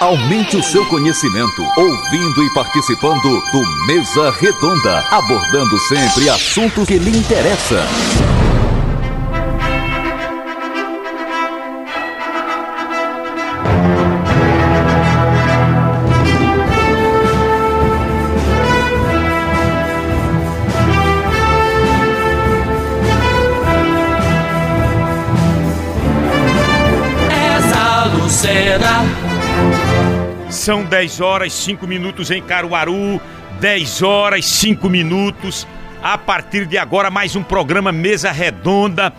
[0.00, 7.16] Aumente o seu conhecimento ouvindo e participando do Mesa Redonda, abordando sempre assuntos que lhe
[7.16, 8.33] interessam.
[30.64, 33.20] São 10 horas 5 minutos em Caruaru,
[33.60, 35.68] 10 horas 5 minutos.
[36.02, 39.12] A partir de agora, mais um programa Mesa Redonda,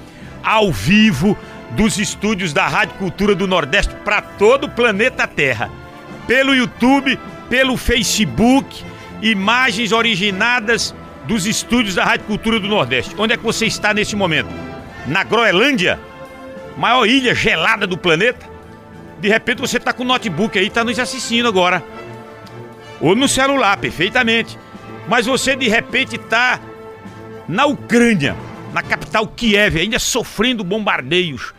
[0.43, 1.37] ao vivo,
[1.73, 5.69] dos estúdios da Rádio Cultura do Nordeste para todo o planeta Terra.
[6.25, 8.83] Pelo YouTube, pelo Facebook,
[9.21, 10.95] imagens originadas
[11.27, 13.13] dos estúdios da Rádio Cultura do Nordeste.
[13.19, 14.49] Onde é que você está nesse momento?
[15.05, 15.99] Na Groenlândia?
[16.75, 18.54] Maior ilha gelada do planeta?
[19.19, 21.83] De repente você tá com o notebook aí, tá nos assistindo agora.
[22.99, 24.57] Ou no celular, perfeitamente.
[25.07, 26.59] Mas você de repente tá
[27.47, 28.35] na Ucrânia,
[28.73, 31.53] na capital Kiev, ainda sofrendo bombardeios.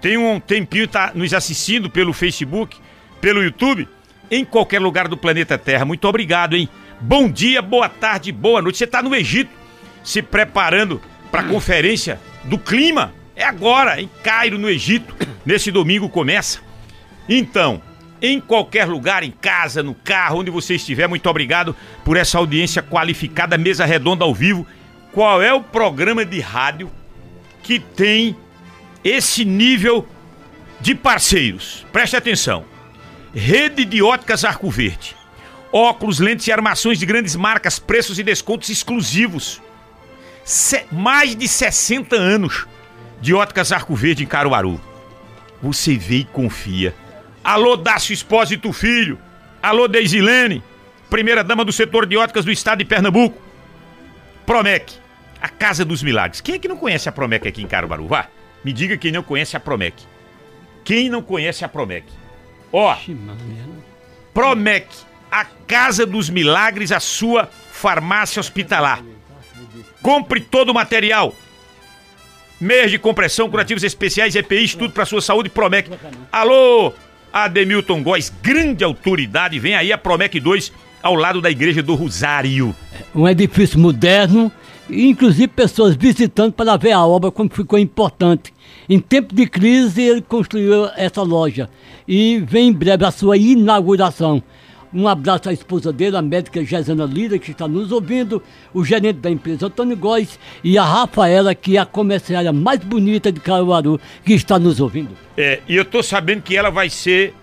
[0.00, 2.78] Tem um tempinho tá nos assistindo pelo Facebook,
[3.20, 3.88] pelo YouTube,
[4.30, 5.84] em qualquer lugar do planeta Terra.
[5.84, 6.68] Muito obrigado, hein?
[7.00, 8.78] Bom dia, boa tarde, boa noite.
[8.78, 9.50] Você tá no Egito,
[10.02, 13.12] se preparando para a conferência do clima.
[13.34, 15.14] É agora, em Cairo, no Egito.
[15.44, 16.65] Nesse domingo começa.
[17.28, 17.82] Então,
[18.22, 21.74] em qualquer lugar, em casa, no carro, onde você estiver, muito obrigado
[22.04, 24.66] por essa audiência qualificada, mesa redonda ao vivo.
[25.12, 26.90] Qual é o programa de rádio
[27.62, 28.36] que tem
[29.02, 30.06] esse nível
[30.80, 31.84] de parceiros?
[31.92, 32.64] Preste atenção.
[33.34, 35.14] Rede de óticas Arco Verde.
[35.72, 39.60] Óculos, lentes e armações de grandes marcas, preços e descontos exclusivos.
[40.44, 42.66] Se- mais de 60 anos
[43.20, 44.80] de óticas Arco Verde em Caruaru.
[45.62, 46.94] Você vê e confia.
[47.46, 49.20] Alô, Dácio Espósito Filho.
[49.62, 50.64] Alô, Deisilene.
[51.08, 53.40] Primeira dama do setor de óticas do estado de Pernambuco.
[54.44, 54.94] Promec.
[55.40, 56.40] A Casa dos Milagres.
[56.40, 58.08] Quem é que não conhece a Promec aqui em Caruaru?
[58.08, 58.26] Vá.
[58.64, 59.94] Me diga quem não conhece a Promec.
[60.84, 62.04] Quem não conhece a Promec?
[62.72, 62.96] Ó,
[64.34, 64.88] Promec.
[65.30, 69.04] A Casa dos Milagres, a sua farmácia hospitalar.
[70.02, 71.32] Compre todo o material.
[72.60, 75.88] Meias de compressão, curativos especiais, EPIs, tudo para sua saúde, Promec.
[76.32, 76.92] Alô,
[77.32, 80.72] Ademilton Góes, grande autoridade, vem aí a Promec 2
[81.02, 82.74] ao lado da Igreja do Rosário.
[83.14, 84.50] um edifício moderno,
[84.90, 88.52] inclusive pessoas visitando para ver a obra como ficou importante.
[88.88, 91.68] Em tempo de crise, ele construiu essa loja
[92.06, 94.42] e vem em breve a sua inauguração.
[94.92, 98.42] Um abraço à esposa dele, a médica Gesana Lira, que está nos ouvindo,
[98.72, 103.30] o gerente da empresa Antônio Góes e a Rafaela, que é a comerciária mais bonita
[103.30, 105.10] de Caruaru, que está nos ouvindo.
[105.36, 107.34] É, e eu tô sabendo que ela vai ser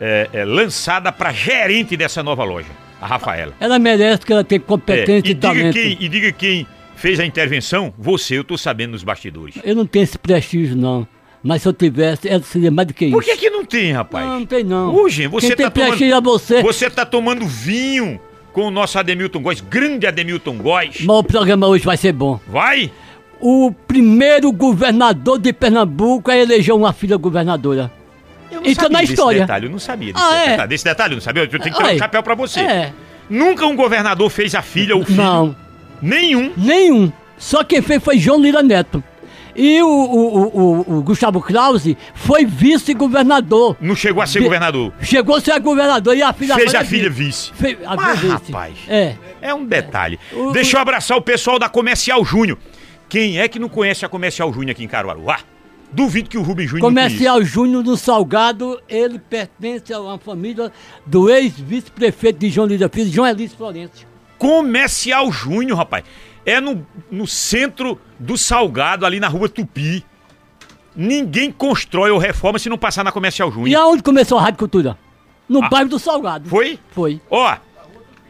[0.00, 2.70] é, é, lançada para gerente dessa nova loja,
[3.00, 3.52] a Rafaela.
[3.60, 7.18] Ela merece que ela tenha É, competência e, e, diga quem, e diga quem fez
[7.18, 9.56] a intervenção, você, eu tô sabendo nos bastidores.
[9.64, 11.06] Eu não tenho esse prestígio, não.
[11.42, 13.14] Mas se eu tivesse, ela seria mais do que isso.
[13.14, 14.24] Por que que não tem, rapaz?
[14.26, 15.08] Não, não tem não.
[15.08, 16.62] Gente, você Quem tá tomando- é você.
[16.62, 18.20] Você tá tomando vinho
[18.52, 21.00] com o nosso Ademilton Góes, grande Ademilton Góes.
[21.00, 22.38] Mas o programa hoje vai ser bom.
[22.46, 22.92] Vai?
[23.40, 27.90] O primeiro governador de Pernambuco a eleger uma filha governadora.
[28.50, 29.40] Eu não Isso é sabia na desse história.
[29.40, 30.48] detalhe, eu não sabia desse Ah, é?
[30.50, 30.68] detalhe.
[30.68, 32.60] Desse detalhe eu não sabia, eu tenho que tirar um chapéu pra você.
[32.60, 32.92] É.
[33.28, 35.16] Nunca um governador fez a filha ou o filho.
[35.16, 35.56] Não,
[36.00, 36.52] Nenhum.
[36.56, 37.10] nenhum.
[37.38, 39.02] Só quem fez foi João Lira Neto.
[39.54, 40.46] E o, o,
[40.86, 43.76] o, o- Gustavo Krause foi vice-governador.
[43.80, 44.92] Não chegou a ser governador.
[45.02, 47.50] Chegou a ser governador e a filha Fez agora a é filha vice.
[47.50, 47.52] vice.
[47.54, 48.32] Fez a Mas, vice.
[48.32, 48.74] rapaz.
[48.88, 49.14] É.
[49.40, 50.18] É um detalhe.
[50.32, 52.58] O- Deixa eu abraçar o pessoal da Comercial Júnior.
[53.08, 55.28] Quem é que não conhece a Comercial Júnior aqui em Caruaru?
[55.30, 55.40] Ah,
[55.92, 57.08] duvido que o Rubem Júnior não conheça.
[57.10, 60.72] Comercial Júnior do Salgado, ele pertence a uma família
[61.04, 64.06] do ex-vice-prefeito de João Lira Filho, João Elísio Florencio.
[64.38, 66.04] Comercial Júnior, rapaz.
[66.44, 70.04] É no, no centro do Salgado, ali na rua Tupi.
[70.94, 73.80] Ninguém constrói ou reforma se não passar na Comercial E Júnior.
[73.82, 74.98] aonde começou a Rádio Cultura?
[75.48, 75.68] No Ah.
[75.68, 76.48] bairro do Salgado.
[76.48, 76.78] Foi?
[76.90, 77.20] Foi.
[77.30, 77.56] Ó,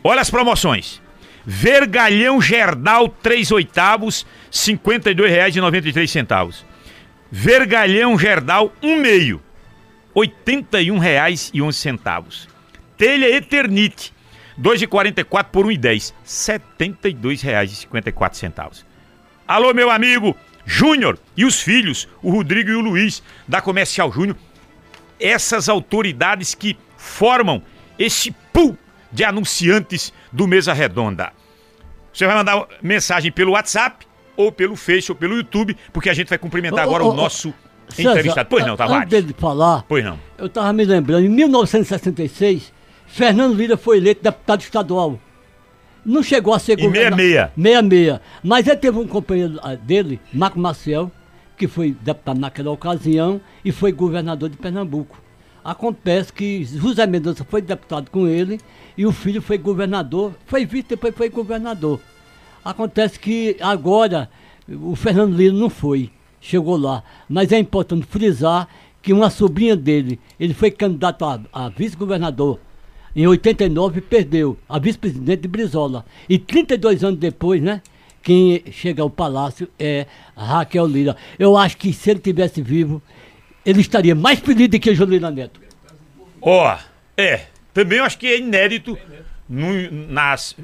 [0.04, 1.00] olha as promoções.
[1.44, 6.64] Vergalhão Gerdal 3 oitavos, R$ 52,93.
[7.30, 9.42] Vergalhão Gerdal 1 meio,
[10.14, 12.46] R$ 81,11.
[12.96, 14.12] Telha Eternite,
[14.60, 16.16] 2,44 por 1,10, R$
[16.80, 18.84] 72,54.
[19.46, 24.36] Alô, meu amigo Júnior e os filhos, o Rodrigo e o Luiz, da Comercial Júnior
[25.22, 27.62] essas autoridades que formam
[27.98, 28.76] esse pool
[29.10, 31.32] de anunciantes do Mesa Redonda.
[32.12, 34.06] Você vai mandar mensagem pelo WhatsApp,
[34.36, 37.14] ou pelo Face, ou pelo YouTube, porque a gente vai cumprimentar Ô, agora ô, o
[37.14, 37.54] nosso
[37.96, 38.48] entrevistado.
[38.48, 39.04] Pois não, Tavares.
[39.04, 40.18] Antes dele falar, Pois não.
[40.36, 42.72] eu estava me lembrando, em 1966,
[43.12, 45.20] Fernando Lira foi eleito deputado estadual.
[46.02, 47.50] Não chegou a ser Em 66.
[47.54, 48.20] 66.
[48.42, 51.12] Mas ele teve um companheiro ah, dele, Marco Maciel,
[51.54, 55.20] que foi deputado naquela ocasião e foi governador de Pernambuco.
[55.62, 58.58] Acontece que José Mendonça foi deputado com ele
[58.96, 62.00] e o filho foi governador, foi vice, depois foi governador.
[62.64, 64.30] Acontece que agora
[64.66, 66.10] o Fernando Lira não foi,
[66.40, 67.04] chegou lá.
[67.28, 68.66] Mas é importante frisar
[69.02, 72.58] que uma sobrinha dele, ele foi candidato a, a vice-governador
[73.14, 76.04] em 89 e perdeu a vice-presidente de Brizola.
[76.28, 77.82] E 32 anos depois, né?
[78.22, 80.06] Quem chega ao palácio é
[80.36, 81.16] Raquel Lira.
[81.38, 83.02] Eu acho que se ele tivesse vivo,
[83.66, 85.60] ele estaria mais feliz do que Jolina Neto.
[86.40, 86.78] Ó,
[87.16, 87.46] é.
[87.74, 88.96] Também eu acho que é inédito
[89.48, 90.54] no- nas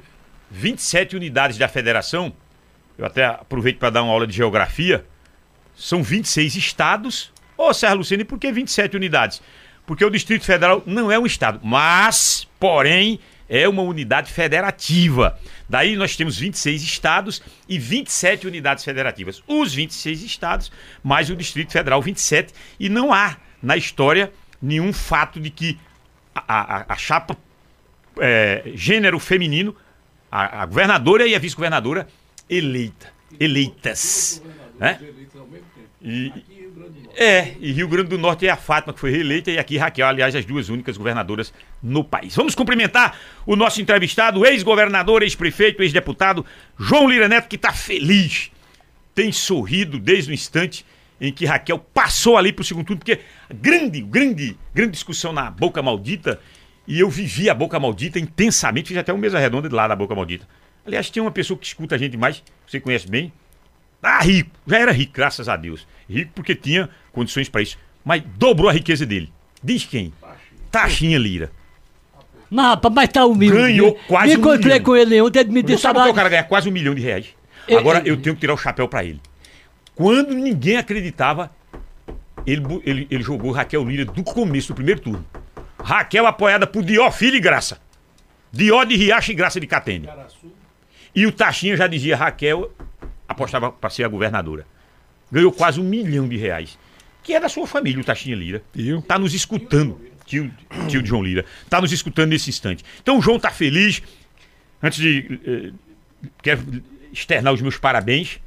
[0.50, 2.32] 27 unidades da federação.
[2.96, 5.04] Eu até aproveito para dar uma aula de geografia.
[5.76, 7.32] São 26 estados.
[7.56, 9.40] Ô, Serra Lucena, e por que 27 unidades?
[9.88, 13.18] Porque o Distrito Federal não é um estado, mas, porém,
[13.48, 15.40] é uma unidade federativa.
[15.66, 19.42] Daí nós temos 26 estados e 27 unidades federativas.
[19.48, 20.70] Os 26 estados,
[21.02, 22.52] mais o Distrito Federal 27.
[22.78, 24.30] E não há na história
[24.60, 25.78] nenhum fato de que
[26.34, 27.34] a, a- a chapa
[28.20, 29.74] é, gênero feminino,
[30.30, 32.06] a, a governadora e a vice-governadora
[32.50, 34.42] eleita, eleitas.
[34.78, 34.98] Né?
[36.02, 36.32] E,
[37.20, 40.06] é, e Rio Grande do Norte é a Fátima, que foi reeleita, e aqui Raquel,
[40.06, 42.36] aliás, as duas únicas governadoras no país.
[42.36, 46.46] Vamos cumprimentar o nosso entrevistado, ex-governador, ex-prefeito, ex-deputado,
[46.78, 48.52] João Lira Neto, que está feliz,
[49.16, 50.86] tem sorrido desde o instante
[51.20, 53.18] em que Raquel passou ali para o segundo turno, porque
[53.52, 56.38] grande, grande, grande discussão na Boca Maldita,
[56.86, 59.96] e eu vivi a Boca Maldita intensamente, fiz até uma mesa redonda de lá da
[59.96, 60.46] Boca Maldita.
[60.86, 63.32] Aliás, tem uma pessoa que escuta a gente mais, você conhece bem,
[64.02, 65.86] ah, rico, já era rico, graças a Deus.
[66.08, 67.76] Rico porque tinha condições para isso.
[68.04, 69.32] Mas dobrou a riqueza dele.
[69.62, 70.12] Diz quem?
[70.70, 71.50] Taxinha Lira.
[72.50, 73.56] Mas, rapaz, mas tá humilde.
[73.56, 74.84] Ganhou quase Me um encontrei milhão.
[74.84, 76.94] com ele ontem, ele me Não disse sabe que o cara ganha quase um milhão
[76.94, 77.26] de reais.
[77.66, 79.20] Eu- Agora eu- eu tenho que tirar o chapéu para ele.
[79.94, 81.50] Quando ninguém acreditava,
[82.46, 85.26] ele, ele, ele jogou Raquel Lira do começo do primeiro turno.
[85.82, 87.78] Raquel apoiada por Dió Filho e Graça.
[88.50, 90.08] Dió de Riacho e Graça de Catene.
[91.14, 92.70] E o Taxinha já dizia, Raquel
[93.28, 94.66] apostava para ser a governadora.
[95.30, 96.78] Ganhou quase um milhão de reais.
[97.22, 98.62] Que é da sua família, o Taxinha Lira.
[98.72, 99.02] Tio.
[99.02, 100.00] Tá nos escutando.
[100.24, 100.50] Tio,
[100.88, 101.44] tio de João Lira.
[101.68, 102.84] Tá nos escutando nesse instante.
[103.02, 104.02] Então o João tá feliz.
[104.82, 105.40] Antes de.
[105.44, 105.72] eh,
[106.42, 106.82] quero
[107.12, 108.40] externar os meus parabéns.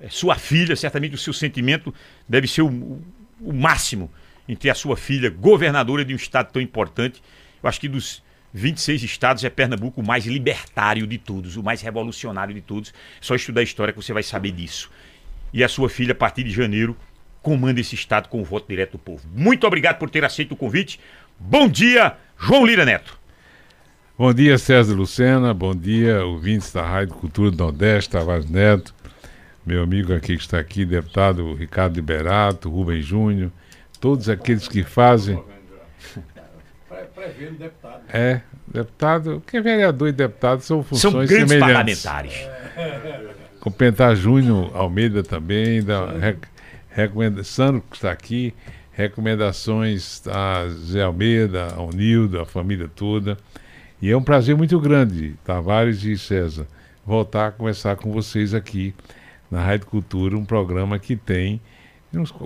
[0.00, 1.94] É sua filha, certamente o seu sentimento
[2.28, 3.02] deve ser o, o-
[3.40, 4.10] o máximo
[4.48, 7.22] em ter a sua filha governadora de um estado tão importante.
[7.62, 8.22] Eu acho que dos
[8.54, 12.92] 26 estados é Pernambuco o mais libertário de todos, o mais revolucionário de todos.
[13.20, 14.90] Só estudar a história que você vai saber disso.
[15.52, 16.96] E a sua filha, a partir de janeiro,
[17.42, 19.26] comanda esse estado com o voto direto do povo.
[19.34, 21.00] Muito obrigado por ter aceito o convite.
[21.38, 23.18] Bom dia, João Lira Neto.
[24.16, 25.52] Bom dia, César Lucena.
[25.52, 28.94] Bom dia, ouvintes da Rádio Cultura do Nordeste, Tavares Neto.
[29.64, 33.50] Meu amigo aqui que está aqui, deputado Ricardo Liberato, Rubem Júnior.
[34.00, 35.42] Todos aqueles que fazem.
[38.08, 39.42] É, deputado.
[39.46, 42.02] Quem é vereador e deputado são funções São grandes semelhantes.
[42.02, 42.48] parlamentares.
[43.60, 46.38] Cumprimentar Júnior Almeida também, da rec,
[46.90, 48.52] recomenda, Sandro que está aqui,
[48.92, 53.36] recomendações a Zé Almeida, ao Nildo, a família toda.
[54.00, 56.66] E é um prazer muito grande, Tavares e César,
[57.06, 58.92] voltar a conversar com vocês aqui
[59.48, 61.60] na Rádio Cultura, um programa que tem.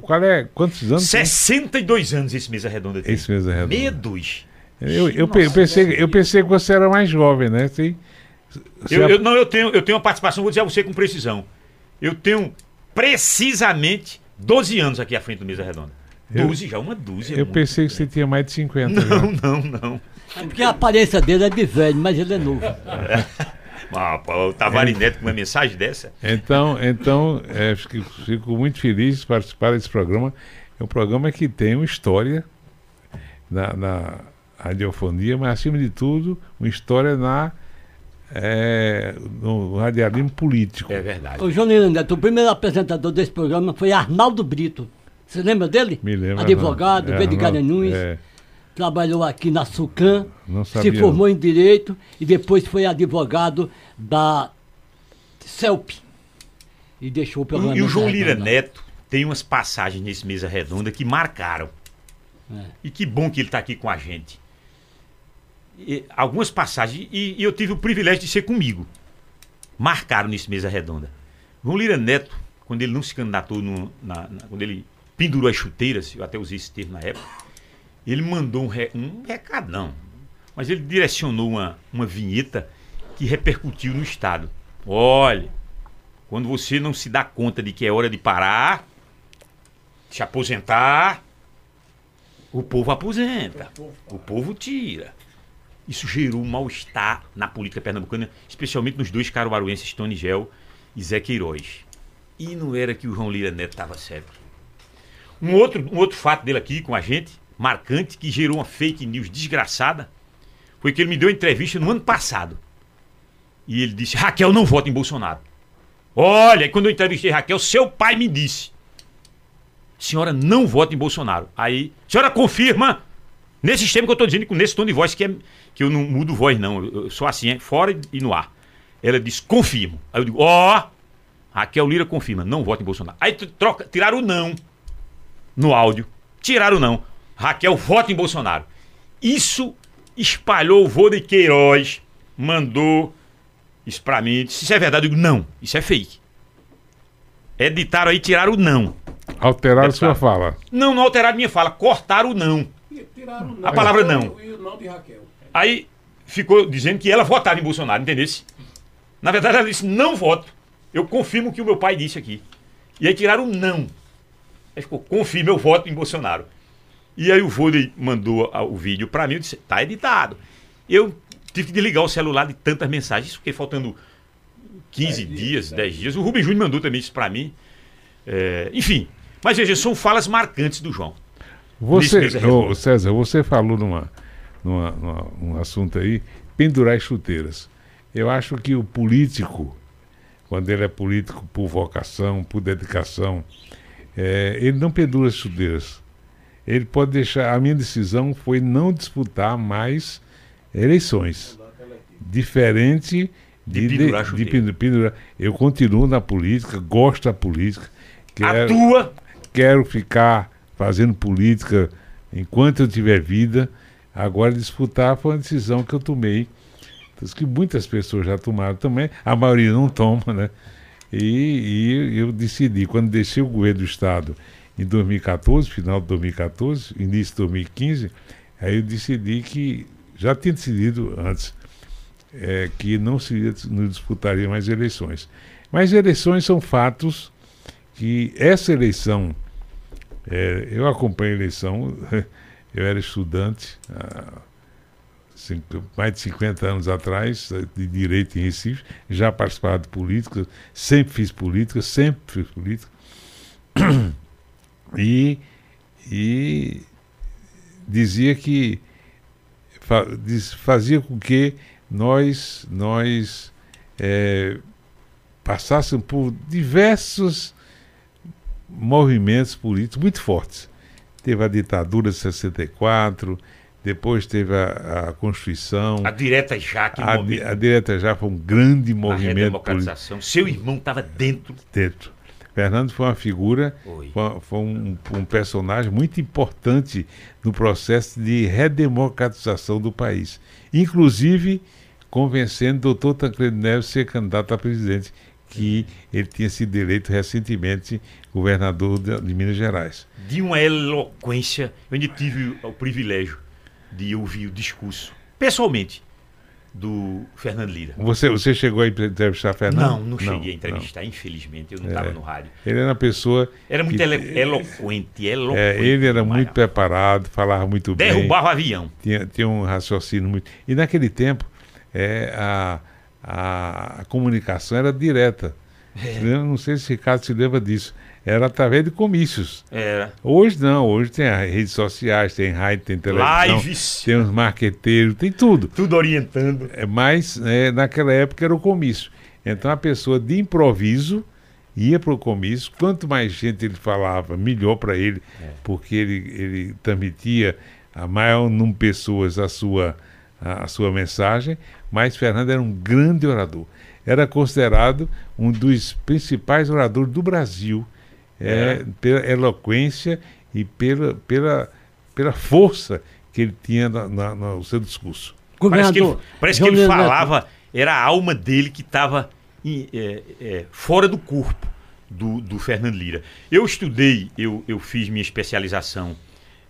[0.02, 0.48] Qual é?
[0.54, 1.10] Quantos anos?
[1.10, 1.24] tem?
[1.24, 3.14] 62 anos esse mesa redonda tem.
[3.14, 3.74] Esse Mesa Redonda.
[3.74, 4.46] Medos.
[4.80, 7.68] Eu, eu, pe- eu pensei, eu pensei que você era mais jovem, né?
[7.68, 7.96] Tem,
[8.80, 10.84] você Eu, é- eu- não, eu tenho, eu tenho uma participação, vou dizer a você
[10.84, 11.44] com precisão.
[12.00, 12.54] Eu tenho
[12.94, 15.92] precisamente 12 anos aqui à frente do Mesa Redonda.
[16.34, 17.34] Eu- 12 já, uma dúzia.
[17.34, 17.54] é eu muito.
[17.54, 19.00] pensei que você tinha mais de 50.
[19.00, 19.06] já.
[19.06, 20.00] Não, não, não.
[20.36, 22.60] É porque a aparência dele é de velho, mas ele é novo.
[23.92, 26.12] Ah, o Tavares Neto com uma mensagem dessa.
[26.22, 30.32] Então, então é, fico, fico muito feliz de participar desse programa.
[30.78, 32.44] É um programa que tem uma história
[33.50, 34.20] na, na
[34.58, 37.52] radiofonia, mas acima de tudo, uma história na,
[38.34, 40.92] é, no radialismo político.
[40.92, 41.42] É verdade.
[41.42, 44.88] Ô, João Lira Neto, o primeiro apresentador desse programa foi Arnaldo Brito.
[45.26, 45.98] Você lembra dele?
[46.02, 46.40] Me lembro.
[46.42, 47.92] Advogado, é, veio de Garanhuns.
[47.92, 48.18] é,
[48.76, 50.26] Trabalhou aqui na Sucam.
[50.46, 54.52] Não se formou em Direito e depois foi advogado da
[55.40, 55.92] CELP.
[57.00, 57.74] E deixou o programa.
[57.76, 58.34] E o João Lira.
[58.34, 61.70] Neto tem umas passagens nesse Mesa Redonda que marcaram.
[62.54, 62.64] É.
[62.84, 64.38] E que bom que ele está aqui com a gente.
[65.78, 68.86] E algumas passagens, e, e eu tive o privilégio de ser comigo.
[69.78, 71.10] Marcaram nesse Mesa Redonda.
[71.64, 72.30] João Lira Neto,
[72.66, 74.84] quando ele não se candidatou, no, na, na- quando ele
[75.16, 77.45] pendurou as chuteiras, eu até usei esse termo na época.
[78.06, 79.92] Ele mandou um, re, um recado, não,
[80.54, 82.68] mas ele direcionou uma, uma vinheta
[83.16, 84.50] que repercutiu no Estado.
[84.86, 85.50] Olha,
[86.28, 88.86] quando você não se dá conta de que é hora de parar,
[90.10, 91.22] se aposentar,
[92.52, 93.70] o povo aposenta,
[94.08, 95.14] o povo tira.
[95.86, 100.50] Isso gerou um mal-estar na política pernambucana, especialmente nos dois caruaruenses, Tony Gel
[100.96, 101.84] e Zé Queiroz.
[102.38, 104.32] E não era que o João Lira Neto estava certo.
[105.40, 109.06] Um outro, um outro fato dele aqui com a gente, marcante, que gerou uma fake
[109.06, 110.10] news desgraçada,
[110.80, 112.58] foi que ele me deu uma entrevista no ano passado.
[113.66, 115.40] E ele disse: Raquel não vota em Bolsonaro.
[116.14, 118.70] Olha, quando eu entrevistei Raquel, seu pai me disse:
[119.98, 121.48] Senhora não vota em Bolsonaro.
[121.56, 123.02] Aí, senhora confirma,
[123.62, 125.30] nesse sistema que eu estou dizendo, nesse tom de voz, que, é,
[125.74, 126.84] que eu não mudo voz, não.
[126.84, 128.52] Eu, eu sou assim, é fora e no ar.
[129.02, 130.00] Ela disse: confirmo.
[130.12, 130.96] Aí eu digo: ó, oh,
[131.52, 133.16] Raquel Lira confirma, não vota em Bolsonaro.
[133.20, 134.54] Aí troca, tiraram o não
[135.56, 136.06] no áudio.
[136.40, 137.02] Tiraram o não.
[137.36, 138.64] Raquel vota em Bolsonaro.
[139.22, 139.74] Isso
[140.16, 142.00] espalhou o vô de Queiroz,
[142.36, 143.14] mandou
[143.86, 144.44] isso pra mim.
[144.44, 145.06] Disse, isso é verdade?
[145.06, 146.18] Eu digo, não, isso é fake.
[147.58, 148.96] Editaram aí, tiraram o não.
[149.38, 150.56] Alteraram sua fala.
[150.72, 152.66] Não, não alteraram minha fala, cortaram o não.
[153.14, 153.68] Tiraram o não.
[153.68, 154.40] A palavra não.
[154.40, 155.22] E o não de Raquel.
[155.52, 155.86] Aí
[156.24, 158.44] ficou dizendo que ela votava em Bolsonaro, entendesse?
[159.20, 160.52] Na verdade, ela disse, não voto.
[160.92, 162.42] Eu confirmo o que o meu pai disse aqui.
[163.00, 163.86] E aí tiraram o não.
[164.74, 166.44] Aí ficou, confirma, eu voto em Bolsonaro.
[167.16, 170.36] E aí o Vôlei mandou o vídeo para mim, eu disse, tá editado.
[170.88, 171.16] Eu
[171.52, 173.96] tive que desligar o celular de tantas mensagens, fiquei faltando
[174.90, 176.16] 15 dias, dias 10 dias.
[176.16, 177.52] O Rubem Júnior mandou também isso para mim.
[178.26, 179.08] É, enfim,
[179.42, 181.14] mas veja, são falas marcantes do João.
[181.80, 184.10] Você, ô, César, você falou numa,
[184.64, 186.22] numa, numa, um assunto aí,
[186.56, 187.68] pendurar as chuteiras.
[188.14, 189.76] Eu acho que o político,
[190.48, 193.44] quando ele é político por vocação, por dedicação,
[194.16, 196.02] é, ele não pendura as chuteiras.
[196.66, 197.54] Ele pode deixar.
[197.54, 200.20] A minha decisão foi não disputar mais
[200.74, 201.58] eleições.
[202.20, 203.30] Diferente
[203.66, 205.14] de, de, pendurar, de, de pendurar.
[205.38, 207.88] Eu continuo na política, gosto da política.
[208.34, 209.12] Quero, Atua!
[209.52, 211.88] Quero ficar fazendo política
[212.32, 213.68] enquanto eu tiver vida.
[214.14, 216.48] Agora, disputar foi uma decisão que eu tomei.
[217.34, 220.50] Que muitas pessoas já tomaram também, a maioria não toma, né?
[221.10, 224.36] E, e eu decidi, quando deixei o governo do Estado
[224.78, 228.10] em 2014, final de 2014, início de 2015,
[228.60, 231.54] aí eu decidi que, já tinha decidido antes,
[232.34, 235.28] é, que não se não disputaria mais eleições.
[235.72, 237.32] Mas eleições são fatos
[237.94, 239.34] que essa eleição,
[240.30, 241.96] é, eu acompanho a eleição,
[242.74, 244.40] eu era estudante há
[245.34, 251.14] cinco, mais de 50 anos atrás, de direito em Recife, já participava de política, sempre
[251.14, 252.90] fiz política, sempre fiz política.
[254.96, 255.38] E,
[256.10, 256.82] e
[257.86, 258.80] dizia que
[260.58, 261.54] fazia com que
[261.90, 263.52] nós, nós
[263.98, 264.58] é,
[265.44, 267.54] passássemos por diversos
[268.68, 270.68] movimentos políticos muito fortes.
[271.22, 273.38] Teve a ditadura de 64,
[273.82, 276.02] depois teve a, a Constituição.
[276.04, 277.12] A direta já que a,
[277.50, 279.58] a direta já foi um grande movimento.
[279.60, 280.22] político.
[280.22, 281.54] Seu irmão estava dentro.
[281.72, 282.15] Dentro.
[282.56, 284.10] Fernando foi uma figura, foi,
[284.40, 287.06] foi um, um, personagem muito importante
[287.44, 290.40] no processo de redemocratização do país.
[290.72, 291.60] Inclusive
[292.08, 295.12] convencendo o doutor Tancredo Neves a ser candidato a presidente,
[295.50, 298.00] que ele tinha sido eleito recentemente
[298.32, 300.06] governador de, de Minas Gerais.
[300.26, 303.36] De uma eloquência, eu ainda tive o privilégio
[303.92, 306.02] de ouvir o discurso, pessoalmente,
[306.78, 307.94] do Fernando Lira.
[307.96, 309.90] Você, você chegou a entrevistar Fernando?
[309.90, 311.08] Não, não cheguei a entrevistar, não.
[311.08, 312.12] infelizmente, eu não estava é.
[312.12, 312.50] no rádio.
[312.64, 313.50] Ele era uma pessoa.
[313.68, 314.02] Era muito que,
[314.38, 315.58] eloquente, eloquente.
[315.58, 318.22] É, ele era muito preparado, falava muito Derrubava bem.
[318.22, 318.92] Derrubava avião.
[319.02, 320.50] Tinha, tinha um raciocínio muito.
[320.68, 321.46] E naquele tempo,
[321.94, 322.80] é, a,
[323.22, 325.56] a, a comunicação era direta.
[325.96, 326.20] É.
[326.20, 327.94] Não sei se o Ricardo se lembra disso
[328.26, 329.64] era através de comícios.
[329.70, 330.12] Era.
[330.20, 334.02] Hoje não, hoje tem as redes sociais, tem rádio, tem televisão, Lives.
[334.04, 335.68] tem os marqueteiros, tem tudo.
[335.68, 336.68] Tudo orientando.
[336.72, 339.12] É, mas é, naquela época era o comício.
[339.44, 341.24] Então a pessoa de improviso
[341.76, 345.50] ia para o comício, quanto mais gente ele falava, melhor para ele, é.
[345.62, 347.56] porque ele, ele transmitia
[347.94, 349.96] a maior número de pessoas a sua,
[350.40, 351.56] a, a sua mensagem,
[351.92, 353.66] mas Fernando era um grande orador.
[354.04, 357.86] Era considerado um dos principais oradores do Brasil
[358.40, 358.86] é, é.
[359.00, 360.20] pela eloquência
[360.54, 361.70] e pela, pela,
[362.14, 363.02] pela força
[363.32, 365.34] que ele tinha na, na, no seu discurso.
[365.58, 369.30] Parece que ele, parece que ele falava, era a alma dele que estava
[369.64, 371.66] é, é, fora do corpo.
[372.10, 373.22] do, do Fernando Lira.
[373.50, 376.16] Eu estudei, eu, eu fiz minha especialização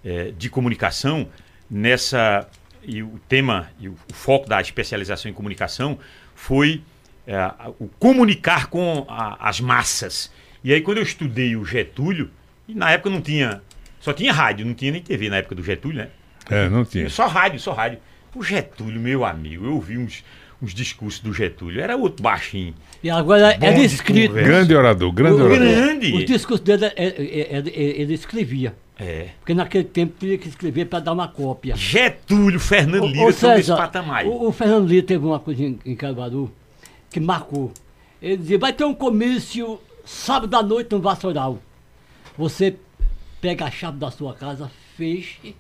[0.04, 1.28] é, de comunicação
[1.70, 2.48] nessa.
[2.82, 5.98] E o tema, e o, o foco da especialização em comunicação
[6.34, 6.82] foi
[7.26, 7.36] é,
[7.80, 10.30] o comunicar com a, as massas.
[10.64, 12.30] E aí, quando eu estudei o Getúlio,
[12.68, 13.62] e na época não tinha.
[14.00, 16.08] Só tinha rádio, não tinha nem TV na época do Getúlio, né?
[16.50, 17.08] É, não tinha.
[17.10, 17.98] Só rádio, só rádio.
[18.34, 20.22] O Getúlio, meu amigo, eu ouvi uns,
[20.62, 21.80] uns discursos do Getúlio.
[21.80, 22.74] Era outro baixinho.
[23.02, 24.28] E agora Bom era de.
[24.28, 25.58] Grande orador, grande O- orador.
[25.66, 26.12] Grande.
[26.12, 28.74] O discurso dele, é- é- é- é- ele escrevia.
[28.98, 29.28] É.
[29.40, 31.74] Porque naquele tempo tinha que escrever para dar uma cópia.
[31.76, 34.24] Getúlio, Fernando Lira, estão nesse César, patamar.
[34.26, 36.50] o, o Fernando Lira teve uma coisa em, em Caruaru
[37.10, 37.72] que marcou.
[38.22, 41.58] Ele dizia, vai ter um comício sábado à noite no Vassoural.
[42.38, 42.76] Você
[43.40, 45.54] pega a chave da sua casa, feche,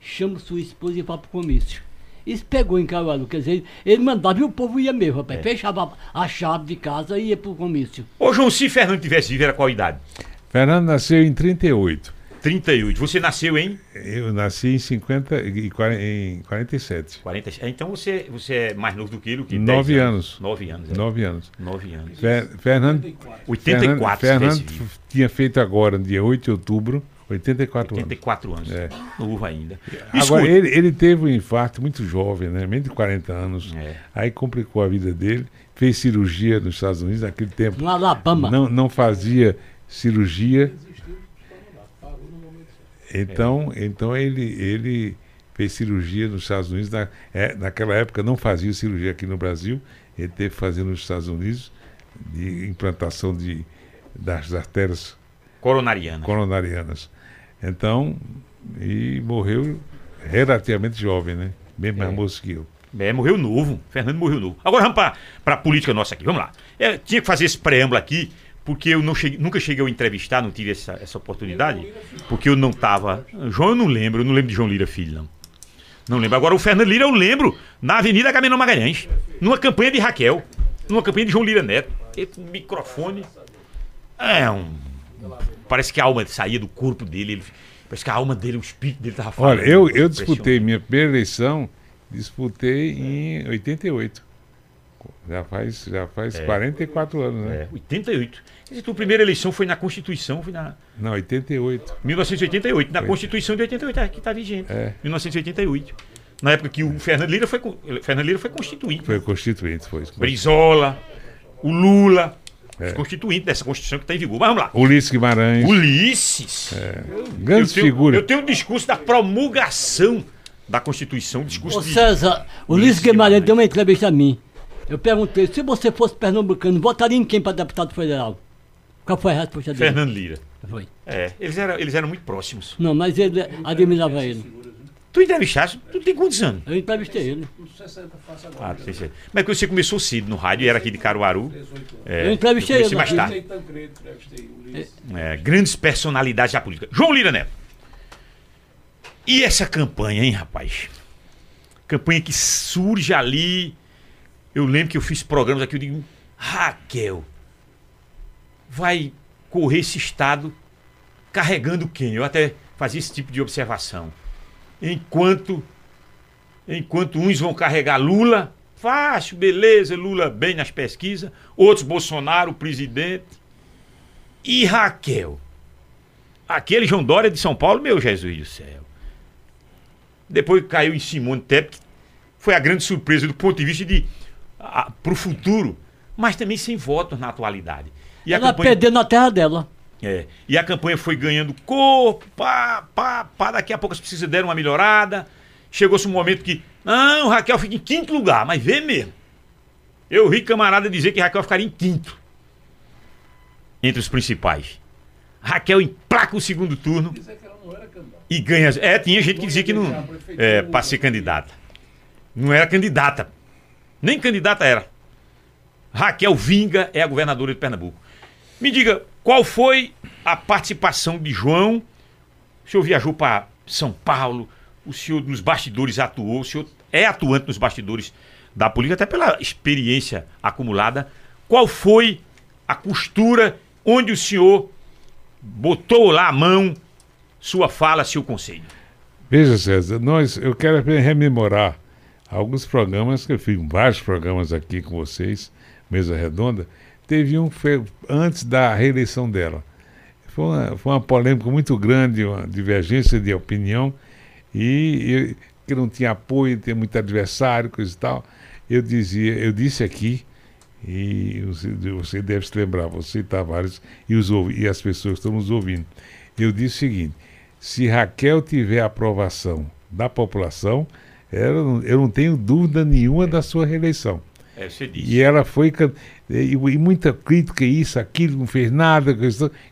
[0.00, 1.82] chama sua esposa e vai pro comício.
[2.26, 5.40] Isso pegou em Caruaru, quer dizer, ele mandava e o povo ia mesmo, rapaz.
[5.40, 5.42] É.
[5.42, 8.04] Fechava a chave de casa e ia pro comício.
[8.18, 9.98] Ô, João, se Fernando tivesse vivo, era qual idade?
[10.50, 12.19] Fernando nasceu em 38.
[12.42, 12.98] 38.
[12.98, 17.18] Você nasceu em Eu nasci em 50 e 40 em 47.
[17.18, 17.50] 40.
[17.60, 19.58] é, Então você, você é mais novo do que ele, que?
[19.58, 20.38] Nove 10 anos.
[20.40, 20.90] 9 anos.
[20.90, 20.94] é.
[20.94, 21.52] Nove anos.
[21.58, 22.18] 9 anos.
[22.18, 23.14] Fer- Fernando,
[23.46, 28.04] 84, Fernando, Fernando tinha feito agora, no dia 8 de outubro, 84 anos.
[28.04, 28.70] 84 anos.
[28.72, 28.88] É.
[29.18, 29.78] Novo ainda.
[30.12, 32.66] Agora, ele, ele teve um infarto muito jovem, né?
[32.66, 33.72] Menos de 40 anos.
[33.76, 33.96] É.
[34.14, 35.46] Aí complicou a vida dele.
[35.76, 37.80] Fez cirurgia nos Estados Unidos, naquele tempo.
[37.80, 38.50] No Alabama.
[38.50, 39.56] Não, não fazia
[39.88, 40.72] cirurgia.
[43.12, 45.16] Então, então ele, ele
[45.54, 46.90] fez cirurgia nos Estados Unidos.
[46.90, 49.80] Na, é, naquela época não fazia cirurgia aqui no Brasil.
[50.18, 51.72] Ele teve que fazer nos Estados Unidos
[52.32, 53.64] de implantação de,
[54.14, 55.16] das artérias
[55.60, 56.24] coronariana.
[56.24, 57.10] coronarianas.
[57.62, 58.16] Então,
[58.80, 59.78] e morreu
[60.24, 61.50] relativamente jovem, né?
[61.76, 62.14] Bem mais É.
[62.14, 62.66] moço que eu.
[62.98, 63.80] É, morreu novo.
[63.90, 64.56] Fernando morreu novo.
[64.64, 64.96] Agora vamos
[65.44, 66.24] para a política nossa aqui.
[66.24, 66.50] Vamos lá.
[66.78, 68.30] É, tinha que fazer esse preâmbulo aqui,
[68.64, 71.86] porque eu não cheguei- nunca cheguei a entrevistar, não tive essa, essa oportunidade,
[72.28, 73.26] porque eu não estava.
[73.48, 75.28] João eu não lembro, eu não lembro de João Lira Filho, não.
[76.08, 76.36] Não lembro.
[76.36, 79.08] Agora o Fernando Lira eu lembro na Avenida Caminhão Magalhães,
[79.40, 80.42] numa campanha de Raquel,
[80.88, 81.90] numa campanha de João Lira Neto.
[82.16, 83.24] Esse microfone.
[84.18, 84.72] É um.
[85.68, 87.34] Parece que a alma saía do corpo dele.
[87.34, 87.42] ele-
[87.88, 89.60] parece que a alma dele, o espírito dele estava falando.
[89.60, 91.68] Olha, eu, eu disputei minha primeira eleição,
[92.10, 94.22] disputei em 88.
[95.30, 97.56] Já faz, já faz 44 anos, né?
[97.62, 98.42] É, 88.
[98.64, 101.96] Quer dizer, tua primeira eleição foi na Constituição, foi na Não, 88.
[102.02, 103.08] 1988, na Foi.
[103.08, 104.72] Constituição de 88, é, que está vigente.
[104.72, 104.92] É.
[105.04, 105.94] 1988.
[106.42, 107.60] Na época que o Fernando Lira foi,
[108.02, 109.04] Fernando Lira foi constituinte.
[109.04, 110.02] Foi constituinte, foi.
[110.16, 110.98] Brizola,
[111.62, 112.36] o Lula,
[112.80, 112.88] É.
[112.88, 114.40] os constituintes dessa Constituição que está em vigor.
[114.40, 114.70] Mas vamos lá.
[114.74, 116.74] Ulisses Guimarães, Ulisses.
[117.38, 118.20] grandes eu, tenho, figuras.
[118.20, 120.24] eu tenho um discurso da promulgação
[120.68, 121.92] da Constituição, discurso Ô de...
[121.92, 124.38] César, o Luiz Guimarães deu uma entrevista a mim.
[124.90, 128.38] Eu perguntei, se você fosse pernambucano, votaria em quem para deputado federal?
[129.04, 129.84] Qual foi a resposta dele?
[129.84, 130.38] Fernando Lira.
[130.68, 130.86] Foi.
[131.06, 132.74] É, eles eram, eles eram muito próximos.
[132.78, 134.60] Não, mas ele admirava ele.
[135.12, 136.62] Tu entrevistaste, tu tem quantos anos?
[136.66, 137.48] Eu entrevistei ele.
[138.60, 139.12] Ah, tu tem certeza.
[139.32, 141.52] Mas que você começou cedo no rádio, era aqui de Caruaru.
[142.06, 143.44] É, Eu entrevistei comecei ele mais tarde.
[145.14, 146.88] É, grandes personalidades da política.
[146.92, 147.50] João Lira Neto.
[149.26, 150.88] E essa campanha, hein, rapaz?
[151.88, 153.74] Campanha que surge ali.
[154.54, 156.04] Eu lembro que eu fiz programas aqui, eu digo,
[156.36, 157.24] Raquel,
[158.68, 159.12] vai
[159.48, 160.52] correr esse estado
[161.32, 162.14] carregando quem?
[162.14, 164.12] Eu até fazia esse tipo de observação.
[164.80, 165.62] Enquanto
[166.66, 173.24] enquanto uns vão carregar Lula, fácil, beleza, Lula bem nas pesquisas, outros Bolsonaro, presidente.
[174.44, 175.38] E Raquel?
[176.48, 178.80] Aquele João Dória de São Paulo, meu Jesus do céu.
[180.28, 181.78] Depois caiu em Simone Tebet,
[182.38, 184.06] foi a grande surpresa do ponto de vista de
[185.02, 185.78] para o futuro,
[186.16, 187.92] mas também sem votos na atualidade.
[188.26, 189.68] E a Ela campanha perdeu na terra dela.
[190.02, 194.28] é, e a campanha foi ganhando corpo, pá, pá, pá, daqui a pouco as pesquisas
[194.28, 195.26] deram uma melhorada.
[195.70, 199.12] Chegou-se um momento que, não, Raquel fica em quinto lugar, mas vê mesmo.
[200.10, 202.18] Eu vi camarada dizer que Raquel ficaria em quinto.
[203.82, 204.78] Entre os principais.
[205.40, 207.14] Raquel emplaca o segundo turno.
[208.28, 208.68] E ganha.
[208.80, 210.06] É, tinha gente que dizia que não.
[210.36, 211.52] É, para ser candidata.
[212.34, 213.30] Não era candidata.
[214.00, 214.88] Nem candidata era.
[215.92, 217.98] Raquel Vinga é a governadora de Pernambuco.
[218.60, 219.92] Me diga, qual foi
[220.24, 221.82] a participação de João?
[222.64, 224.48] O senhor viajou para São Paulo,
[224.86, 228.12] o senhor nos bastidores atuou, o senhor é atuante nos bastidores
[228.54, 231.10] da política, até pela experiência acumulada.
[231.48, 232.20] Qual foi
[232.66, 234.70] a costura onde o senhor
[235.40, 236.74] botou lá a mão,
[237.40, 238.62] sua fala, seu conselho?
[239.28, 241.78] Veja, César, nós, eu quero rememorar
[242.30, 245.50] alguns programas que eu fiz, vários programas aqui com vocês,
[245.90, 246.66] mesa redonda.
[247.06, 249.64] teve um foi antes da reeleição dela.
[250.28, 253.92] Foi uma, foi uma polêmica muito grande, uma divergência de opinião,
[254.54, 258.24] e eu, que não tinha apoio, tinha muito adversário, coisa e tal.
[258.68, 260.24] Eu dizia, eu disse aqui,
[260.86, 265.50] e você, você deve se lembrar, você, Tavares, e, os, e as pessoas estão nos
[265.50, 265.84] ouvindo.
[266.38, 267.14] Eu disse o seguinte:
[267.58, 270.86] se Raquel tiver aprovação da população,
[271.32, 274.20] eu, eu não tenho dúvida nenhuma da sua reeleição.
[274.56, 275.10] É, você disse.
[275.10, 275.72] E ela foi.
[276.28, 279.16] E, e muita crítica, isso, aquilo, não fez nada,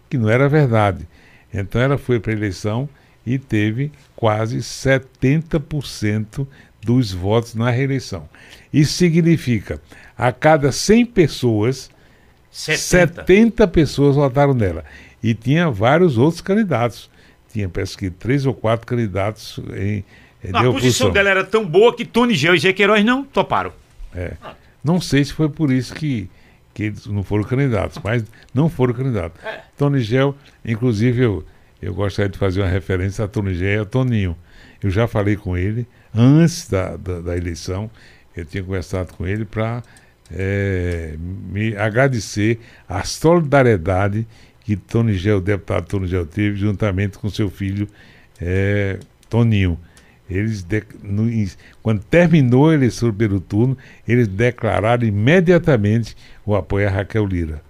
[0.08, 1.06] que não era verdade.
[1.52, 2.88] Então ela foi para a eleição
[3.26, 6.46] e teve quase 70%
[6.82, 8.28] dos votos na reeleição.
[8.72, 9.80] Isso significa,
[10.16, 11.90] a cada 100 pessoas,
[12.50, 14.84] 70, 70 pessoas votaram nela.
[15.22, 17.10] E tinha vários outros candidatos.
[17.52, 20.04] Tinha, parece que, três ou quatro candidatos em.
[20.44, 23.72] Em a posição dela era tão boa que Tony Gel e Zé Queiroz não toparam.
[24.14, 24.32] É.
[24.82, 26.30] Não sei se foi por isso que,
[26.72, 28.24] que eles não foram candidatos, mas
[28.54, 29.42] não foram candidatos.
[29.44, 29.62] É.
[29.76, 31.44] Tony Gel, inclusive, eu,
[31.82, 34.36] eu gostaria de fazer uma referência a Tony Gel e a Toninho.
[34.82, 37.90] Eu já falei com ele antes da, da, da eleição,
[38.36, 39.82] eu tinha conversado com ele para
[40.30, 44.26] é, me agradecer a solidariedade
[44.60, 47.88] que Tony Gel, o deputado Tony Gel teve, juntamente com seu filho
[48.40, 48.98] é,
[49.28, 49.78] Toninho.
[50.28, 51.26] Eles, de, no,
[51.82, 56.14] quando terminou a eleição primeiro turno, eles declararam imediatamente
[56.44, 57.62] o apoio a Raquel Lira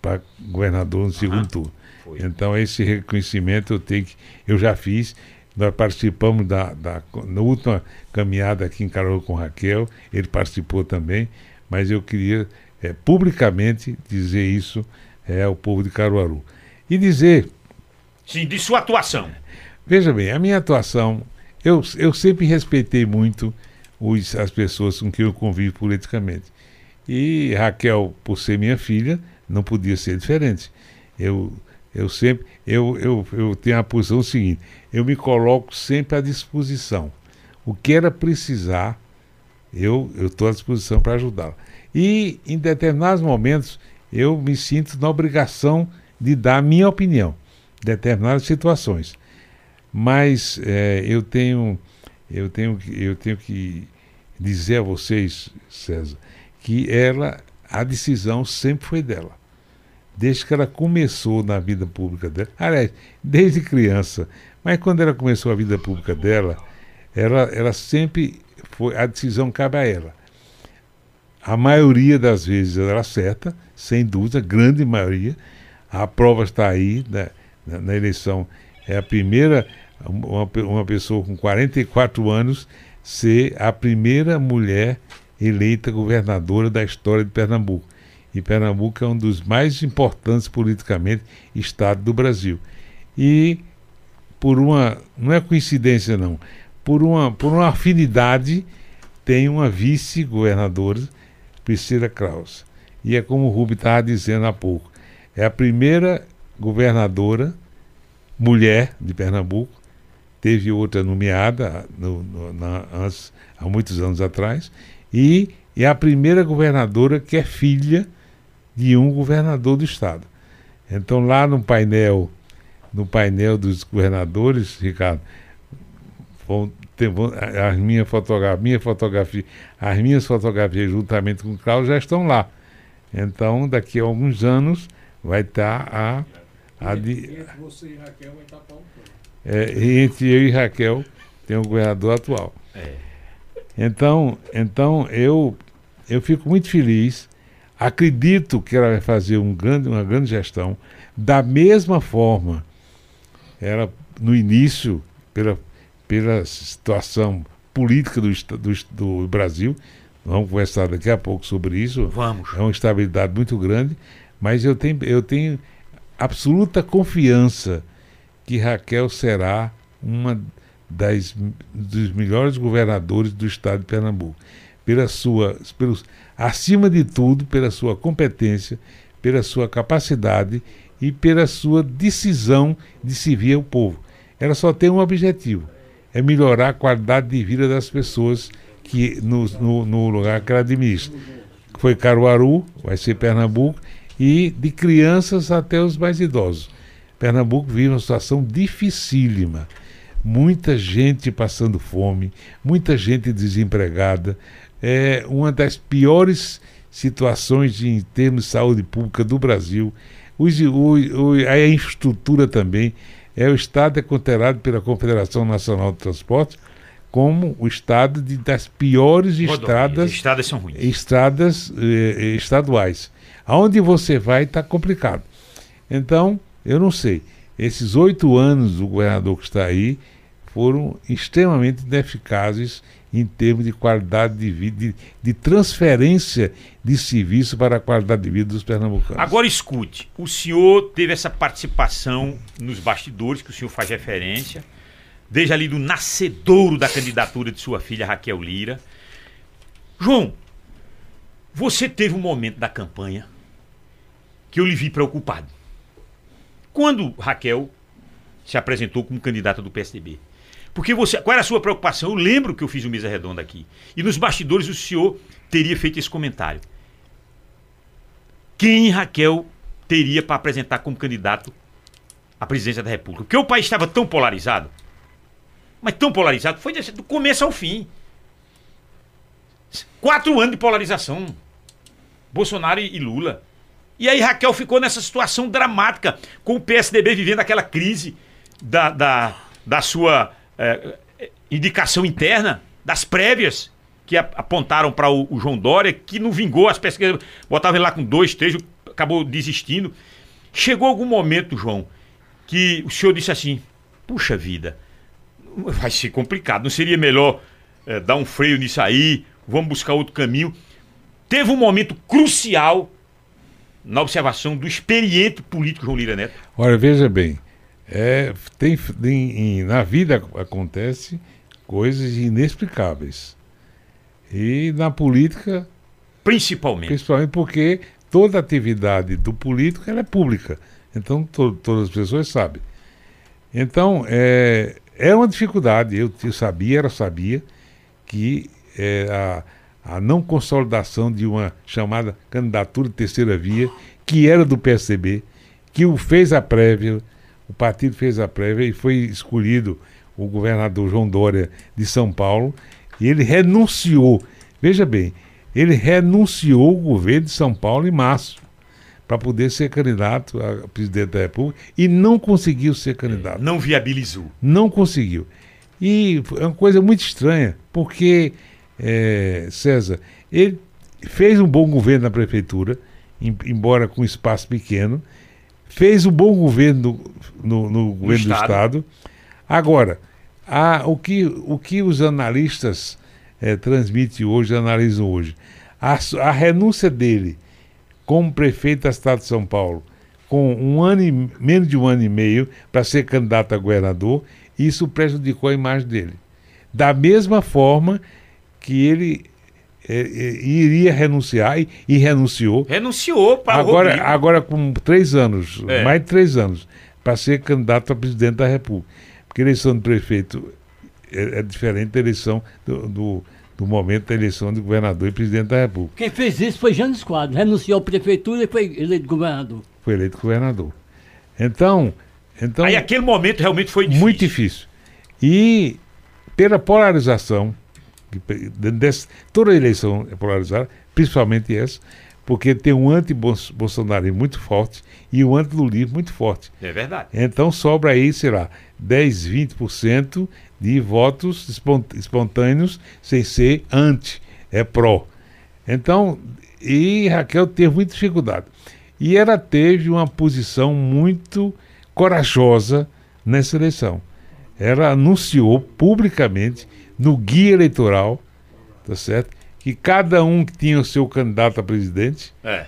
[0.00, 1.72] para governador no segundo turno.
[2.04, 2.18] Foi.
[2.20, 5.14] Então, esse reconhecimento eu tenho que, eu já fiz.
[5.56, 11.28] Nós participamos da, da na última caminhada aqui em Caruaru com Raquel, ele participou também,
[11.68, 12.48] mas eu queria
[12.82, 14.84] é, publicamente dizer isso
[15.28, 16.42] é, ao povo de Caruaru.
[16.88, 17.48] E dizer.
[18.26, 19.30] Sim, de sua atuação.
[19.86, 21.22] Veja bem, a minha atuação
[21.64, 23.52] eu, eu sempre respeitei muito
[24.00, 26.52] os, as pessoas com quem eu convivo politicamente.
[27.08, 30.70] E Raquel, por ser minha filha, não podia ser diferente.
[31.18, 31.52] Eu,
[31.94, 34.60] eu sempre eu, eu, eu tenho a posição seguinte:
[34.92, 37.12] eu me coloco sempre à disposição.
[37.64, 39.00] O que era precisar,
[39.72, 41.54] eu estou à disposição para ajudá-la.
[41.94, 43.78] E em determinados momentos
[44.12, 45.88] eu me sinto na obrigação
[46.20, 47.34] de dar a minha opinião,
[47.82, 49.14] em determinadas situações.
[49.92, 51.78] Mas é, eu tenho
[52.30, 53.86] eu tenho eu tenho que
[54.38, 56.16] dizer a vocês, César,
[56.60, 59.32] que ela a decisão sempre foi dela.
[60.16, 62.92] Desde que ela começou na vida pública dela, aliás,
[63.24, 64.28] desde criança,
[64.62, 66.56] mas quando ela começou a vida pública dela,
[67.14, 70.14] ela, ela sempre foi a decisão cabe a ela.
[71.42, 75.36] A maioria das vezes ela acerta, sem dúvida, grande maioria.
[75.90, 77.30] A prova está aí né,
[77.66, 78.46] na, na eleição.
[78.86, 79.66] É a primeira
[80.08, 82.66] uma, uma pessoa com 44 anos
[83.02, 84.98] ser a primeira mulher
[85.40, 87.86] eleita governadora da história de Pernambuco.
[88.34, 91.22] E Pernambuco é um dos mais importantes politicamente
[91.54, 92.58] estados do Brasil.
[93.16, 93.58] E
[94.40, 96.38] por uma, não é coincidência não,
[96.82, 98.64] por uma, por uma afinidade
[99.24, 101.00] tem uma vice-governadora,
[101.64, 102.64] Priscila Kraus.
[103.04, 104.90] E é como o Rubi estava dizendo há pouco,
[105.36, 106.26] é a primeira
[106.58, 107.54] governadora
[108.42, 109.72] mulher de Pernambuco
[110.40, 114.72] teve outra nomeada no, no, na, antes, há muitos anos atrás,
[115.14, 118.08] e é a primeira governadora que é filha
[118.74, 120.26] de um governador do estado.
[120.90, 122.28] Então lá no painel,
[122.92, 125.20] no painel dos governadores, Ricardo,
[126.46, 126.72] vão
[127.08, 127.32] vão,
[127.68, 129.44] as minhas fotografias, minha fotografia,
[129.80, 132.48] as minhas fotografias juntamente com o Carlos já estão lá.
[133.14, 134.88] Então daqui a alguns anos
[135.22, 136.24] vai estar a,
[136.84, 138.60] a, de, você e Raquel vai estar
[139.44, 141.04] é, entre eu e Raquel
[141.46, 142.54] tem o governador atual.
[142.74, 142.94] É.
[143.76, 145.56] Então, então eu,
[146.08, 147.28] eu fico muito feliz.
[147.78, 150.76] Acredito que ela vai fazer um grande, uma grande gestão.
[151.16, 152.64] Da mesma forma,
[153.60, 155.02] ela, no início,
[155.34, 155.58] pela,
[156.06, 159.74] pela situação política do, do, do Brasil,
[160.24, 162.06] vamos conversar daqui a pouco sobre isso.
[162.08, 162.50] Vamos.
[162.54, 163.96] É uma estabilidade muito grande,
[164.40, 165.58] mas eu tenho, eu tenho
[166.24, 167.82] absoluta confiança
[168.44, 170.40] que Raquel será uma
[170.88, 171.34] das
[171.72, 174.36] dos melhores governadores do estado de Pernambuco,
[174.84, 176.04] pela sua, pelos,
[176.36, 178.78] acima de tudo, pela sua competência,
[179.22, 180.62] pela sua capacidade
[181.00, 183.98] e pela sua decisão de servir ao povo.
[184.38, 185.68] Ela só tem um objetivo:
[186.12, 188.50] é melhorar a qualidade de vida das pessoas
[188.82, 191.12] que no, no, no lugar que ela administra.
[191.78, 193.80] Foi Caruaru, vai ser Pernambuco,
[194.24, 196.70] e de crianças até os mais idosos.
[197.18, 199.66] Pernambuco vive uma situação dificílima.
[200.24, 202.32] Muita gente passando fome,
[202.62, 204.38] muita gente desempregada.
[204.80, 209.92] É uma das piores situações em termos de saúde pública do Brasil,
[210.38, 212.94] os, o, o, a infraestrutura também.
[213.36, 216.56] É o estado é considerado pela Confederação Nacional de Transporte
[217.10, 220.76] como o estado de, das piores Rodovias, estradas, estradas são ruins.
[220.78, 223.10] estradas eh, eh, estaduais.
[223.46, 225.22] Aonde você vai está complicado.
[225.90, 227.22] Então, eu não sei.
[227.58, 229.98] Esses oito anos do governador que está aí
[230.52, 236.52] foram extremamente ineficazes em termos de qualidade de vida, de, de transferência
[236.82, 239.22] de serviço para a qualidade de vida dos pernambucanos.
[239.22, 244.64] Agora escute, o senhor teve essa participação nos bastidores que o senhor faz referência,
[245.30, 248.80] desde ali do nascedouro da candidatura de sua filha Raquel Lira.
[250.00, 250.32] João,
[251.54, 253.26] você teve um momento da campanha
[254.52, 255.48] que eu lhe vi preocupado.
[256.72, 257.68] Quando Raquel
[258.44, 260.20] se apresentou como candidata do PSDB.
[260.74, 261.20] Porque você.
[261.20, 262.10] Qual era a sua preocupação?
[262.10, 263.66] Eu lembro que eu fiz uma mesa redonda aqui.
[263.96, 265.18] E nos bastidores o senhor
[265.50, 266.60] teria feito esse comentário.
[268.56, 269.46] Quem Raquel
[269.88, 271.52] teria para apresentar como candidato
[272.38, 273.24] à presidência da República?
[273.24, 274.70] Porque o país estava tão polarizado.
[275.80, 277.88] Mas tão polarizado, foi do começo ao fim.
[280.00, 281.26] Quatro anos de polarização.
[282.32, 283.42] Bolsonaro e Lula.
[284.02, 288.16] E aí Raquel ficou nessa situação dramática, com o PSDB vivendo aquela crise
[288.60, 290.98] da, da, da sua eh,
[291.48, 293.70] indicação interna, das prévias,
[294.04, 297.92] que apontaram para o, o João Dória, que não vingou as pesquisas, botava ele lá
[297.92, 298.56] com dois, três,
[298.90, 299.94] acabou desistindo.
[300.52, 301.86] Chegou algum momento, João,
[302.44, 303.62] que o senhor disse assim:
[304.04, 304.76] puxa vida,
[305.56, 307.40] vai ser complicado, não seria melhor
[307.86, 310.52] eh, dar um freio nisso aí, vamos buscar outro caminho.
[311.28, 312.90] Teve um momento crucial
[313.84, 316.34] na observação do experiente político João Lira Neto.
[316.56, 317.38] Olha, veja bem,
[317.88, 321.20] é, tem, tem- em- na vida acontece
[321.66, 323.36] coisas inexplicáveis.
[324.32, 325.68] E na política,
[326.24, 326.88] Principalmente.
[326.88, 330.58] principalmente porque toda atividade do político é pública.
[330.94, 332.62] Então to- todas as pessoas sabem.
[333.52, 335.96] Então é, é uma dificuldade.
[335.96, 337.42] Eu, eu sabia, era sabia
[338.06, 339.42] que é, a,
[339.84, 343.70] a não consolidação de uma chamada candidatura de terceira via,
[344.06, 345.22] que era do PSDB,
[345.72, 346.98] que o fez a prévia,
[347.48, 349.78] o partido fez a prévia e foi escolhido
[350.16, 352.54] o governador João Dória de São Paulo,
[353.00, 354.22] e ele renunciou.
[354.60, 355.12] Veja bem,
[355.54, 358.40] ele renunciou o governo de São Paulo em março
[359.06, 363.42] para poder ser candidato a presidente da República e não conseguiu ser candidato.
[363.42, 364.30] Não viabilizou.
[364.40, 365.26] Não conseguiu.
[365.80, 368.32] E é uma coisa muito estranha, porque,
[368.82, 369.98] é, César,
[370.30, 370.58] ele
[371.02, 372.78] fez um bom governo na prefeitura,
[373.20, 375.00] em- embora com espaço pequeno,
[375.68, 377.00] fez um bom governo
[377.42, 378.42] no, no governo do Estado.
[378.42, 378.84] Estado.
[379.48, 379.98] Agora,
[380.46, 382.98] a- o, que, o que os analistas
[383.40, 385.34] eh, transmitem hoje, analisam hoje,
[385.80, 387.38] a, a renúncia dele
[388.04, 389.82] como prefeito da cidade de São Paulo,
[390.28, 394.24] com um ano e, menos de um ano e meio para ser candidato a governador,
[394.58, 396.14] isso prejudicou a imagem dele.
[396.72, 398.00] Da mesma forma
[398.62, 399.24] que ele
[399.88, 404.06] eh, eh, iria renunciar e, e renunciou, Renunciou para o agora, Rodrigo.
[404.08, 405.82] agora com três anos, É.
[405.82, 406.68] mais de três anos,
[407.02, 408.88] para ser candidato a presidente da República.
[409.26, 410.52] Porque eleição de prefeito
[411.12, 413.24] é, é diferente da eleição do, do,
[413.58, 415.94] do momento da eleição de governador e presidente da República.
[415.96, 419.62] Quem fez isso foi Jânio Quadro, renunciou à prefeitura e foi eleito governador.
[419.82, 420.72] Foi eleito governador.
[421.40, 421.92] Então,
[422.40, 424.00] então Aí aquele momento realmente foi difícil.
[424.00, 424.66] muito difícil.
[425.20, 425.76] E
[426.36, 427.54] pela polarização,
[428.72, 431.80] dessa- toda eleição é polarizada, principalmente essa,
[432.24, 436.52] porque tem um anti-bolsonarismo muito forte e um anti-lulismo muito forte.
[436.62, 437.08] É verdade.
[437.12, 438.48] Então sobra aí, sei lá,
[438.78, 440.28] 10, 20%
[440.60, 445.06] de votos espon- espontâneos sem ser anti, é pró.
[445.66, 446.18] Então,
[446.60, 448.46] e Raquel teve muita dificuldade.
[449.00, 451.52] E ela teve uma posição muito
[451.92, 452.88] corajosa
[453.26, 454.00] nessa eleição.
[454.58, 458.20] Ela anunciou publicamente no guia eleitoral,
[458.86, 459.30] tá certo?
[459.58, 462.66] Que cada um que tinha o seu candidato a presidente, É.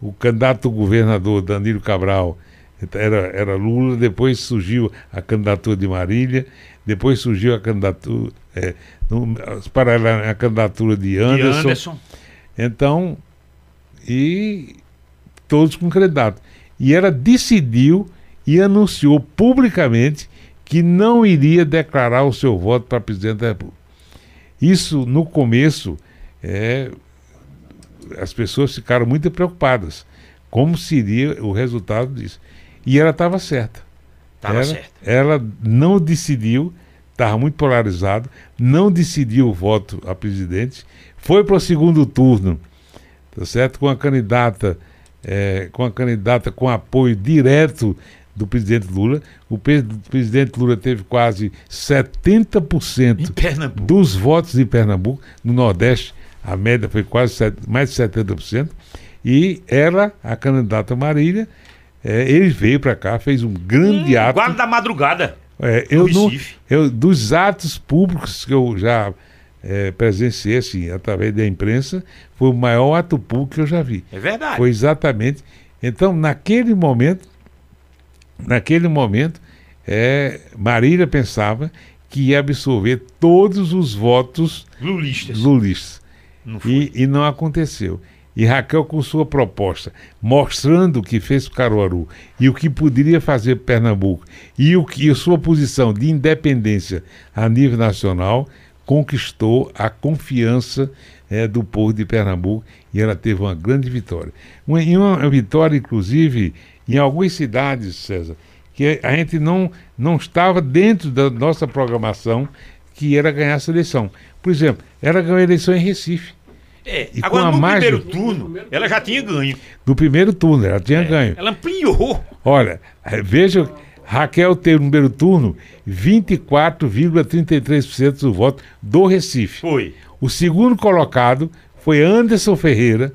[0.00, 2.36] o candidato governador Danilo Cabral
[2.92, 6.46] era, era Lula, depois surgiu a candidatura de Marília,
[6.84, 8.74] depois surgiu a candidatura, é,
[9.08, 9.34] no-
[9.72, 11.60] paralela a candidatura de Anderson.
[11.60, 11.98] Anderson.
[12.58, 13.16] Então,
[14.06, 14.76] e
[15.48, 16.42] todos com candidato.
[16.78, 18.08] E ela decidiu
[18.46, 20.28] e anunciou publicamente
[20.74, 23.78] que não iria declarar o seu voto para presidente da República.
[24.60, 25.96] Isso, no começo,
[26.42, 26.90] é,
[28.18, 30.04] as pessoas ficaram muito preocupadas.
[30.50, 32.40] Como seria o resultado disso?
[32.84, 33.82] E ela estava certa.
[34.40, 34.90] Tava ela, certo.
[35.04, 36.74] ela não decidiu,
[37.12, 40.84] estava muito polarizado, não decidiu o voto a presidente,
[41.16, 42.58] foi para o segundo turno,
[43.30, 43.78] tá certo?
[43.78, 44.76] Com a candidata,
[45.22, 47.96] é, com a candidata com apoio direto
[48.34, 49.22] do presidente Lula.
[49.48, 53.80] O pre- presidente Lula teve quase 70% Em Pernambuco.
[53.86, 55.20] dos votos em Pernambuco.
[55.42, 57.34] No Nordeste, a média foi quase
[57.66, 58.68] mais de 70%.
[59.24, 61.48] E ela, a candidata Marília,
[62.04, 64.34] é, ele veio para cá, fez um grande ato.
[64.34, 65.36] Guarda da madrugada.
[65.60, 66.56] É, eu Recife.
[66.68, 69.14] eu, dos atos públicos que eu já
[69.62, 72.04] é, presenciei, assim, através da imprensa,
[72.36, 74.04] foi o maior ato público que eu já vi.
[74.12, 74.56] É verdade.
[74.58, 75.42] Foi exatamente.
[75.82, 77.26] Então, naquele momento,
[78.38, 79.40] naquele momento,
[79.86, 81.70] é, Marília pensava
[82.08, 85.38] que ia absorver todos os votos Lulistas.
[85.38, 86.02] lulistas.
[86.44, 86.60] Não.
[86.64, 88.00] E, e não aconteceu.
[88.36, 93.20] E Raquel, com sua proposta, mostrando o que fez para Caruaru e o que poderia
[93.20, 94.24] fazer para Pernambuco
[94.58, 98.48] e, o que, e a sua posição de independência a nível nacional,
[98.84, 100.90] conquistou a confiança
[101.30, 104.32] eh, do povo de Pernambuco e ela teve uma grande vitória.
[104.66, 106.54] Uma, e uma vitória, inclusive,
[106.88, 108.36] em algumas cidades, César,
[108.74, 112.46] que a gente não, não estava dentro da nossa programação
[112.94, 114.10] que era ganhar essa eleição.
[114.42, 116.32] Por exemplo, ela ganhou a eleição em Recife.
[116.86, 119.56] É, E com agora a no margem- primeiro turno, ela já tinha ganho.
[119.86, 121.34] No primeiro turno, ela tinha ganho.
[121.36, 122.22] Ela ampliou.
[122.44, 123.68] Olha, eh, veja,
[124.04, 125.56] Raquel teve no primeiro turno
[125.88, 129.60] 24,33% do voto do Recife.
[129.60, 129.94] Foi.
[130.20, 133.12] O segundo colocado foi Anderson Ferreira,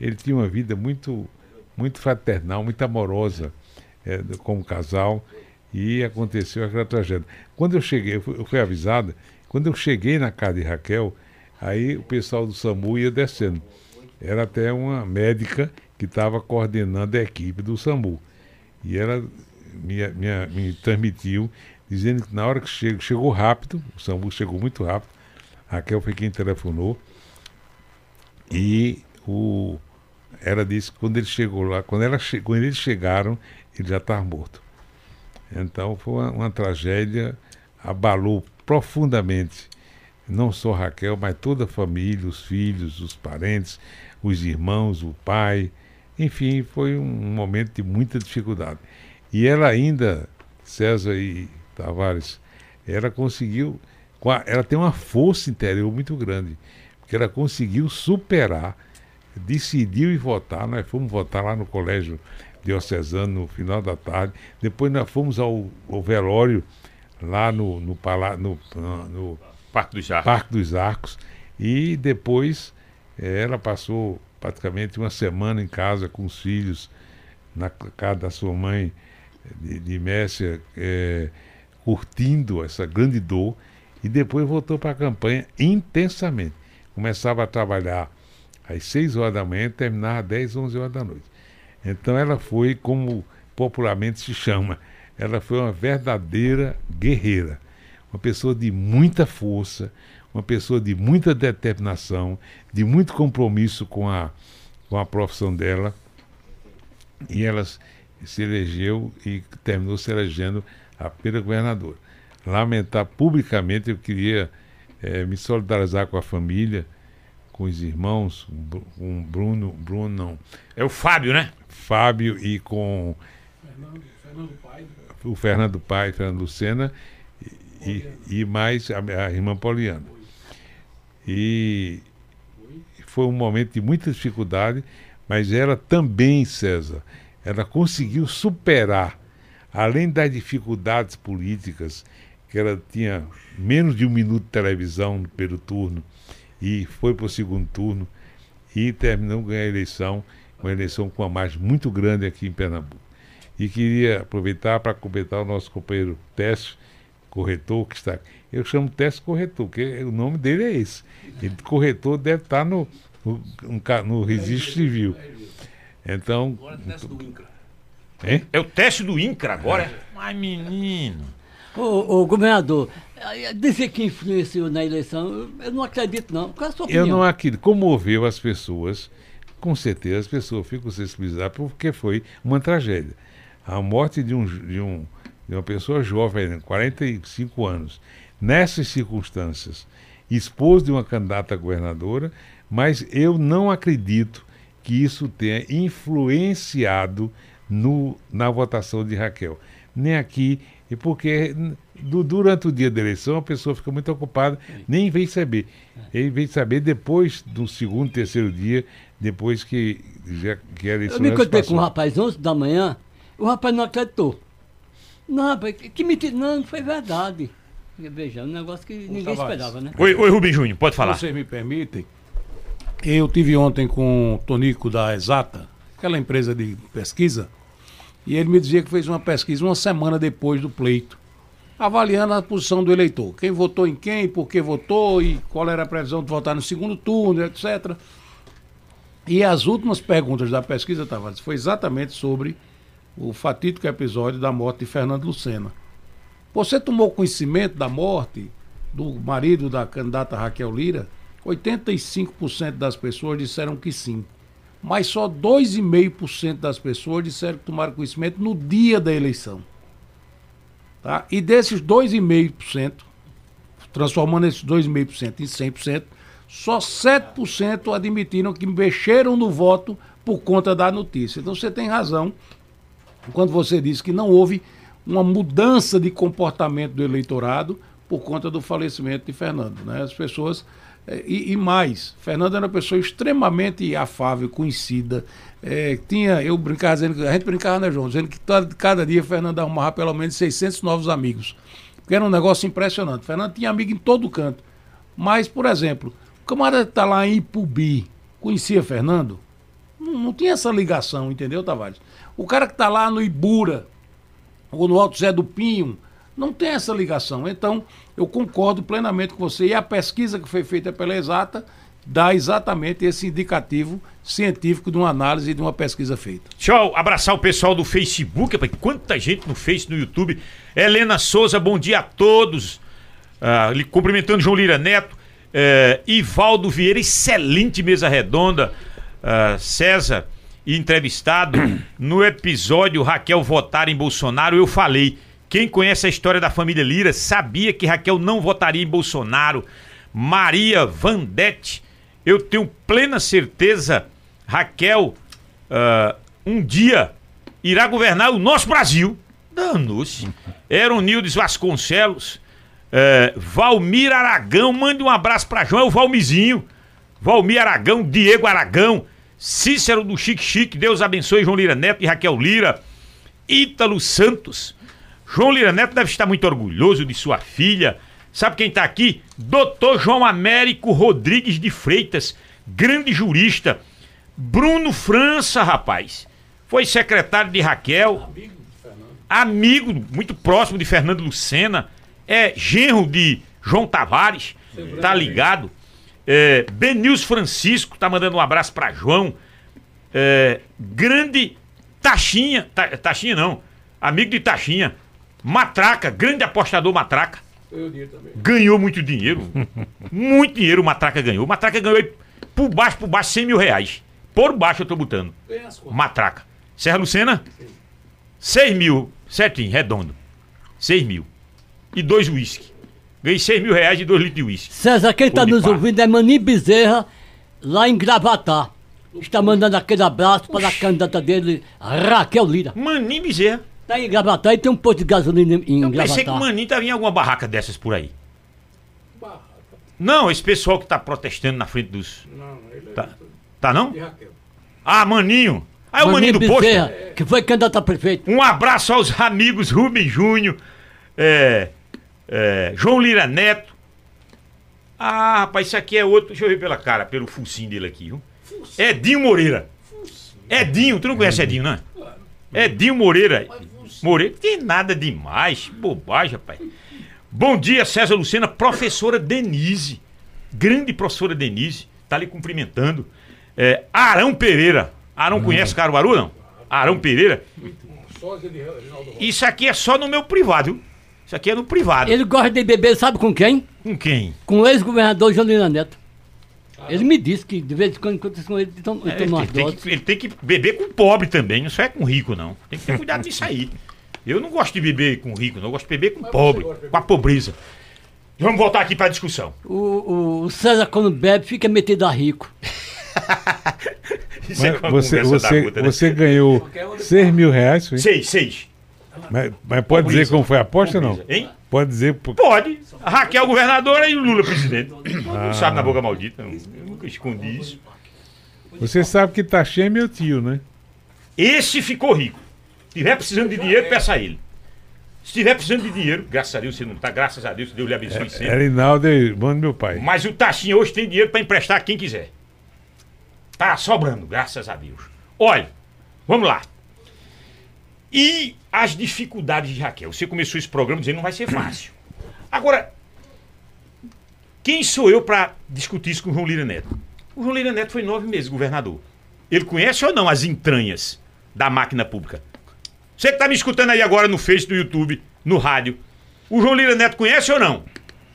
[0.01, 1.29] Ele tinha uma vida muito,
[1.77, 3.53] muito fraternal, muito amorosa
[4.05, 5.25] é, como casal.
[5.73, 7.25] E aconteceu aquela tragédia.
[7.55, 9.15] Quando eu cheguei, eu fui, eu fui avisada,
[9.49, 11.15] quando eu cheguei na casa de Raquel,
[11.61, 13.63] aí o pessoal do SAMU ia descendo.
[14.21, 15.71] Era até uma médica
[16.01, 18.19] que estava coordenando a equipe do SAMU.
[18.83, 19.23] E ela
[19.75, 21.51] me, me, me transmitiu,
[21.91, 25.11] dizendo que na hora que chegou, chegou rápido, o SAMU chegou muito rápido,
[25.67, 26.99] Raquel foi quem telefonou,
[28.51, 29.79] e o,
[30.41, 33.39] ela disse que quando ele chegou lá, quando, ela quando eles chegaram,
[33.79, 34.63] ele já estava morto.
[35.55, 37.37] Então foi uma, uma, tragédia,
[37.85, 39.69] abalou profundamente
[40.27, 43.79] não só Raquel, mas toda a família, os filhos, os parentes,
[44.23, 45.71] os irmãos, o pai.
[46.21, 48.79] Enfim, foi um, momento de muita dificuldade.
[49.33, 50.29] E ela ainda,
[50.63, 52.39] César e Tavares,
[52.87, 53.81] ela conseguiu,
[54.45, 56.59] ela tem uma força interior muito grande,
[57.01, 58.77] porque ela conseguiu superar,
[59.35, 62.21] decidiu ir votar, nós fomos votar lá no colégio
[62.63, 66.63] diocesano no final da tarde, depois nós fomos ao, ao velório
[67.23, 67.99] lá no, no,
[68.37, 69.39] no, no
[69.73, 70.25] Parque dos Arcos.
[70.27, 71.19] Parque dos Arcos,
[71.59, 72.75] e depois
[73.19, 76.91] eh, ela passou praticamente uma semana em casa com os filhos,
[77.55, 78.93] na casa da sua mãe,
[79.61, 81.31] de, de Messia é,
[81.85, 83.57] curtindo essa grande dor
[84.03, 86.55] e depois voltou para a campanha intensamente.
[86.95, 88.11] Começava a trabalhar
[88.69, 91.25] às 6 horas da manhã e terminava às 10, 11 horas da noite.
[91.85, 93.25] Então ela foi, como
[93.55, 94.79] popularmente se chama,
[95.19, 97.61] ela foi uma verdadeira guerreira.
[98.13, 99.93] Uma pessoa de muita força,
[100.33, 102.39] uma pessoa de muita determinação,
[102.73, 104.31] de muito compromisso com a,
[104.89, 105.95] com a profissão dela.
[107.29, 107.79] E elas
[108.25, 110.65] se elegeu e terminou se elegendo
[110.99, 111.97] a primeira governadora.
[112.47, 114.51] Lamentar publicamente, eu queria
[115.03, 116.87] é, me solidarizar com a família,
[117.53, 118.49] com os irmãos,
[118.97, 120.39] com o Bruno, Bruno não.
[120.77, 121.53] É o Fábio, né?
[121.69, 123.15] Fábio e com
[123.63, 124.87] Fernando, Fernando Pai.
[125.25, 126.93] o Fernando Pai, Fernando Lucena
[127.83, 130.20] e, e mais a, a irmã Poliana.
[131.33, 132.01] E
[133.07, 134.83] foi um momento de muita dificuldade,
[135.29, 137.05] mas ela também, César,
[137.45, 139.17] ela conseguiu superar,
[139.73, 142.05] além das dificuldades políticas,
[142.49, 143.25] que ela tinha
[143.57, 146.03] menos de um minuto de televisão no primeiro turno
[146.61, 148.09] e foi para o segundo turno
[148.75, 150.25] e terminou ganhar a eleição,
[150.61, 153.01] uma eleição com uma margem muito grande aqui em Pernambuco.
[153.57, 156.77] E queria aproveitar para completar o nosso companheiro Teste,
[157.29, 158.19] corretor, que está.
[158.53, 161.03] Eu chamo Teste Corretor, porque o nome dele é esse.
[161.43, 162.87] Ele, corretor deve estar no,
[163.25, 163.41] no,
[164.07, 165.17] no registro civil.
[166.05, 166.59] Então.
[166.59, 167.51] Agora é o teste do INCRA.
[168.25, 168.47] Hein?
[168.53, 169.83] É o teste do INCRA agora?
[169.85, 169.91] É.
[170.17, 171.25] Ai, menino.
[171.77, 172.91] Ô, ô, governador,
[173.55, 176.53] dizer que influenciou na eleição, eu não acredito, não.
[176.53, 177.07] Qual é a sua opinião?
[177.07, 177.61] Eu não acredito.
[177.61, 179.11] Comoveu as pessoas,
[179.61, 183.15] com certeza as pessoas ficam sensibilizadas porque foi uma tragédia.
[183.67, 185.07] A morte de, um, de, um,
[185.49, 188.01] de uma pessoa jovem, 45 anos,
[188.41, 189.87] nessas circunstâncias,
[190.31, 192.33] esposa de uma candidata a governadora,
[192.71, 194.47] mas eu não acredito
[194.83, 197.31] que isso tenha influenciado
[197.69, 199.59] no, na votação de Raquel.
[199.95, 200.61] Nem aqui,
[200.91, 201.55] e porque
[202.01, 205.67] do, durante o dia da eleição a pessoa fica muito ocupada, nem vem saber.
[206.13, 208.85] Ele vem saber depois do segundo, terceiro dia,
[209.19, 212.97] depois que, já, que a eleição Eu me encontrei com um rapaz 11 da manhã,
[213.39, 214.41] o rapaz não acreditou.
[215.29, 217.51] Não, rapaz, que mentira, não foi verdade.
[218.09, 219.53] Veja, um negócio que ninguém Tavares.
[219.53, 219.93] esperava, né?
[219.99, 221.15] Oi, oi, Rubem Júnior, pode falar.
[221.15, 222.07] Se vocês me permitem,
[223.03, 227.49] eu tive ontem com o Tonico da Exata, aquela empresa de pesquisa,
[228.27, 231.19] e ele me dizia que fez uma pesquisa uma semana depois do pleito,
[231.79, 233.35] avaliando a posição do eleitor.
[233.35, 236.63] Quem votou em quem, por que votou e qual era a previsão de votar no
[236.63, 237.97] segundo turno, etc.
[239.27, 242.57] E as últimas perguntas da pesquisa, Tavares, foi exatamente sobre
[243.17, 245.73] o fatídico episódio da morte de Fernando Lucena.
[246.53, 248.51] Você tomou conhecimento da morte
[248.93, 251.09] do marido da candidata Raquel Lira?
[251.45, 254.25] 85% das pessoas disseram que sim.
[254.83, 259.63] Mas só 2,5% das pessoas disseram que tomaram conhecimento no dia da eleição.
[261.03, 261.27] Tá?
[261.31, 262.93] E desses 2,5%,
[263.93, 266.03] transformando esses 2,5% em 100%,
[266.49, 271.41] só 7% admitiram que mexeram no voto por conta da notícia.
[271.41, 272.33] Então você tem razão
[273.33, 274.63] quando você diz que não houve
[275.11, 279.85] uma mudança de comportamento do eleitorado por conta do falecimento de Fernando.
[279.85, 280.03] Né?
[280.03, 280.65] As pessoas
[281.07, 285.25] É, e, e, mais, Fernanda era uma pessoa extremamente afável, conhecida.
[285.63, 288.07] É, tinha, eu brincava dizendo, a gente brincava, né, João?
[288.07, 291.57] Dizendo que todo, cada dia Fernanda arrumava pelo menos 600 novos amigos.
[292.07, 293.25] Que era um negócio impressionante.
[293.25, 294.63] Fernanda tinha amigo em todo canto.
[295.17, 296.13] Mas, por exemplo,
[296.45, 298.07] o camarada que está lá em Ipubi,
[298.41, 299.41] conhecia Fernando?
[299.99, 302.01] Não, não tinha essa ligação, entendeu, Tavares?
[302.37, 303.87] O cara que está lá no Ibura,
[304.71, 305.99] ou no Alto Zé do Pinho,
[306.37, 307.47] não tem essa ligação.
[307.47, 307.85] Então,
[308.17, 309.67] eu concordo plenamente com você.
[309.67, 311.65] E a pesquisa que foi feita pela Exata
[312.07, 316.51] dá exatamente esse indicativo científico de uma análise de uma pesquisa feita.
[316.57, 320.39] Deixa eu abraçar o pessoal do Facebook, quanta gente no Face, no YouTube.
[320.75, 322.77] Helena Souza, bom dia a todos.
[323.41, 325.15] Uh, cumprimentando João Lira Neto.
[325.15, 328.73] Uh, Ivaldo Vieira, excelente mesa redonda.
[329.23, 330.27] Uh, César,
[330.67, 331.59] entrevistado.
[331.99, 335.19] no episódio Raquel votar em Bolsonaro, eu falei
[335.51, 339.65] quem conhece a história da família Lira sabia que Raquel não votaria em Bolsonaro.
[340.15, 341.83] Maria Vandete,
[342.25, 344.07] eu tenho plena certeza,
[344.47, 345.15] Raquel,
[345.69, 347.13] uh, um dia
[347.65, 349.19] irá governar o nosso Brasil.
[349.53, 350.25] Danos.
[350.71, 352.37] Era Nildes Vasconcelos.
[352.93, 356.65] Uh, Valmir Aragão, mande um abraço para João, é o Valmizinho.
[357.21, 359.05] Valmir Aragão, Diego Aragão,
[359.41, 362.83] Cícero do Chique Chique, Deus abençoe João Lira Neto e Raquel Lira.
[363.49, 364.77] Ítalo Santos,
[365.27, 367.97] João Lira Neto deve estar muito orgulhoso de sua filha.
[368.35, 369.23] Sabe quem está aqui?
[369.39, 372.37] Doutor João Américo Rodrigues de Freitas,
[372.67, 373.81] grande jurista.
[374.37, 376.29] Bruno França, rapaz.
[376.69, 378.23] Foi secretário de Raquel.
[378.23, 378.71] Amigo de.
[379.27, 381.89] Amigo, muito próximo de Fernando Lucena.
[382.29, 384.55] É genro de João Tavares.
[385.01, 385.71] Tá ligado?
[386.33, 389.35] É, Benils Francisco tá mandando um abraço para João.
[390.15, 391.59] É, grande
[392.01, 392.69] Taxinha.
[392.73, 393.61] Ta, Taxinha não.
[394.01, 394.95] Amigo de Taxinha.
[395.43, 397.41] Matraca, grande apostador Matraca.
[398.37, 399.51] Ganhou muito dinheiro.
[400.13, 401.45] muito dinheiro o Matraca ganhou.
[401.45, 402.01] O Matraca ganhou
[402.55, 404.01] por baixo, por baixo, 100 mil reais.
[404.33, 405.35] Por baixo eu tô botando.
[405.91, 406.45] Matraca.
[406.77, 407.43] Serra Lucena?
[407.59, 407.67] Sim.
[408.39, 410.15] 6 mil, certinho, redondo.
[410.79, 411.27] 6 mil.
[411.97, 412.73] E dois uísque.
[413.23, 414.73] Ganhei 6 mil reais e dois litros de uísque.
[414.73, 417.07] César, quem está nos ouvindo é Mani Bezerra,
[417.63, 418.71] lá em Gravatar.
[419.21, 422.73] Está mandando aquele abraço para a candidata dele, Raquel Lira.
[422.75, 423.61] Mani Bezerra.
[423.87, 426.17] Tá em Gravatar e tem um posto de gasolina em Eu Gravatar.
[426.17, 428.11] pensei que o Maninho tava em alguma barraca dessas por aí.
[429.21, 429.41] Barraca?
[429.99, 432.27] Não, esse pessoal que tá protestando na frente dos...
[432.35, 432.93] Não, ele é...
[432.93, 433.09] Tá,
[433.61, 433.93] tá não?
[434.85, 435.67] Ah, Maninho.
[435.93, 436.65] Ah, é o Maninho do posto?
[436.65, 437.13] É.
[437.17, 438.31] Que foi candidato a prefeito.
[438.31, 440.57] Um abraço aos amigos Rubem Júnior,
[441.19, 441.71] é,
[442.31, 443.75] é, João Lira Neto.
[444.97, 446.29] Ah, rapaz, isso aqui é outro.
[446.29, 448.23] Deixa eu ver pela cara, pelo focinho dele aqui, viu?
[448.79, 449.69] Edinho Moreira.
[450.49, 451.79] Edinho, tu não conhece Edinho, não?
[452.55, 453.49] Edinho Moreira.
[454.03, 456.61] Moreira, tem nada demais, bobagem, rapaz.
[457.31, 460.01] Bom dia, César Lucena, professora Denise.
[460.53, 463.07] Grande professora Denise, tá ali cumprimentando.
[463.57, 464.93] É, Arão Pereira.
[465.17, 465.45] Arão hum.
[465.45, 466.31] conhece Caruaru, não?
[466.69, 467.43] Arão Pereira.
[469.19, 470.90] Isso aqui é só no meu privado, viu?
[471.31, 472.11] Isso aqui é no privado.
[472.11, 473.65] Ele gosta de beber, sabe com quem?
[473.85, 474.35] Com quem?
[474.45, 475.97] Com o ex-governador Jolina Neto.
[476.89, 479.73] Ele me disse que de vez em quando encontra com ele, então, é, ele, tem
[479.73, 482.57] que, ele tem que beber com pobre também, não só é com rico, não.
[482.69, 483.71] Tem que ter cuidado disso aí.
[484.27, 485.67] Eu não gosto de beber com rico, não.
[485.67, 487.55] Eu gosto de beber com Mas pobre, com a pobreza.
[488.37, 489.55] Vamos voltar aqui para a discussão.
[489.65, 492.53] O, o, César, quando bebe, fica metido a rico.
[494.51, 495.83] é você, você, né?
[495.83, 496.69] você ganhou
[496.99, 497.87] 6 mil reais?
[497.87, 497.99] Foi?
[497.99, 498.70] Seis, seis.
[499.31, 501.21] Mas, mas pode dizer como foi a aposta ou não?
[501.29, 501.49] Hein?
[501.71, 502.15] Pode dizer.
[502.15, 502.81] Pode.
[503.03, 504.93] A Raquel governadora e o Lula presidente.
[505.29, 505.47] Ah.
[505.47, 506.43] Não sabe na boca maldita.
[506.43, 507.81] Eu nunca escondi isso.
[508.79, 510.61] Você sabe que tá cheio meu tio, né?
[511.37, 512.39] Esse ficou rico
[512.91, 514.39] estiver precisando de dinheiro, peça a ele.
[515.23, 517.89] Se estiver precisando de dinheiro, graças a Deus você não está, graças a Deus, Deus
[517.89, 518.49] lhe abençoe é, sempre.
[518.49, 519.99] É Rinaldo é irmão do meu pai.
[520.01, 522.31] Mas o Taxinha hoje tem dinheiro para emprestar a quem quiser.
[523.57, 525.01] Tá sobrando, graças a Deus.
[525.39, 525.71] Olha,
[526.27, 526.63] vamos lá.
[528.13, 530.13] E as dificuldades de Raquel?
[530.13, 531.93] Você começou esse programa dizendo que não vai ser fácil.
[532.51, 532.93] Agora,
[534.63, 536.89] quem sou eu para discutir isso com o João Lira Neto?
[537.37, 539.01] O João Lira Neto foi nove meses governador.
[539.51, 541.21] Ele conhece ou não as entranhas
[541.55, 542.43] da máquina pública?
[543.17, 545.99] Você que está me escutando aí agora no Face, no YouTube, no rádio.
[546.49, 547.85] O João Lira Neto conhece ou não?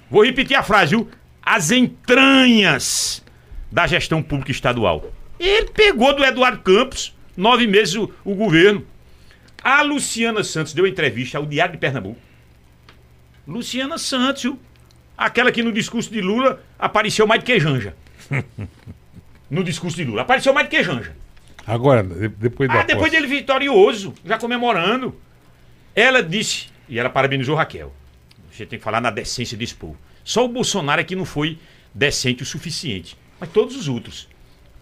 [0.10, 1.10] Vou repetir a frase, viu?
[1.42, 3.24] As entranhas
[3.72, 5.12] da gestão pública estadual.
[5.40, 8.86] Ele pegou do Eduardo Campos, nove meses o, o governo.
[9.66, 12.20] A Luciana Santos deu entrevista ao Diário de Pernambuco.
[13.48, 14.54] Luciana Santos,
[15.18, 17.96] aquela que no discurso de Lula apareceu mais do que Janja.
[19.50, 20.22] no discurso de Lula.
[20.22, 21.16] Apareceu mais do que Janja.
[21.66, 22.82] Agora, depois da.
[22.82, 25.20] Ah, depois dele vitorioso, já comemorando.
[25.96, 27.92] Ela disse, e ela parabenizou Raquel.
[28.52, 29.96] Você tem que falar na decência de expor.
[30.24, 31.58] Só o Bolsonaro é que não foi
[31.92, 33.18] decente o suficiente.
[33.40, 34.30] Mas todos os outros.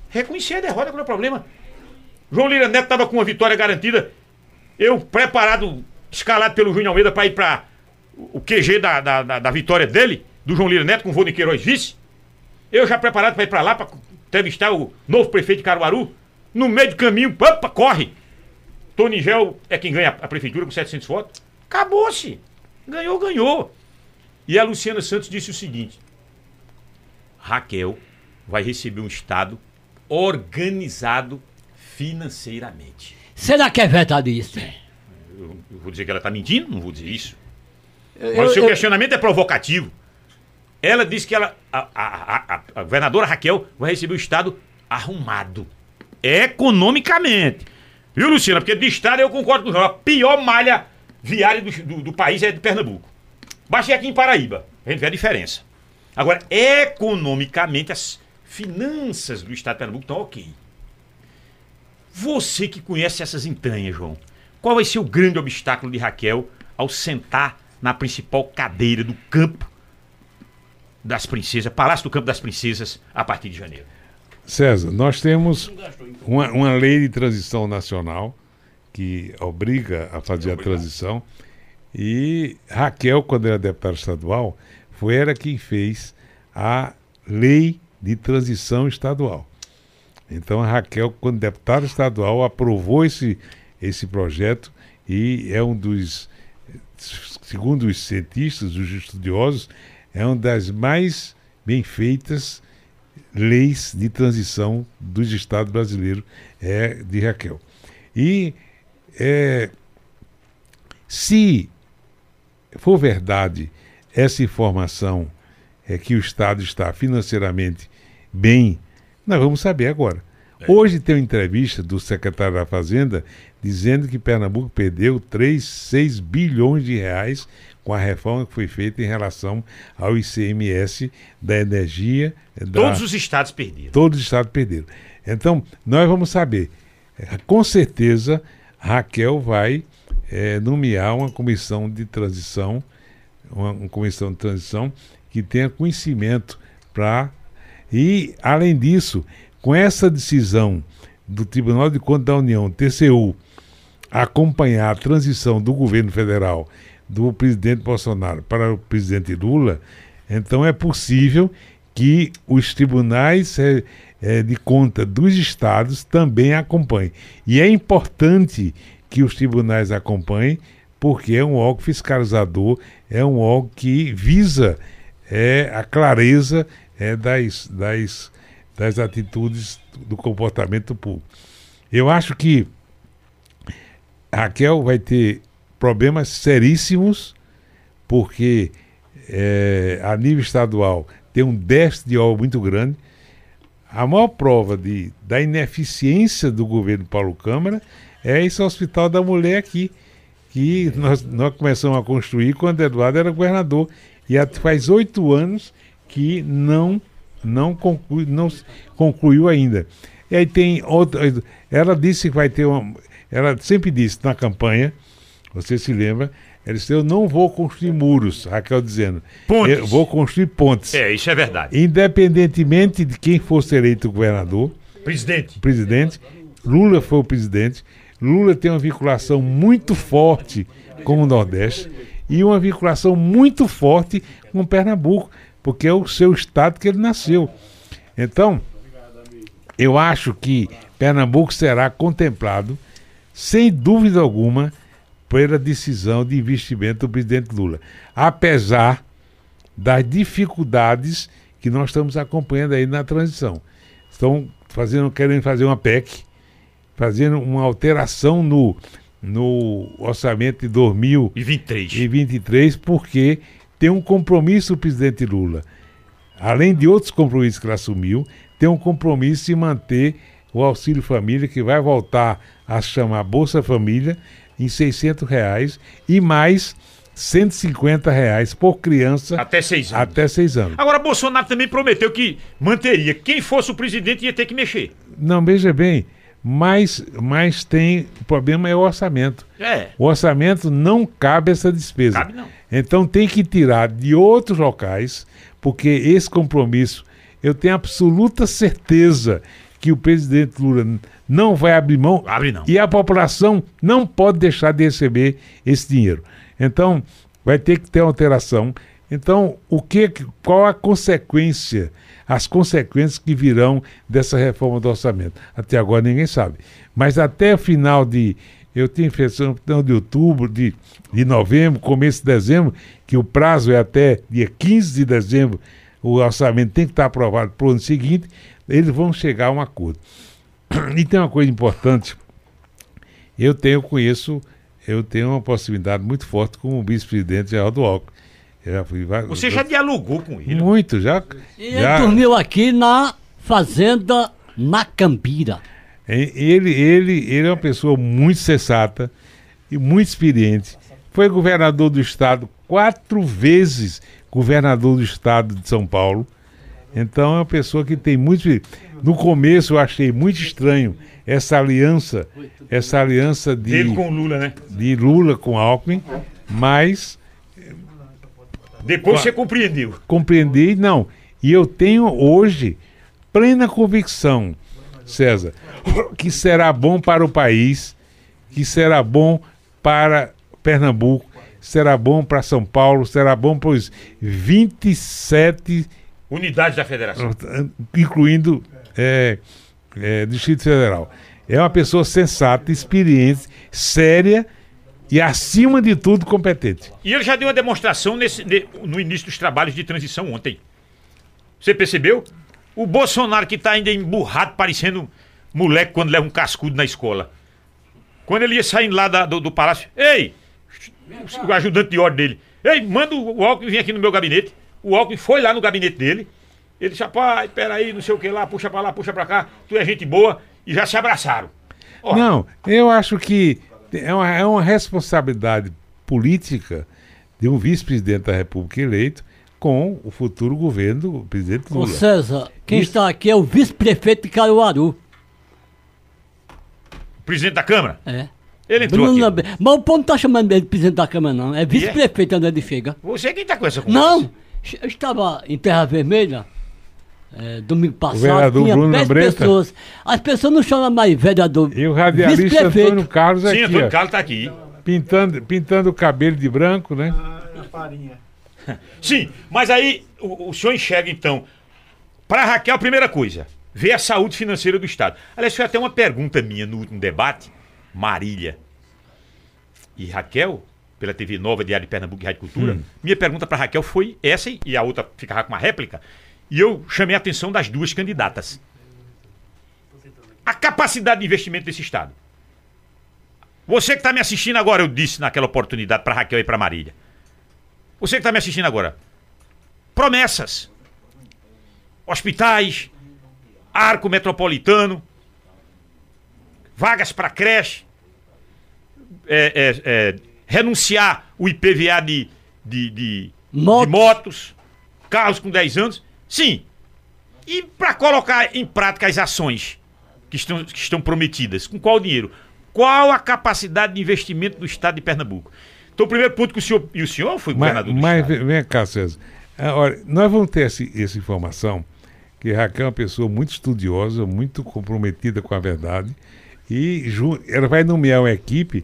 [0.10, 1.46] Reconhecer a derrota qual é o problema.
[2.30, 4.12] João Lira Neto estava com uma vitória garantida.
[4.78, 7.66] Eu preparado, escalado pelo Júnior Almeida para ir para
[8.16, 11.34] o QG da, da, da, da, vitória dele, do João Lira Neto com o Vônei
[11.34, 11.96] Queiroz vice.
[12.72, 13.88] Eu já preparado para ir para lá para
[14.28, 16.12] entrevistar o novo prefeito de Caruaru.
[16.54, 18.14] No meio do caminho, opa, corre.
[18.96, 21.42] Tony Gel é quem ganha a prefeitura com 700 votos.
[21.68, 22.40] Acabou-se.
[22.88, 23.74] Ganhou, ganhou.
[24.48, 26.00] E a Luciana Santos disse o seguinte:
[27.40, 27.98] Raquel
[28.48, 29.60] vai receber um Estado
[30.10, 31.42] organizado
[31.76, 33.23] financeiramente.
[33.44, 34.58] Será que é verdade isso?
[34.58, 36.72] Eu, eu vou dizer que ela está mentindo?
[36.72, 37.36] Não vou dizer isso.
[38.18, 39.92] Eu, Mas o seu eu, questionamento é provocativo.
[40.82, 44.58] Ela disse que ela, a, a, a, a governadora Raquel vai receber o Estado
[44.90, 45.68] arrumado.
[46.24, 47.66] Economicamente.
[48.16, 48.62] Viu, Luciana?
[48.62, 49.84] Porque de Estado eu concordo com o João.
[49.84, 50.86] A pior malha
[51.22, 53.10] viária do, do, do país é de Pernambuco.
[53.70, 54.66] Baixei aqui em Paraíba.
[54.86, 55.64] A gente vê a diferença.
[56.16, 60.48] Agora, economicamente, as finanças do Estado de Pernambuco estão ok.
[62.24, 64.16] Você que conhece essas entranhas, João,
[64.62, 66.48] qual vai ser o grande obstáculo de Raquel
[66.78, 69.70] ao sentar na principal cadeira do campo
[71.04, 73.86] das princesas, Palácio do Campo das Princesas, a partir de janeiro?
[74.46, 75.70] César, nós temos
[76.26, 78.34] uma, uma lei de transição nacional
[78.94, 81.22] que obriga a fazer a transição.
[81.94, 84.58] E Raquel, quando era deputada estadual,
[84.94, 86.16] foi ela quem fez
[86.56, 86.94] a
[87.28, 89.46] lei de transição estadual.
[90.34, 93.38] Então a Raquel, quando deputada estadual, aprovou esse,
[93.82, 94.72] esse projeto
[95.08, 96.30] e é um dos,
[96.98, 99.70] segundo os cientistas, os estudiosos,
[100.14, 102.62] é uma das mais bem feitas
[103.34, 106.24] leis de transição dos estados brasileiros
[106.62, 107.60] é de Raquel.
[108.16, 108.54] E
[109.20, 109.70] é,
[111.08, 111.70] se
[112.78, 113.72] for verdade
[114.16, 115.30] essa informação
[115.88, 117.90] é que o Estado está financeiramente
[118.32, 118.80] bem,
[119.26, 120.24] nós vamos saber agora.
[120.60, 120.72] É.
[120.72, 123.24] Hoje tem uma entrevista do secretário da Fazenda
[123.62, 127.48] dizendo que Pernambuco perdeu 3, 6 bilhões de reais
[127.84, 129.64] com a reforma que foi feita em relação
[129.98, 131.12] ao ICMS
[131.42, 132.34] da energia.
[132.56, 132.82] Da...
[132.82, 133.92] Todos os estados perderam.
[133.92, 134.86] Todos os estados perderam.
[135.26, 136.70] Então, nós vamos saber.
[137.18, 138.42] É, com certeza,
[138.78, 139.84] Raquel vai
[140.32, 142.84] é, nomear uma comissão de transição,
[143.52, 144.92] uma, uma comissão de transição
[145.30, 146.60] que tenha conhecimento
[146.94, 147.32] para.
[147.94, 149.24] E, além disso,
[149.62, 150.84] com essa decisão
[151.28, 153.36] do Tribunal de Contas da União, TCU,
[154.10, 156.68] acompanhar a transição do governo federal
[157.08, 159.80] do presidente Bolsonaro para o presidente Lula,
[160.28, 161.52] então é possível
[161.94, 163.84] que os tribunais é,
[164.22, 167.12] é, de conta dos estados também acompanhem.
[167.46, 168.74] E é importante
[169.10, 170.58] que os tribunais acompanhem,
[171.00, 172.80] porque é um órgão fiscalizador,
[173.12, 174.80] é um órgão que visa
[175.30, 176.66] é, a clareza
[177.04, 178.32] é, das, das,
[178.78, 181.28] das atitudes do comportamento público.
[181.92, 182.66] Eu acho que
[184.34, 185.42] Raquel vai ter
[185.78, 187.36] problemas seríssimos,
[188.08, 188.72] porque
[189.28, 192.98] é, a nível estadual tem um déficit de obra muito grande.
[193.92, 197.82] A maior prova de, da ineficiência do governo Paulo Câmara
[198.24, 199.92] é esse Hospital da Mulher aqui,
[200.52, 203.90] que nós, nós começamos a construir quando Eduardo era governador.
[204.30, 205.74] E faz oito anos
[206.14, 207.02] que não,
[207.44, 208.48] não, conclui, não
[208.96, 209.88] concluiu ainda.
[210.30, 211.34] E aí tem outra.
[211.72, 212.94] Ela disse que vai ter uma.
[213.32, 214.94] Ela sempre disse na campanha
[215.54, 216.32] você se lembra?
[216.64, 219.22] Ela disse: Eu não vou construir muros, Raquel dizendo.
[219.48, 219.80] Pontes.
[219.80, 220.94] Eu vou construir pontes.
[220.94, 221.80] É, isso é verdade.
[221.80, 224.72] Independentemente de quem fosse eleito governador.
[225.04, 225.60] Presidente.
[225.60, 226.20] Presidente.
[226.64, 227.84] Lula foi o presidente.
[228.22, 230.66] Lula tem uma vinculação muito forte
[231.04, 231.92] com o Nordeste
[232.30, 235.30] e uma vinculação muito forte com Pernambuco,
[235.64, 237.50] porque é o seu estado que ele nasceu.
[238.16, 238.62] Então,
[239.78, 242.78] eu acho que Pernambuco será contemplado,
[243.34, 244.72] sem dúvida alguma,
[245.28, 247.80] pela decisão de investimento do presidente Lula.
[248.16, 249.04] Apesar
[249.76, 253.62] das dificuldades que nós estamos acompanhando aí na transição.
[254.12, 256.24] Estão fazendo, querendo fazer uma PEC,
[256.96, 258.76] fazendo uma alteração no,
[259.22, 261.94] no orçamento de 2023.
[261.94, 263.40] E 23, porque
[263.84, 265.62] tem um compromisso do presidente Lula.
[266.40, 268.26] Além de outros compromissos que ele assumiu,
[268.58, 270.16] tem um compromisso de manter
[270.54, 274.18] o Auxílio Família, que vai voltar a chamar Bolsa Família,
[274.58, 276.78] em 600 reais e mais
[277.14, 280.02] 150 reais por criança até seis anos.
[280.02, 280.76] Até seis anos.
[280.78, 283.14] Agora, Bolsonaro também prometeu que manteria.
[283.14, 284.94] Quem fosse o presidente ia ter que mexer.
[285.18, 286.06] Não, veja bem,
[286.44, 288.08] mas, mas tem.
[288.20, 289.46] O problema é o orçamento.
[289.60, 289.90] É.
[289.98, 292.20] O orçamento não cabe essa despesa.
[292.20, 292.48] Cabe não.
[292.72, 295.26] Então tem que tirar de outros locais,
[295.62, 297.06] porque esse compromisso,
[297.42, 299.42] eu tenho absoluta certeza
[299.80, 302.64] que o presidente Lula não vai abrir mão Abre não.
[302.68, 306.24] e a população não pode deixar de receber esse dinheiro.
[306.60, 307.04] Então,
[307.44, 308.74] vai ter que ter uma alteração.
[309.10, 310.12] Então, o que,
[310.44, 311.92] qual a consequência,
[312.28, 315.40] as consequências que virão dessa reforma do orçamento?
[315.56, 316.56] Até agora ninguém sabe.
[316.96, 318.36] Mas até o final de,
[318.76, 320.74] eu tenho impressão de outubro, de,
[321.12, 322.74] de novembro, começo de dezembro,
[323.06, 325.60] que o prazo é até dia 15 de dezembro,
[326.02, 328.28] o orçamento tem que estar aprovado para o ano seguinte,
[328.68, 330.00] eles vão chegar a um acordo.
[330.98, 332.16] E tem uma coisa importante,
[333.38, 334.42] eu tenho, conheço,
[334.88, 338.14] eu tenho uma proximidade muito forte com o vice-presidente Geraldo Alckmin.
[338.66, 340.56] Já fui várias- Você já dialogou com ele.
[340.56, 341.22] Muito, já.
[341.58, 345.60] E já ele dormiu aqui na fazenda Macambira.
[346.08, 349.12] E- Ele, ele, ele é uma pessoa muito sensata
[349.72, 350.78] e muito experiente.
[351.12, 354.02] Foi governador do estado quatro vezes
[354.32, 356.26] governador do estado de São Paulo.
[356.96, 358.48] Então é uma pessoa que tem muito.
[359.02, 360.96] No começo eu achei muito estranho
[361.26, 362.28] essa aliança,
[362.70, 364.54] essa aliança de, Dele com Lula, né?
[364.70, 366.02] de Lula com Alckmin,
[366.50, 367.18] mas
[368.86, 369.96] Depois você compreendeu.
[370.08, 371.08] compreendi, não.
[371.42, 372.78] E eu tenho hoje
[373.32, 374.56] plena convicção,
[375.06, 375.54] César,
[376.18, 377.96] que será bom para o país,
[378.52, 379.40] que será bom
[379.82, 380.32] para
[380.62, 381.26] Pernambuco,
[381.60, 385.88] será bom para São Paulo, será bom para os 27,
[386.30, 387.32] Unidade da Federação.
[387.96, 388.64] incluindo
[388.98, 389.38] é,
[389.96, 391.12] é, Distrito Federal.
[391.48, 394.46] É uma pessoa sensata, experiente, séria
[395.16, 396.92] e, acima de tudo, competente.
[397.04, 400.60] E ele já deu uma demonstração nesse- ne- no início dos trabalhos de transição ontem.
[401.60, 402.24] Você percebeu?
[402.76, 405.10] O Bolsonaro que tá ainda emburrado, parecendo
[405.54, 407.32] moleque quando leva um cascudo na escola.
[408.26, 410.34] Quando ele ia saindo lá da- do, do palácio, ei,
[411.48, 414.54] o ajudante de ordem dele, ei, manda o Alckmin vir aqui no meu gabinete.
[414.82, 416.28] O Alckmin foi lá no gabinete dele.
[416.82, 419.48] Ele disse, rapaz, peraí, não sei o que lá, puxa pra lá, puxa pra cá,
[419.70, 421.50] tu é gente boa, e já se abraçaram.
[422.18, 423.62] Não, eu acho que
[423.94, 425.72] é uma, é uma responsabilidade
[426.06, 426.88] política
[427.40, 429.24] de um vice-presidente da República eleito
[429.60, 431.88] com o futuro governo do presidente Ô Lula.
[431.88, 432.90] César, quem Isso.
[432.90, 434.98] está aqui é o vice-prefeito de Caruaru.
[437.26, 438.28] presidente da Câmara, É.
[438.68, 439.42] ele entrou Bruno aqui.
[439.60, 441.56] Mas o povo não está chamando ele de presidente da Câmara, não.
[441.56, 442.96] É vice-prefeito André de Chega.
[443.02, 444.00] Você quem tá com essa conversa?
[444.10, 444.30] Não!
[444.82, 446.46] Eu estava em Terra Vermelha,
[447.36, 449.32] é, domingo passado, tinha Bruno 10 Lambreta.
[449.32, 449.74] pessoas.
[450.06, 451.76] As pessoas não chamam mais vereador.
[451.76, 452.68] E o radialista.
[452.68, 454.52] Antônio Carlos Sim, aqui, Antônio ó, Carlos tá aqui.
[454.84, 457.14] pintando, pintando o cabelo de branco, né?
[459.02, 461.46] Sim, mas aí o, o senhor enxerga então.
[462.28, 465.18] Para Raquel, a primeira coisa, ver a saúde financeira do Estado.
[465.36, 467.52] Aliás, foi até uma pergunta minha no último debate.
[467.94, 468.58] Marília
[469.96, 470.64] e Raquel,
[471.00, 472.78] pela TV Nova, Diário de Pernambuco e Rádio Cultura.
[473.04, 476.02] Minha pergunta para Raquel foi essa e a outra ficava com uma réplica.
[476.54, 478.62] E eu chamei a atenção das duas candidatas.
[480.46, 482.14] A capacidade de investimento desse Estado.
[483.66, 486.94] Você que está me assistindo agora, eu disse naquela oportunidade para Raquel e para Marília.
[488.00, 488.96] Você que está me assistindo agora.
[489.96, 490.70] Promessas.
[492.06, 492.92] Hospitais,
[493.74, 495.02] arco metropolitano,
[496.78, 497.84] vagas para creche,
[499.26, 502.30] é, é, é, renunciar o IPVA de,
[502.64, 503.86] de, de, Motos.
[503.86, 504.56] de motos,
[505.10, 506.13] carros com 10 anos.
[506.34, 506.64] Sim.
[507.46, 509.78] E para colocar em prática as ações
[510.32, 512.32] que estão, que estão prometidas, com qual dinheiro?
[512.74, 515.52] Qual a capacidade de investimento do Estado de Pernambuco?
[515.94, 516.90] Então, o primeiro ponto que o senhor.
[516.92, 518.38] E o senhor foi Mas, governador do mas Estado.
[518.40, 519.20] vem vem cá, César.
[519.56, 521.86] Ah, Olha, nós vamos ter esse- essa informação,
[522.40, 526.16] que Raquel é uma pessoa muito estudiosa, muito comprometida com a verdade,
[526.68, 527.06] e
[527.48, 528.84] ela vai nomear uma equipe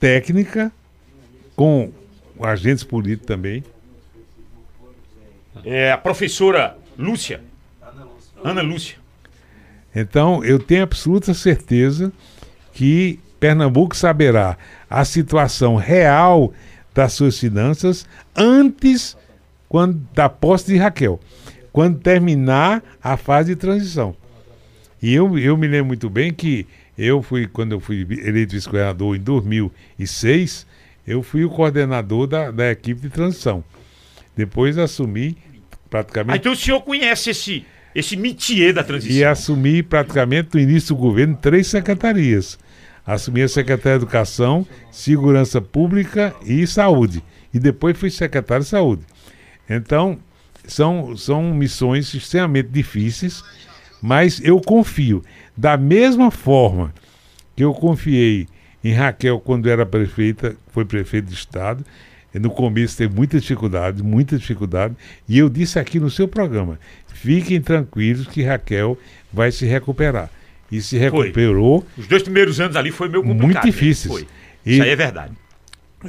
[0.00, 0.72] técnica,
[1.54, 1.92] com
[2.42, 3.62] agentes políticos também,
[5.64, 7.40] É a professora Lúcia.
[8.42, 8.96] Ana Lúcia.
[9.94, 12.12] Então, eu tenho absoluta certeza
[12.72, 14.56] que Pernambuco saberá
[14.88, 16.52] a situação real
[16.94, 19.16] das suas finanças antes
[19.68, 21.20] quando, da posse de Raquel,
[21.72, 24.14] quando terminar a fase de transição.
[25.02, 29.16] E eu, eu me lembro muito bem que eu fui, quando eu fui eleito vice-governador
[29.16, 30.66] em 2006,
[31.06, 33.64] eu fui o coordenador da, da equipe de transição.
[34.36, 35.36] Depois assumi
[35.72, 37.64] Ah, praticamente então o senhor conhece esse,
[37.94, 39.16] esse métier da transição.
[39.16, 42.58] e assumi praticamente no início do governo três secretarias.
[43.06, 47.22] Assumi a Secretaria de Educação, Segurança Pública e Saúde.
[47.52, 49.02] E depois fui secretário de Saúde.
[49.68, 50.18] Então,
[50.66, 53.42] são, são missões extremamente difíceis,
[54.00, 55.22] Mas eu confio.
[55.56, 56.92] Da mesma forma
[57.56, 58.46] que eu confiei
[58.82, 61.84] em Raquel quando era prefeita, foi prefeita de Estado,
[62.38, 64.94] no começo teve muita dificuldade, muita dificuldade,
[65.28, 68.98] e eu disse aqui no seu programa: fiquem tranquilos que Raquel
[69.32, 70.30] vai se recuperar.
[70.70, 71.86] E se recuperou.
[71.96, 73.62] Os dois primeiros anos ali foi meio complicado.
[73.62, 74.12] Muito difíceis.
[74.12, 74.26] Foi.
[74.66, 75.32] Isso aí é verdade.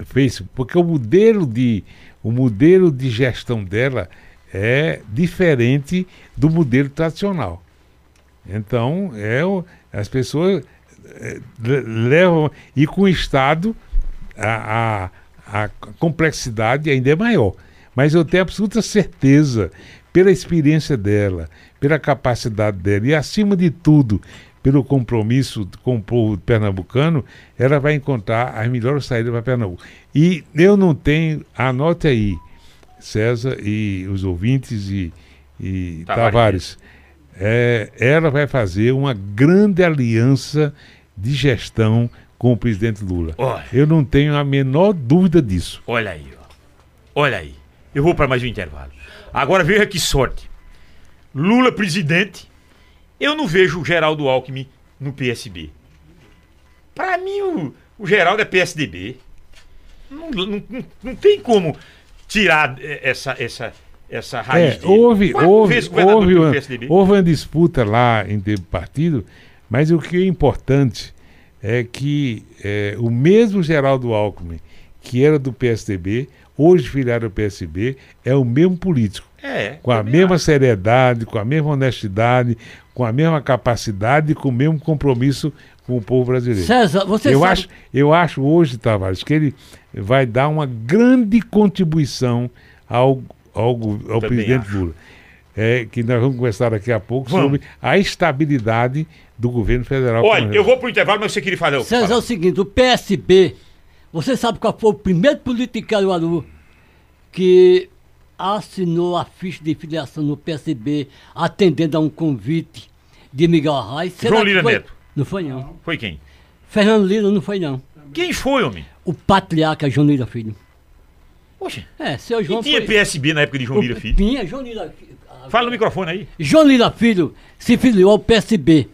[0.06, 1.84] Fez, porque o modelo de
[2.24, 4.10] o modelo de gestão dela
[4.52, 7.64] é diferente do modelo tradicional.
[8.48, 9.42] Então, é,
[9.94, 10.64] as pessoas
[11.06, 12.50] é, levam.
[12.76, 13.76] E com o Estado,
[14.38, 15.10] a, a,
[15.46, 15.70] a
[16.00, 17.54] complexidade ainda é maior.
[17.96, 19.72] Mas eu tenho absoluta certeza,
[20.12, 24.22] pela experiência dela, pela capacidade dela e, acima de tudo,
[24.62, 27.24] pelo compromisso com o povo pernambucano,
[27.58, 29.84] ela vai encontrar as melhores saídas para Pernambuco.
[30.14, 32.36] E eu não tenho, anote aí,
[33.00, 35.14] César e os ouvintes e,
[35.60, 36.78] e Tavares, Tavares
[37.38, 40.74] é, ela vai fazer uma grande aliança
[41.18, 42.10] de gestão
[42.46, 43.34] com o presidente Lula.
[43.40, 45.82] Olha, eu não tenho a menor dúvida disso.
[45.88, 47.22] Olha aí, ó.
[47.24, 47.56] olha aí.
[47.92, 48.92] Eu vou para mais um intervalo.
[49.34, 50.48] Agora veja que sorte.
[51.34, 52.48] Lula presidente,
[53.20, 54.68] eu não vejo o Geraldo Alckmin
[55.00, 55.72] no PSB.
[56.94, 59.18] Para mim, o, o Geraldo é PSDB.
[60.12, 61.76] Não, não, não, não tem como
[62.28, 63.74] tirar essa, essa,
[64.08, 64.86] essa raiz é, dele.
[64.86, 66.52] Houve, houve, houve, uma,
[66.90, 69.26] houve uma disputa lá em termos partido,
[69.68, 71.15] mas o que é importante
[71.68, 74.60] é que é, o mesmo Geraldo Alckmin,
[75.02, 79.28] que era do PSDB, hoje filiado ao PSB, é o mesmo político.
[79.42, 80.46] É, com a mesma acho.
[80.46, 82.56] seriedade, com a mesma honestidade,
[82.94, 85.52] com a mesma capacidade e com o mesmo compromisso
[85.88, 86.68] com o povo brasileiro.
[86.68, 87.52] César, você eu sabe...
[87.52, 89.56] Acho, eu acho hoje, Tavares, que ele
[89.92, 92.48] vai dar uma grande contribuição
[92.88, 93.24] ao,
[93.56, 94.78] ao, ao presidente acho.
[94.78, 94.94] Lula.
[95.58, 97.46] É, que nós vamos conversar daqui a pouco vamos.
[97.46, 100.24] sobre a estabilidade do governo federal.
[100.24, 101.82] Olha, eu vou para o intervalo, mas você queria falar.
[101.82, 103.56] César, é o seguinte, o PSB,
[104.12, 106.46] você sabe qual foi o primeiro político de Caruaru
[107.32, 107.90] que
[108.38, 112.90] assinou a ficha de filiação no PSB atendendo a um convite
[113.32, 114.14] de Miguel Arraes?
[114.22, 114.74] João Lira foi...
[114.74, 114.94] Neto.
[115.16, 115.80] Não foi não.
[115.84, 116.20] Foi quem?
[116.68, 117.82] Fernando Lira não foi não.
[118.14, 118.86] Quem foi, homem?
[119.06, 120.56] O patriarca João Lira Filho.
[121.66, 121.84] Poxa.
[121.98, 122.60] É, seu João.
[122.60, 122.96] E tinha foi...
[122.96, 124.16] PSB na época de João Lira Filho?
[124.16, 125.18] Tinha, João Lira Filho.
[125.50, 126.28] Fala no microfone aí.
[126.38, 128.88] João Lira Filho se filiou ao PSB.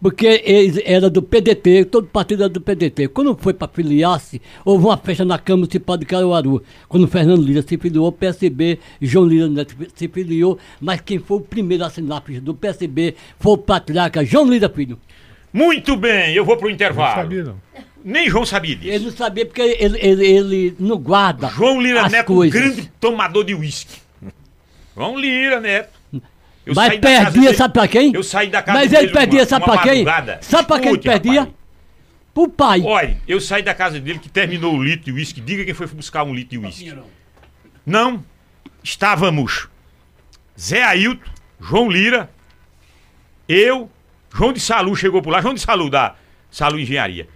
[0.00, 3.08] Porque ele era do PDT, todo partido era do PDT.
[3.08, 6.62] Quando foi para filiar-se, houve uma festa na Câmara Municipal de Caruaru.
[6.88, 11.36] Quando Fernando Lira se filiou ao PSB, João Lira Neto se filiou, mas quem foi
[11.36, 14.98] o primeiro a assinar a ficha do PSB foi o patriarca João Lira Filho.
[15.52, 17.16] Muito bem, eu vou pro intervalo.
[17.16, 17.56] Não sabia, não.
[18.04, 18.94] Nem João sabia disso.
[18.94, 21.48] Ele não sabia porque ele, ele, ele não guarda.
[21.48, 22.54] João Lira Neto, coisas.
[22.54, 23.98] um grande tomador de uísque.
[24.94, 25.98] João Lira Neto.
[26.66, 28.12] Eu Mas perdia, sabe pra quem?
[28.14, 30.04] Eu saí da casa Mas ele perdia, uma, sabe uma pra quem?
[30.40, 31.40] Sabe pra quem ele perdia?
[31.40, 31.56] Rapaz.
[32.32, 32.82] Pro pai.
[32.84, 35.40] Olha, eu saí da casa dele que terminou o litro de uísque.
[35.40, 36.94] Diga quem foi buscar um litro de uísque.
[37.86, 38.24] Não.
[38.82, 39.68] Estávamos
[40.58, 41.30] Zé Ailton,
[41.60, 42.30] João Lira,
[43.48, 43.90] eu,
[44.34, 45.40] João de Salu chegou por lá.
[45.40, 46.16] João de Salu, da
[46.50, 47.28] Salu Engenharia.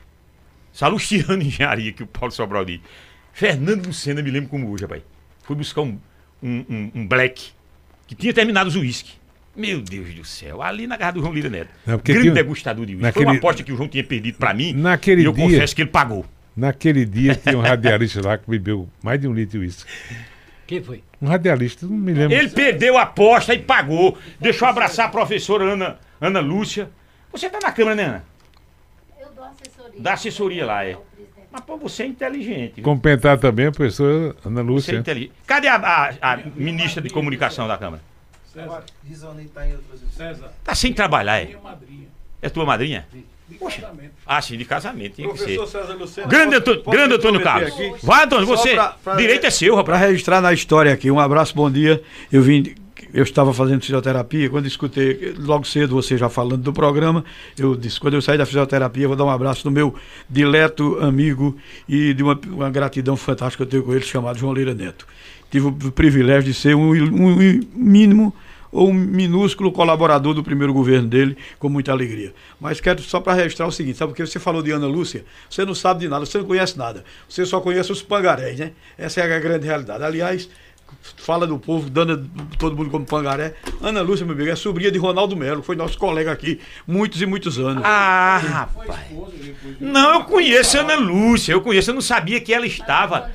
[0.79, 2.83] Salu Chiano Engenharia, que o Paulo Sobral disse.
[3.33, 5.03] Fernando Lucena, me lembro como hoje, rapaz.
[5.43, 5.99] Foi buscar um,
[6.41, 7.51] um, um, um black
[8.07, 9.15] que tinha terminado os uísque.
[9.57, 11.71] Meu Deus do céu, ali na casa do João Lira Neto.
[11.85, 12.33] Não, Grande tinha...
[12.33, 13.03] degustador de uísque.
[13.03, 13.25] Naquele...
[13.25, 14.73] Foi uma aposta que o João tinha perdido pra mim.
[14.73, 15.45] Naquele e eu dia...
[15.47, 16.25] confesso que ele pagou.
[16.57, 19.91] Naquele dia tinha um radialista lá que bebeu mais de um litro de uísque.
[20.65, 21.03] Quem foi?
[21.21, 22.37] Um radialista, não me lembro.
[22.37, 24.17] Ele perdeu a aposta e pagou.
[24.41, 26.89] Deixou abraçar a professora Ana Ana Lúcia.
[27.33, 28.38] Você tá na Câmara, né, Ana?
[29.61, 30.01] Assessoria.
[30.01, 30.97] Dá assessoria lá, é.
[31.51, 32.75] Mas, pô, você é inteligente.
[32.77, 32.85] Viu?
[32.85, 34.93] Completar também a professora Ana Lúcia.
[34.93, 35.33] Você é inteligente.
[35.47, 38.03] Cadê a, a, a ministra de comunicação da Câmara?
[38.53, 38.85] César.
[39.55, 40.53] tá em outras César.
[40.65, 41.57] Tá sem trabalhar, é?
[42.43, 43.07] É tua madrinha?
[43.13, 43.25] De
[43.57, 43.91] Poxa.
[44.27, 45.15] Ah, sim, de casamento.
[45.15, 45.81] Tinha Professor que ser.
[45.81, 46.27] César Lucena.
[46.27, 47.73] Grande, Antônio, grande Antônio Carlos.
[47.73, 47.95] Aqui?
[48.03, 48.75] Vai, Antônio, você.
[48.75, 49.99] Pra, pra, direito é seu, rapaz.
[49.99, 52.03] Para registrar na história aqui, um abraço, bom dia.
[52.31, 52.75] Eu vim
[53.13, 57.25] eu estava fazendo fisioterapia, quando escutei logo cedo você já falando do programa,
[57.59, 59.95] eu disse, quando eu sair da fisioterapia, vou dar um abraço do meu
[60.29, 61.57] dileto amigo
[61.89, 65.07] e de uma, uma gratidão fantástica que eu tenho com ele, chamado João Leira Neto.
[65.51, 68.35] Tive o privilégio de ser um, um mínimo
[68.71, 72.35] ou um minúsculo colaborador do primeiro governo dele, com muita alegria.
[72.61, 75.25] Mas quero só para registrar o seguinte, sabe porque você falou de Ana Lúcia?
[75.49, 77.05] Você não sabe de nada, você não conhece nada.
[77.29, 78.73] Você só conhece os pangarés, né?
[78.97, 80.05] Essa é a grande realidade.
[80.05, 80.49] Aliás,
[81.17, 82.29] fala do povo, dando
[82.59, 83.55] todo mundo como pangaré.
[83.81, 87.27] Ana Lúcia, meu amigo, é sobrinha de Ronaldo Melo, foi nosso colega aqui muitos e
[87.27, 87.83] muitos anos.
[87.85, 89.01] Ah, rapaz.
[89.81, 93.31] Não, eu conheço a Ana Lúcia, eu conheço, eu não sabia que ela estava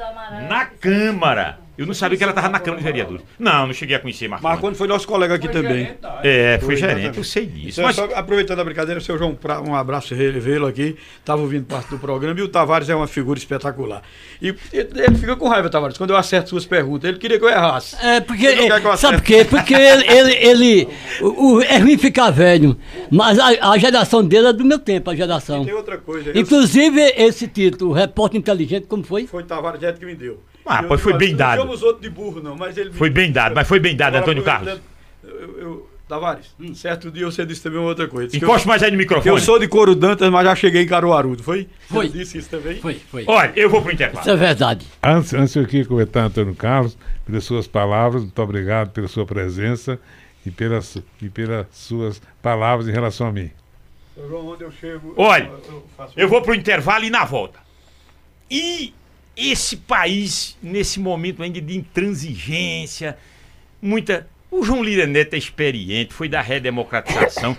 [0.50, 1.63] na Câmara.
[1.76, 3.22] Eu não sabia que ela estava na Câmara de Vereadores.
[3.40, 4.44] Não, não cheguei a conhecer Marco.
[4.46, 5.96] Marconi foi nosso colega aqui também.
[6.24, 7.18] É, foi Foi, gerente, exatamente.
[7.18, 7.82] eu sei disso.
[7.82, 10.96] Então, Mas só aproveitando a brincadeira, seu João, Pra- um abraço revê-lo aqui.
[11.20, 14.04] Estava ouvindo parte do programa e o Tavares é uma figura espetacular.
[14.40, 17.10] E ele fica com raiva, Tavares, quando eu acerto suas perguntas.
[17.10, 17.96] Ele queria que eu errasse.
[18.06, 18.46] É, porque.
[18.46, 19.44] Ele não quer que eu sabe por quê?
[19.44, 20.06] Porque ele.
[20.08, 20.88] ele, ele-
[21.22, 22.78] o, o- é ruim ficar velho.
[23.10, 25.66] Mas a, a geração dele é do meu tempo, a geração.
[25.66, 26.30] Tem outra coisa.
[26.30, 29.26] eu- Inclusive, esse título, Repórter Inteligente, como foi?
[29.26, 30.40] Foi o Tavares Neto que me deu.
[30.66, 31.58] Ah, Eu pois foi bem não dado.
[31.60, 34.24] chamamos outro de burro, não, mas ele Foi bem dado, mas foi bem dado, Agora,
[34.24, 34.80] Antônio Carlos.
[35.24, 38.36] Eu, eu- Tavares, certo dia você disse também uma outra coisa.
[38.36, 39.34] Encoste mais aí no eu, microfone.
[39.36, 41.68] eu sou de Couro Dantas, mas já cheguei em Caruaru, não foi?
[41.90, 42.06] Foi.
[42.08, 42.76] Eu disse isso também?
[42.76, 43.24] Foi, foi.
[43.26, 44.20] Olha, eu vou pro intervalo.
[44.20, 44.86] Isso é verdade.
[45.02, 49.98] Antes, antes eu queria comentar, Antônio Carlos, pelas suas palavras, muito obrigado pela sua presença
[50.46, 53.50] e pelas, e pelas suas palavras em relação a mim.
[54.16, 55.14] João, onde eu chego.
[55.18, 57.60] Olha, eu faço- Eu vou pro intervalo e na volta.
[58.52, 58.94] E
[59.36, 63.18] esse país, nesse momento ainda de intransigência,
[63.82, 64.28] muita.
[64.52, 67.58] O João Lira Neto é experiente, foi da redemocratização.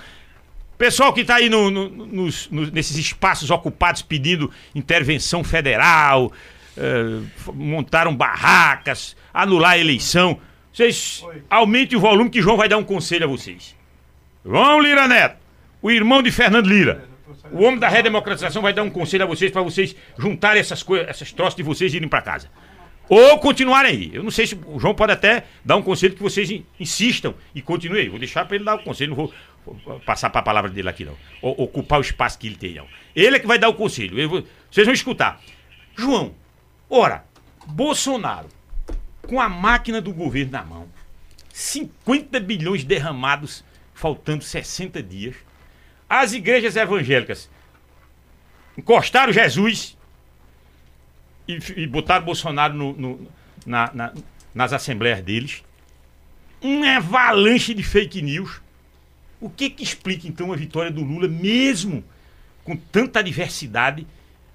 [0.79, 6.33] Pessoal que está aí no- no- nos- nos- nesses espaços ocupados pedindo intervenção federal,
[6.77, 7.21] eh,
[7.53, 10.39] montaram barracas, anular a eleição.
[10.73, 13.75] Vocês aumentem o volume que João vai dar um conselho a vocês.
[14.45, 15.37] João Lira Neto,
[15.83, 17.09] o irmão de Fernando Lira.
[17.53, 21.09] O homem da redemocratização vai dar um conselho a vocês para vocês juntarem essas coisas,
[21.09, 22.51] essas troças de vocês e irem para casa.
[23.09, 24.11] Ou continuarem aí.
[24.15, 27.35] Eu não sei se o João pode até dar um conselho que vocês in- insistam
[27.55, 28.09] e continuem aí.
[28.09, 31.05] Vou deixar para ele dar o conselho, não vou passar para a palavra dele aqui
[31.05, 31.15] não.
[31.43, 32.87] Ocupar o espaço que ele tem não.
[33.15, 34.27] Ele é que vai dar o conselho.
[34.29, 35.41] Vou- vocês vão escutar.
[35.97, 36.35] João,
[36.89, 37.25] ora,
[37.67, 38.49] Bolsonaro
[39.27, 40.89] com a máquina do governo na mão,
[41.53, 43.65] 50 bilhões derramados,
[43.95, 45.35] faltando 60 dias.
[46.23, 47.51] As igrejas evangélicas
[48.79, 49.97] encostaram Jesus
[51.49, 53.29] e, e botaram Bolsonaro no- no-
[53.67, 54.13] na- na-
[54.55, 55.65] nas assembleias deles.
[56.61, 58.61] Uma avalanche de fake news.
[59.41, 62.05] O que que explica então a vitória do Lula, mesmo
[62.63, 64.07] com tanta adversidade,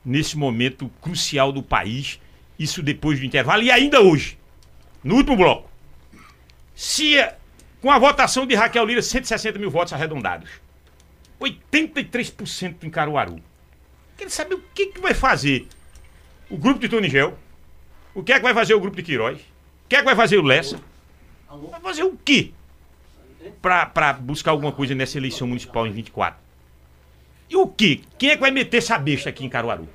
[0.04, 2.20] nesse momento crucial do país?
[2.58, 4.38] Isso depois do intervalo e ainda hoje,
[5.04, 5.70] no último bloco.
[6.76, 7.16] Se
[7.82, 10.50] com a votação de Raquel Lira, 160 mil votos arredondados,
[11.40, 13.40] 83% em Caruaru.
[14.18, 15.68] Quero saber o que, que vai fazer
[16.50, 17.38] o grupo de Tonigel,
[18.14, 20.16] o que é que vai fazer o grupo de Queiroz, o que é que vai
[20.16, 20.80] fazer o Lessa,
[21.72, 22.52] vai fazer o quê
[23.62, 26.40] para buscar alguma coisa nessa eleição municipal em 24?
[27.50, 28.02] E o quê?
[28.18, 29.88] Quem é que vai meter essa besta aqui em Caruaru?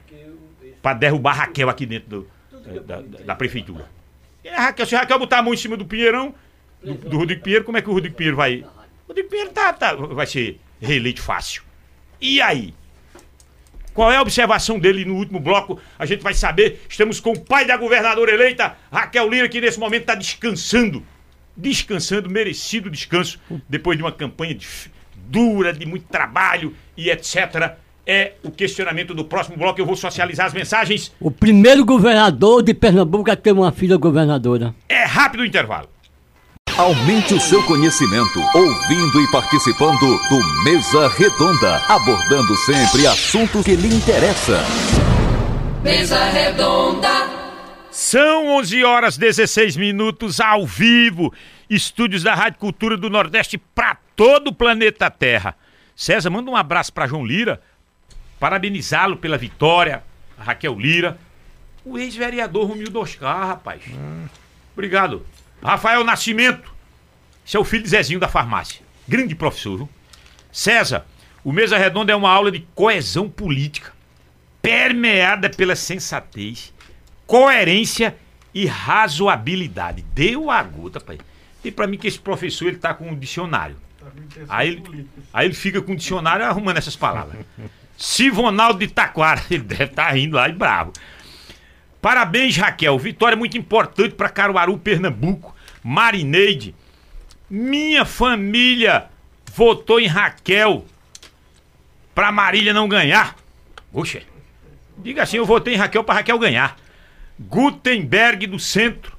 [0.83, 2.09] Para derrubar Raquel aqui dentro
[2.51, 3.89] do- da, da- da prefeitura.
[4.53, 6.35] A Raquel, se a Raquel botar a mão em cima do Pinheirão,
[6.83, 8.61] do, do Rodrigo Pinheiro, como é que o Rodrigo Pinheiro vai.
[8.61, 11.63] O Rodrigo Pinheiro tá, tá- vai ser reeleito fácil.
[12.21, 12.75] E aí?
[13.95, 15.81] Qual é a observação dele no último bloco?
[15.97, 16.81] A gente vai saber.
[16.89, 21.05] Estamos com o pai da governadora eleita, Raquel Lira, que nesse momento está descansando.
[21.57, 24.59] Descansando, merecido descanso, depois de uma campanha
[25.15, 27.77] dura, de muito trabalho e etc.
[28.05, 29.81] É o questionamento do próximo bloco.
[29.81, 31.13] Eu vou socializar as mensagens.
[31.21, 34.75] O primeiro governador de Pernambuco a ter uma filha governadora.
[34.89, 35.89] É rápido o intervalo.
[36.77, 43.95] Aumente o seu conhecimento ouvindo e participando do Mesa Redonda, abordando sempre assuntos que lhe
[43.95, 44.59] interessam.
[45.85, 47.31] Mesa redonda,
[47.93, 51.33] São 11 horas 16 minutos ao vivo,
[51.71, 55.55] estúdios da Rádio Cultura do Nordeste para todo o planeta Terra.
[55.95, 57.63] César, manda um abraço para João Lira,
[58.41, 60.03] parabenizá-lo pela vitória,
[60.37, 61.19] a Raquel Lira,
[61.85, 63.83] o ex-vereador Romildo Oscar, rapaz.
[64.73, 65.25] Obrigado.
[65.65, 66.71] Rafael Nascimento,
[67.59, 68.83] o filho Zezinho da farmácia.
[69.09, 69.89] Grande professor, viu?
[70.53, 71.07] César,
[71.43, 73.91] o Mesa Redonda é uma aula de coesão política,
[74.61, 76.73] permeada pela sensatez,
[77.27, 78.15] coerência
[78.53, 80.05] e razoabilidade.
[80.15, 81.19] Deu a gota, pai.
[81.65, 83.77] E pra mim que esse professor ele tá com um dicionário.
[84.49, 87.43] Aí ele, aí ele fica com o dicionário arrumando essas palavras.
[87.97, 90.93] Sivonaldo de Taquara, ele deve estar rindo lá e bravo.
[92.03, 92.99] Parabéns, Raquel.
[92.99, 95.54] Vitória muito importante para Caruaru, Pernambuco.
[95.85, 96.75] Marineide.
[97.51, 99.11] Minha família
[99.53, 100.87] votou em Raquel
[102.15, 103.37] para Marília não ganhar.
[103.93, 104.23] Oxe.
[104.97, 106.77] Diga assim, eu votei em Raquel para Raquel ganhar.
[107.39, 109.15] Gutenberg do Centro.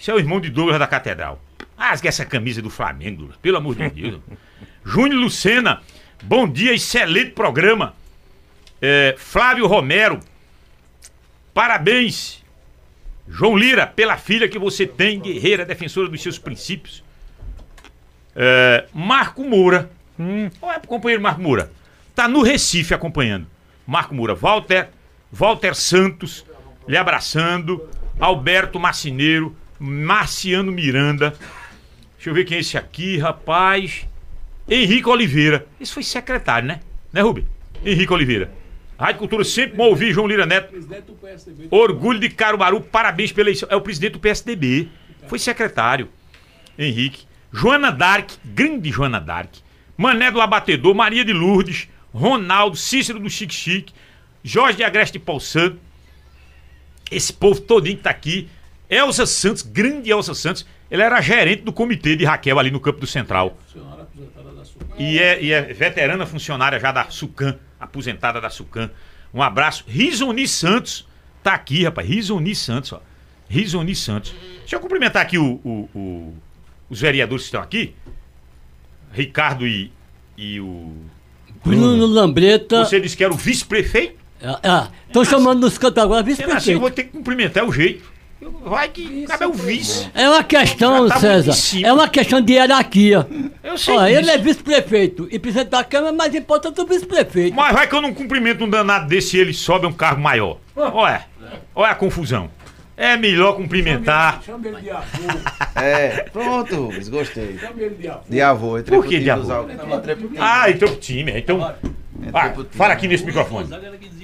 [0.00, 1.42] Esse é o irmão de Douglas da Catedral.
[1.76, 4.20] Rasga essa camisa do Flamengo, Douglas, pelo amor de Deus.
[4.84, 5.82] Júnior Lucena.
[6.22, 7.94] Bom dia, excelente programa.
[8.80, 10.20] É, Flávio Romero.
[11.52, 12.37] Parabéns,
[13.28, 17.04] João Lira, pela filha que você tem, guerreira, defensora dos seus princípios.
[18.34, 19.90] É, Marco Moura.
[20.58, 21.70] Qual é o companheiro Marco Moura?
[22.14, 23.46] Tá no Recife acompanhando.
[23.86, 24.88] Marco Moura, Walter,
[25.30, 26.44] Walter Santos,
[26.86, 27.88] lhe abraçando.
[28.18, 31.34] Alberto Macineiro, Marciano Miranda.
[32.16, 34.06] Deixa eu ver quem é esse aqui, rapaz.
[34.68, 35.66] Henrique Oliveira.
[35.80, 36.80] Esse foi secretário, né?
[37.12, 37.46] Né, Rubi?
[37.84, 38.50] Henrique Oliveira.
[38.98, 40.74] Rádio Cultura sempre bom ouvir, João Lira Neto.
[41.70, 43.68] Orgulho de Caruaru, parabéns pela eleição.
[43.70, 44.88] É o presidente do PSDB.
[45.28, 46.08] Foi secretário.
[46.76, 47.24] Henrique.
[47.52, 49.50] Joana Dark, grande Joana Dark.
[49.96, 53.92] Mané do Abatedor, Maria de Lourdes, Ronaldo, Cícero do Chique Chique,
[54.42, 55.76] Jorge de Agreste Paulsan.
[57.10, 58.48] Esse povo todinho que tá aqui.
[58.90, 60.66] Elza Santos, grande Elza Santos.
[60.90, 63.56] Ela era gerente do comitê de Raquel ali no campo do Central.
[64.98, 68.90] E é, e é veterana funcionária já da Sucan, aposentada da Sucan.
[69.32, 69.84] Um abraço.
[69.86, 71.06] Risoni Santos
[71.42, 72.08] tá aqui, rapaz.
[72.08, 73.00] Risoni Santos, ó.
[73.48, 74.34] Risoni Santos.
[74.60, 76.34] Deixa eu cumprimentar aqui o, o- o-
[76.90, 77.94] os vereadores que estão aqui.
[79.12, 79.90] Ricardo e,
[80.36, 80.92] e o.
[81.64, 82.84] Bruno Lambreta.
[82.84, 84.18] Você disse que era o vice-prefeito?
[85.08, 86.94] Estão chamando nos cantos agora Sendo assim, eu vou vice-prefeito.
[86.94, 88.04] ter que cumprimentar o jeito.
[88.64, 90.08] Vai que cabe o vice.
[90.14, 91.52] É uma questão, tá César.
[91.84, 93.26] É uma questão de hierarquia.
[93.64, 95.26] Eu sei Ó, ele é vice-prefeito.
[95.30, 97.56] E presidente da Câmara é mais importante do vice-prefeito.
[97.56, 100.58] Mas vai que eu não cumprimento um danado desse e ele sobe um cargo maior.
[100.76, 101.26] Olha,
[101.74, 102.48] olha a confusão.
[102.96, 104.42] É melhor cumprimentar.
[104.44, 105.06] Chama ele de avô.
[105.80, 107.56] É, pronto, Rubens, gostei.
[107.56, 108.20] Chama ele de avô.
[108.28, 109.64] De avô, entrei Por que de avô?
[109.64, 110.36] time.
[110.40, 111.30] Ah, então pro time.
[111.30, 111.38] é.
[111.38, 112.66] Então, time.
[112.72, 113.68] fala aqui nesse microfone.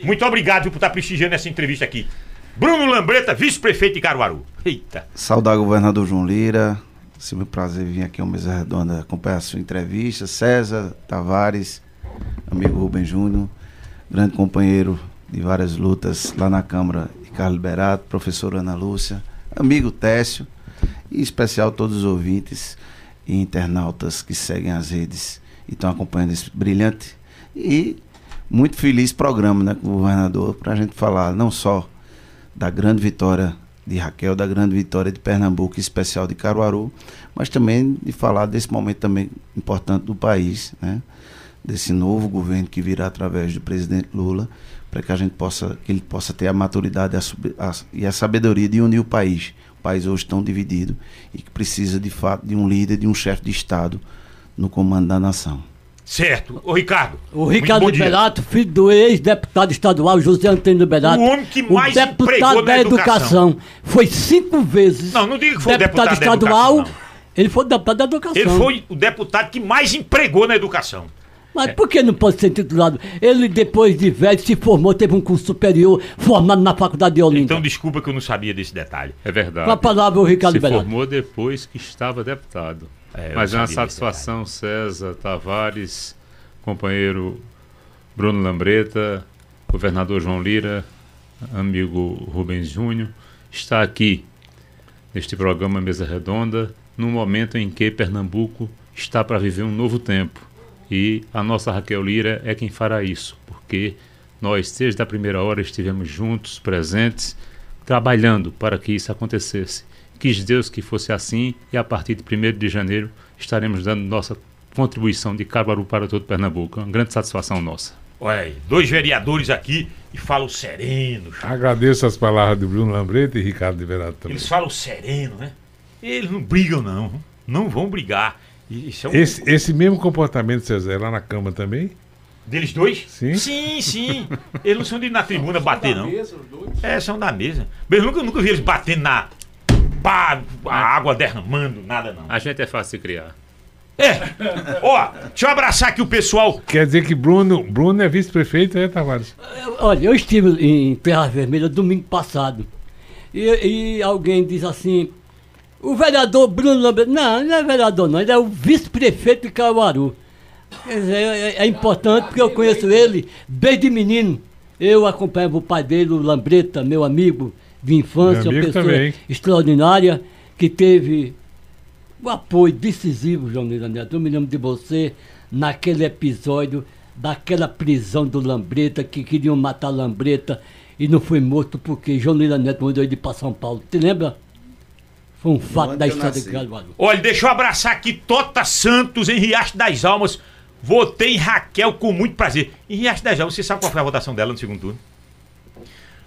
[0.03, 2.09] Muito obrigado viu, por estar prestigiando essa entrevista aqui.
[2.56, 4.47] Bruno Lambreta, vice-prefeito de Caruaru.
[4.64, 5.09] Eita.
[5.12, 6.81] Saudar o governador João Lira.
[7.18, 10.28] Sempre um prazer vir aqui ao Mesa Redonda acompanhar a sua entrevista.
[10.28, 11.82] César Tavares,
[12.48, 13.48] amigo Rubem Júnior,
[14.09, 19.20] grande companheiro de várias lutas lá na Câmara, Ricardo Liberato, professora Ana Lúcia,
[19.56, 20.47] amigo Técio,
[21.10, 22.78] e em especial todos os ouvintes
[23.26, 27.16] e internautas que seguem as redes e estão acompanhando esse brilhante
[27.56, 27.97] e
[28.48, 31.89] muito feliz programa né, com o governador para a gente falar não só
[32.55, 33.55] da grande vitória
[33.86, 36.90] de Raquel, da grande vitória de Pernambuco, especial de Caruaru,
[37.35, 41.02] mas também de falar desse momento também importante do país, né?
[41.64, 44.48] desse novo governo que virá através do presidente Lula,
[44.90, 47.20] para que a gente possa, que ele possa ter a maturidade a
[47.59, 49.52] a- e a sabedoria de unir o país.
[49.78, 50.97] O país hoje tão dividido
[51.35, 54.01] e que precisa de fato de um líder, de um chefe de Estado
[54.56, 55.62] no comando da nação.
[56.05, 56.60] Certo.
[56.62, 57.18] Ô, Ricardo.
[57.32, 57.89] O Ricardo.
[57.89, 61.18] Liberato, filho do ex-deputado estadual José Antônio Liberato.
[61.18, 63.48] O homem que mais empregou deputado na da educação.
[63.48, 63.56] educação.
[63.82, 65.12] Foi cinco vezes.
[65.12, 66.74] Não, não diga que foi o deputado deputado da estadual.
[66.74, 66.97] educação,
[67.36, 68.43] Ele foi deputado da educação.
[68.43, 71.06] Ele foi o deputado que mais empregou na educação.
[71.55, 72.98] Mas por que não pode ser titulado?
[73.22, 77.44] Ele, depois de velho, se formou, teve um curso superior, formado na Faculdade de Olinda.
[77.44, 79.14] Então desculpa que eu não sabia desse detalhe.
[79.24, 79.66] É verdade.
[79.66, 82.89] Com a palavra, o Ricardo Se formou depois que estava deputado.
[83.15, 86.16] É, Mas é uma desse satisfação, César Tavares,
[86.62, 87.41] companheiro
[88.16, 89.24] Bruno Lambreta,
[89.70, 90.85] governador João Lira,
[91.53, 93.09] amigo Rubens Júnior,
[93.53, 94.24] estar aqui
[95.15, 100.41] neste programa Mesa Redonda, num momento em que Pernambuco está para viver um novo tempo.
[100.91, 103.95] E a nossa Raquel Lira é quem fará isso, porque
[104.41, 107.36] nós, desde a primeira hora, estivemos juntos, presentes,
[107.85, 109.85] trabalhando para que isso acontecesse.
[110.19, 114.36] Quis Deus que fosse assim e a partir de 1 de janeiro estaremos dando nossa
[114.74, 116.81] contribuição de Caruaru para todo Pernambuco.
[116.81, 117.93] É uma grande satisfação nossa.
[118.20, 121.31] Olha aí, dois vereadores aqui e falam sereno.
[121.43, 124.36] Agradeço as palavras do Bruno Lambreta e Ricardo Liberato também.
[124.36, 125.52] Eles falam sereno, né?
[126.02, 127.20] Eles não brigam, não.
[127.47, 128.40] Não vão brigar.
[128.70, 131.90] Isso é um Esse, esse mesmo comportamento, César, é lá na Câmara também?
[132.46, 133.04] Deles dois?
[133.08, 133.34] Sim.
[133.34, 134.28] Sim, sim.
[134.64, 136.10] Eles não são de ir na tribuna bater, Da não.
[136.10, 136.84] mesa, os dois.
[136.84, 137.66] É, são da mesa.
[137.88, 139.28] Mas eu nunca, nunca vi eles batendo na.
[140.02, 142.24] Pá, a água derramando, nada não.
[142.28, 143.34] A gente é fácil de criar.
[143.96, 144.20] É.
[144.82, 146.60] Ó, deixa eu abraçar aqui o pessoal.
[146.66, 149.34] Quer dizer que Bruno, Bruno é vice-prefeito, é, Tavares?
[149.78, 152.66] Olha, eu estive em Terra Vermelha domingo passado.
[153.32, 155.10] E, e alguém diz assim:
[155.80, 157.08] o vereador Bruno Lambert.
[157.08, 158.20] Não, não é vereador, não.
[158.20, 160.14] Ele é o vice-prefeito de Caruaru.
[160.84, 164.40] Quer dizer, é, é importante porque eu conheço ele desde menino.
[164.78, 168.84] Eu acompanhava o pai dele, o Lambreta, meu amigo de infância, Meu uma amigo pessoa
[168.84, 169.14] também.
[169.28, 170.22] extraordinária,
[170.59, 171.34] que teve
[172.22, 174.16] o apoio decisivo, João Neto.
[174.16, 175.12] Eu me lembro de você
[175.52, 176.84] naquele episódio
[177.14, 180.60] daquela prisão do Lambreta, que queriam matar Lambreta
[180.98, 183.82] e não foi morto porque João Neto mandou ele para São Paulo.
[183.88, 184.36] Te lembra?
[185.40, 186.51] Foi um fato da história de.
[186.51, 186.86] Caruaru.
[186.96, 190.40] Olha, deixa eu abraçar aqui Tota Santos em Riacho das Almas.
[190.85, 192.73] Votei em Raquel com muito prazer.
[192.90, 194.98] Em Riacho Almas, você sabe qual foi a votação dela no segundo turno?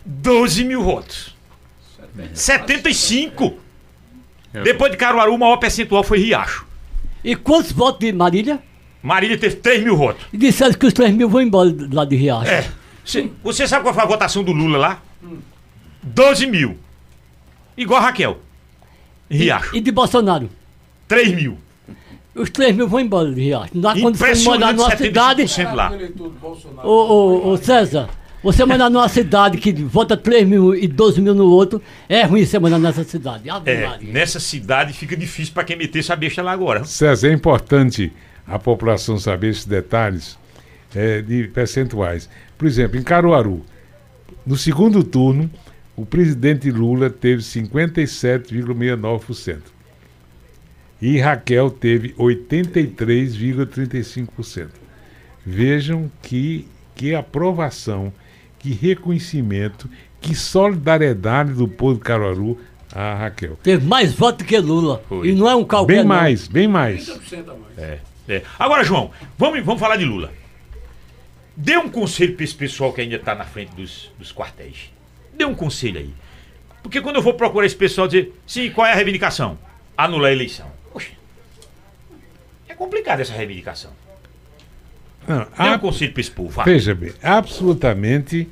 [0.04, 1.36] 12 mil votos.
[2.34, 3.54] 75.
[4.54, 6.66] É, Depois de Caruaru, o maior percentual foi Riacho.
[7.24, 8.60] E quantos votos de Marília?
[9.04, 10.26] Marília teve 3 mil votos.
[10.34, 12.50] E disseram que os 3 mil vão embora lá de Riacho.
[12.50, 12.68] É.
[13.06, 15.02] Cê- você sabe qual foi a votação do Lula lá?
[16.02, 16.80] 12 mil.
[17.78, 18.40] Igual a Raquel.
[19.30, 19.76] Riacho.
[19.76, 20.50] E de Bolsonaro.
[21.08, 21.60] 3 mil.
[22.38, 23.72] Os 3 mil vão embora de Riacho.
[23.74, 25.44] Não há condição de Impressionante, numa cidade.
[25.44, 25.92] 75% lá.
[26.84, 28.08] Ô, ô, ô, César,
[28.44, 32.46] você morar numa cidade que vota 3 mil e 12 mil no outro, é ruim
[32.46, 33.50] você morar nessa cidade.
[33.66, 34.14] É, Maria.
[34.14, 36.86] nessa cidade fica difícil pra quem meter essa besta lá agora.
[36.86, 38.14] César, é importante
[38.46, 40.38] a população saber esses detalhes
[40.96, 42.30] é, de percentuais.
[42.58, 43.62] Por exemplo, em Caruaru,
[44.46, 45.50] no segundo turno,
[45.96, 49.77] o presidente Lula teve 57,69%.
[51.02, 54.69] E Raquel teve 83,35%.
[55.45, 56.65] Vejam que,
[56.95, 58.14] que aprovação,
[58.60, 62.57] que reconhecimento, que solidariedade do povo de Caruaru
[62.94, 63.57] a Raquel.
[63.61, 65.03] Teve mais voto que Lula.
[65.07, 65.30] Foi.
[65.30, 65.94] E não é um qualquer.
[65.94, 66.07] Bem não.
[66.07, 67.07] mais, bem mais.
[67.78, 68.41] É, é.
[68.57, 70.34] Agora, João, vamos, vamos falar de Lula.
[71.56, 74.91] Dê um conselho pra esse pessoal que ainda tá na frente dos, dos quartéis.
[75.34, 76.14] Dê um conselho aí.
[76.84, 79.57] Porque quando eu vou procurar esse pessoal dizer, sim, qual é a reivindicação?
[79.98, 80.77] Anular a eleição.
[82.78, 83.91] Poxa, complicado essa reivindicação.
[85.28, 86.14] Não, um a- conselho
[86.49, 86.66] vai.
[86.66, 88.48] Veja bem, absolutamente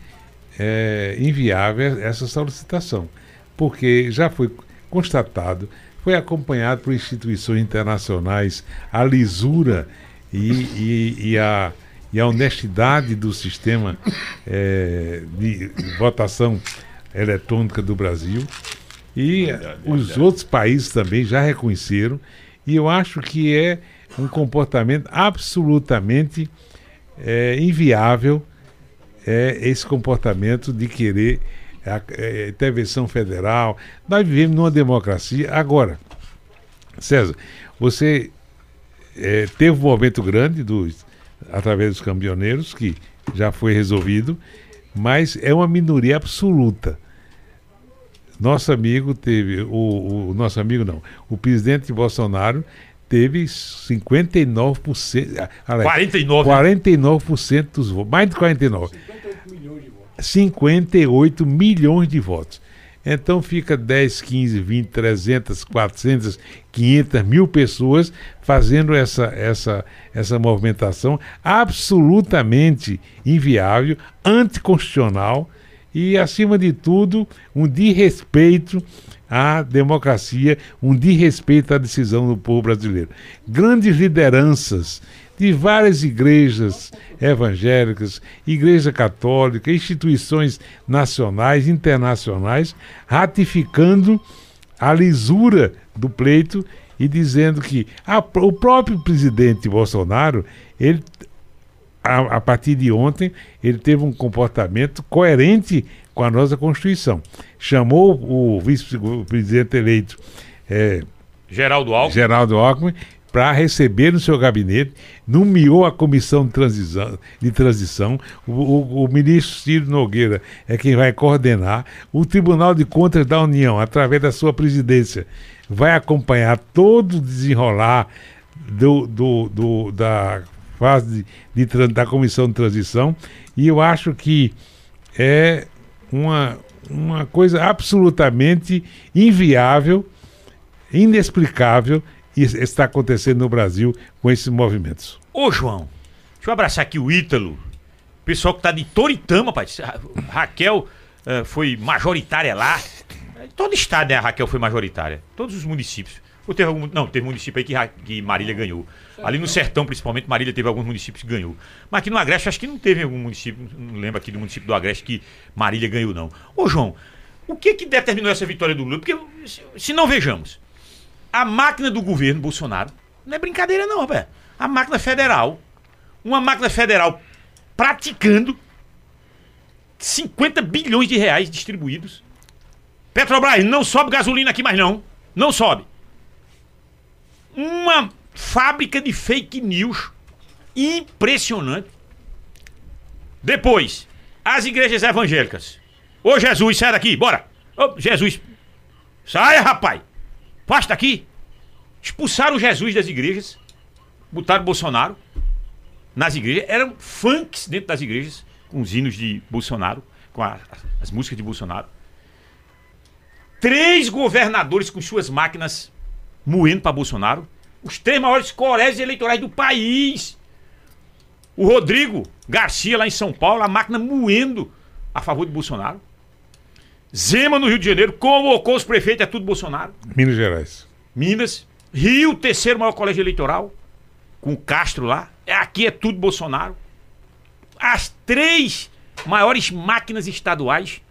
[0.59, 3.07] é, inviável essa solicitação,
[3.55, 4.51] porque já foi
[4.89, 5.69] constatado,
[6.03, 9.87] foi acompanhado por instituições internacionais a lisura
[10.33, 11.71] e, e- e a,
[12.11, 13.97] e a honestidade do sistema
[14.45, 16.59] é, de votação
[17.13, 18.45] eletrônica do Brasil.
[19.15, 19.47] E
[19.85, 22.19] os outros países também já reconheceram,
[22.67, 23.79] e eu acho que é
[24.17, 26.49] um comportamento absolutamente
[27.17, 28.41] é, inviável
[29.25, 31.39] é, esse comportamento de querer
[31.85, 33.77] a, é, intervenção federal.
[34.07, 35.51] Nós vivemos numa democracia.
[35.51, 35.99] Agora,
[36.99, 37.35] César,
[37.79, 38.31] você
[39.15, 41.05] é, teve um movimento grande dos,
[41.51, 42.95] através dos caminhoneiros, que
[43.33, 44.37] já foi resolvido,
[44.93, 46.97] mas é uma minoria absoluta.
[48.39, 52.63] Nosso amigo teve, o, o nosso amigo não, o presidente Bolsonaro
[53.07, 56.49] teve 59%, ah, aliás, 49.
[56.49, 58.97] 49% dos votos, mais de 49.
[60.19, 62.61] 58 milhões de votos.
[63.05, 66.39] Então fica 10, 15, 20, 300, 400,
[66.71, 68.11] 500 mil pessoas
[68.41, 75.47] fazendo essa, essa, essa movimentação absolutamente inviável, anticonstitucional
[75.93, 78.83] e, acima de tudo, um desrespeito
[79.29, 83.09] à democracia, um desrespeito à decisão do povo brasileiro.
[83.47, 85.01] Grandes lideranças
[85.37, 86.91] de várias igrejas
[87.21, 92.75] evangélicas, igreja católica, instituições nacionais, internacionais,
[93.05, 94.19] ratificando
[94.79, 96.65] a lisura do pleito
[96.97, 100.45] e dizendo que a- o próprio presidente Bolsonaro,
[100.79, 101.03] ele
[102.03, 103.31] a, a partir de ontem,
[103.63, 105.83] ele teve um comportamento coerente
[106.15, 107.21] com a nossa Constituição.
[107.59, 110.17] Chamou o vice-presidente eleito
[110.69, 111.03] eh,
[111.49, 112.13] Geraldo Alckmin.
[112.13, 112.93] Geraldo Alckmin
[113.31, 114.93] para receber no seu gabinete,
[115.27, 117.19] nomeou a comissão de transição.
[117.41, 118.17] De transição.
[118.47, 121.83] O, o- o ministro Ciro Nogueira é quem vai coordenar.
[122.13, 125.27] O Tribunal de Contas da União, através da sua presidência,
[125.69, 128.07] vai acompanhar todo o desenrolar
[128.69, 130.41] do, do- do- da
[130.79, 133.13] fase de, de da comissão de transição.
[133.57, 134.53] E eu acho que
[135.19, 135.67] é
[136.11, 136.57] uma,
[136.89, 138.83] uma coisa absolutamente
[139.13, 140.07] inviável
[140.91, 142.01] inexplicável
[142.35, 145.19] isso está acontecendo no Brasil com esses movimentos.
[145.33, 145.87] Ô, João,
[146.35, 147.57] deixa eu abraçar aqui o Ítalo.
[148.25, 149.65] Pessoal que tá de Toritama, pai.
[149.81, 149.99] Ra-
[150.29, 150.87] Raquel
[151.25, 152.79] eh, foi majoritária lá.
[153.55, 154.15] Todo estado, né?
[154.15, 155.21] A Raquel foi majoritária.
[155.35, 156.21] Todos os municípios.
[156.47, 156.87] Ou teve algum.
[156.87, 158.85] Não, teve município aí que, que Marília ganhou.
[159.23, 161.55] Ali no sertão, principalmente, Marília teve alguns municípios que ganhou.
[161.89, 163.67] Mas aqui no Agreste, acho que não teve algum município.
[163.77, 165.21] Não lembro aqui do município do Agreste que
[165.55, 166.29] Marília ganhou, não.
[166.55, 166.95] Ô, João,
[167.47, 168.99] o que que determinou essa vitória do Lula?
[168.99, 169.17] Porque,
[169.77, 170.59] se, não vejamos,
[171.33, 172.91] a máquina do governo Bolsonaro
[173.25, 174.27] não é brincadeira, não, velho.
[174.57, 175.59] A máquina federal.
[176.23, 177.21] Uma máquina federal
[177.77, 178.57] praticando
[179.97, 182.23] 50 bilhões de reais distribuídos.
[183.13, 185.03] Petrobras, não sobe gasolina aqui mais não.
[185.35, 185.85] Não sobe.
[187.55, 190.11] Uma fábrica de fake news
[190.75, 191.87] impressionante.
[193.41, 194.07] Depois,
[194.43, 195.79] as igrejas evangélicas.
[196.23, 197.47] Ô Jesus, sai daqui, bora.
[197.77, 198.41] Ô Jesus,
[199.25, 200.01] saia, rapaz.
[200.67, 201.25] Basta aqui.
[202.01, 203.57] Expulsaram Jesus das igrejas.
[204.31, 205.15] Botaram Bolsonaro
[206.15, 206.65] nas igrejas.
[206.67, 210.03] Eram funks dentro das igrejas, com os hinos de Bolsonaro,
[210.33, 210.59] com a-
[211.01, 211.87] as músicas de Bolsonaro.
[213.61, 215.91] Três governadores com suas máquinas
[216.45, 217.47] moendo para Bolsonaro.
[217.83, 220.37] Os três maiores colégios eleitorais do país.
[221.55, 224.71] O Rodrigo Garcia, lá em São Paulo, a máquina moendo
[225.13, 226.01] a favor de Bolsonaro.
[227.15, 229.93] Zema no Rio de Janeiro, convocou os prefeitos, é tudo Bolsonaro.
[230.15, 230.87] Minas Gerais.
[231.15, 231.65] Minas.
[231.93, 233.73] Rio, terceiro maior colégio eleitoral,
[234.41, 235.31] com o Castro lá.
[235.45, 236.75] É, Aqui é tudo Bolsonaro.
[237.79, 238.91] As três
[239.25, 241.01] maiores máquinas estaduais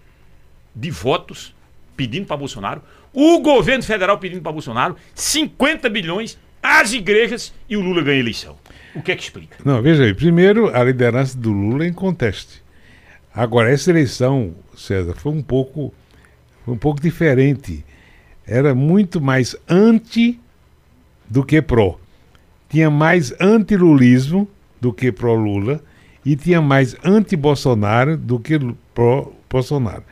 [0.74, 1.55] de votos
[1.97, 2.82] pedindo para Bolsonaro.
[3.15, 4.97] O governo federal pedindo para Bolsonaro.
[5.15, 8.57] 50 bilhões, as igrejas e o Lula ganha a eleição.
[8.95, 9.57] O que é que explica?
[9.65, 10.12] Não, veja aí.
[10.12, 12.62] Primeiro, a liderança do Lula é em conteste.
[13.32, 15.95] Agora, essa eleição, César, foi um pouco,
[16.65, 17.85] foi um pouco diferente.
[18.47, 20.41] Era muito mais anti
[21.28, 21.99] do que pró.
[22.69, 24.49] Tinha mais anti-lulismo
[24.81, 25.81] do que pró-Lula
[26.24, 28.59] e tinha mais anti-Bolsonaro do que
[28.95, 30.03] pró-Bolsonaro.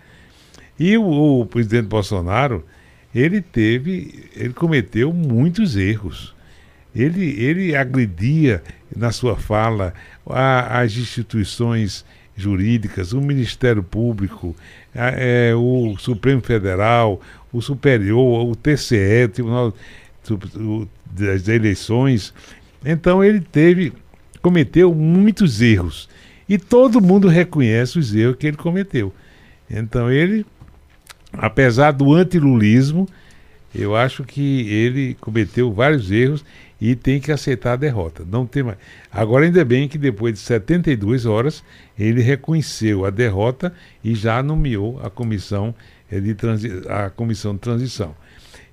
[0.78, 2.64] E o, o presidente Bolsonaro,
[3.14, 6.34] ele teve, ele cometeu muitos erros.
[6.94, 8.62] Ele, ele agredia
[8.94, 9.94] na sua fala
[10.26, 12.04] a- as instituições
[12.36, 14.54] jurídicas, o Ministério Público,
[14.94, 17.20] a- é, o Supremo Federal,
[17.52, 19.74] o Superior, o TCE, Tribunal
[21.10, 22.32] das Eleições.
[22.84, 23.92] Então ele teve,
[24.40, 26.08] cometeu muitos erros.
[26.48, 29.12] E todo mundo reconhece os erros que ele cometeu.
[29.70, 30.44] Então ele,
[31.32, 33.08] apesar do antilulismo,
[33.74, 36.44] eu acho que ele cometeu vários erros
[36.80, 38.24] e tem que aceitar a derrota.
[38.28, 38.76] Não tem mais.
[39.10, 41.62] Agora, ainda bem que depois de 72 horas
[41.98, 43.72] ele reconheceu a derrota
[44.02, 45.74] e já nomeou a comissão
[46.10, 48.14] eh, de, transi a comissão de transição.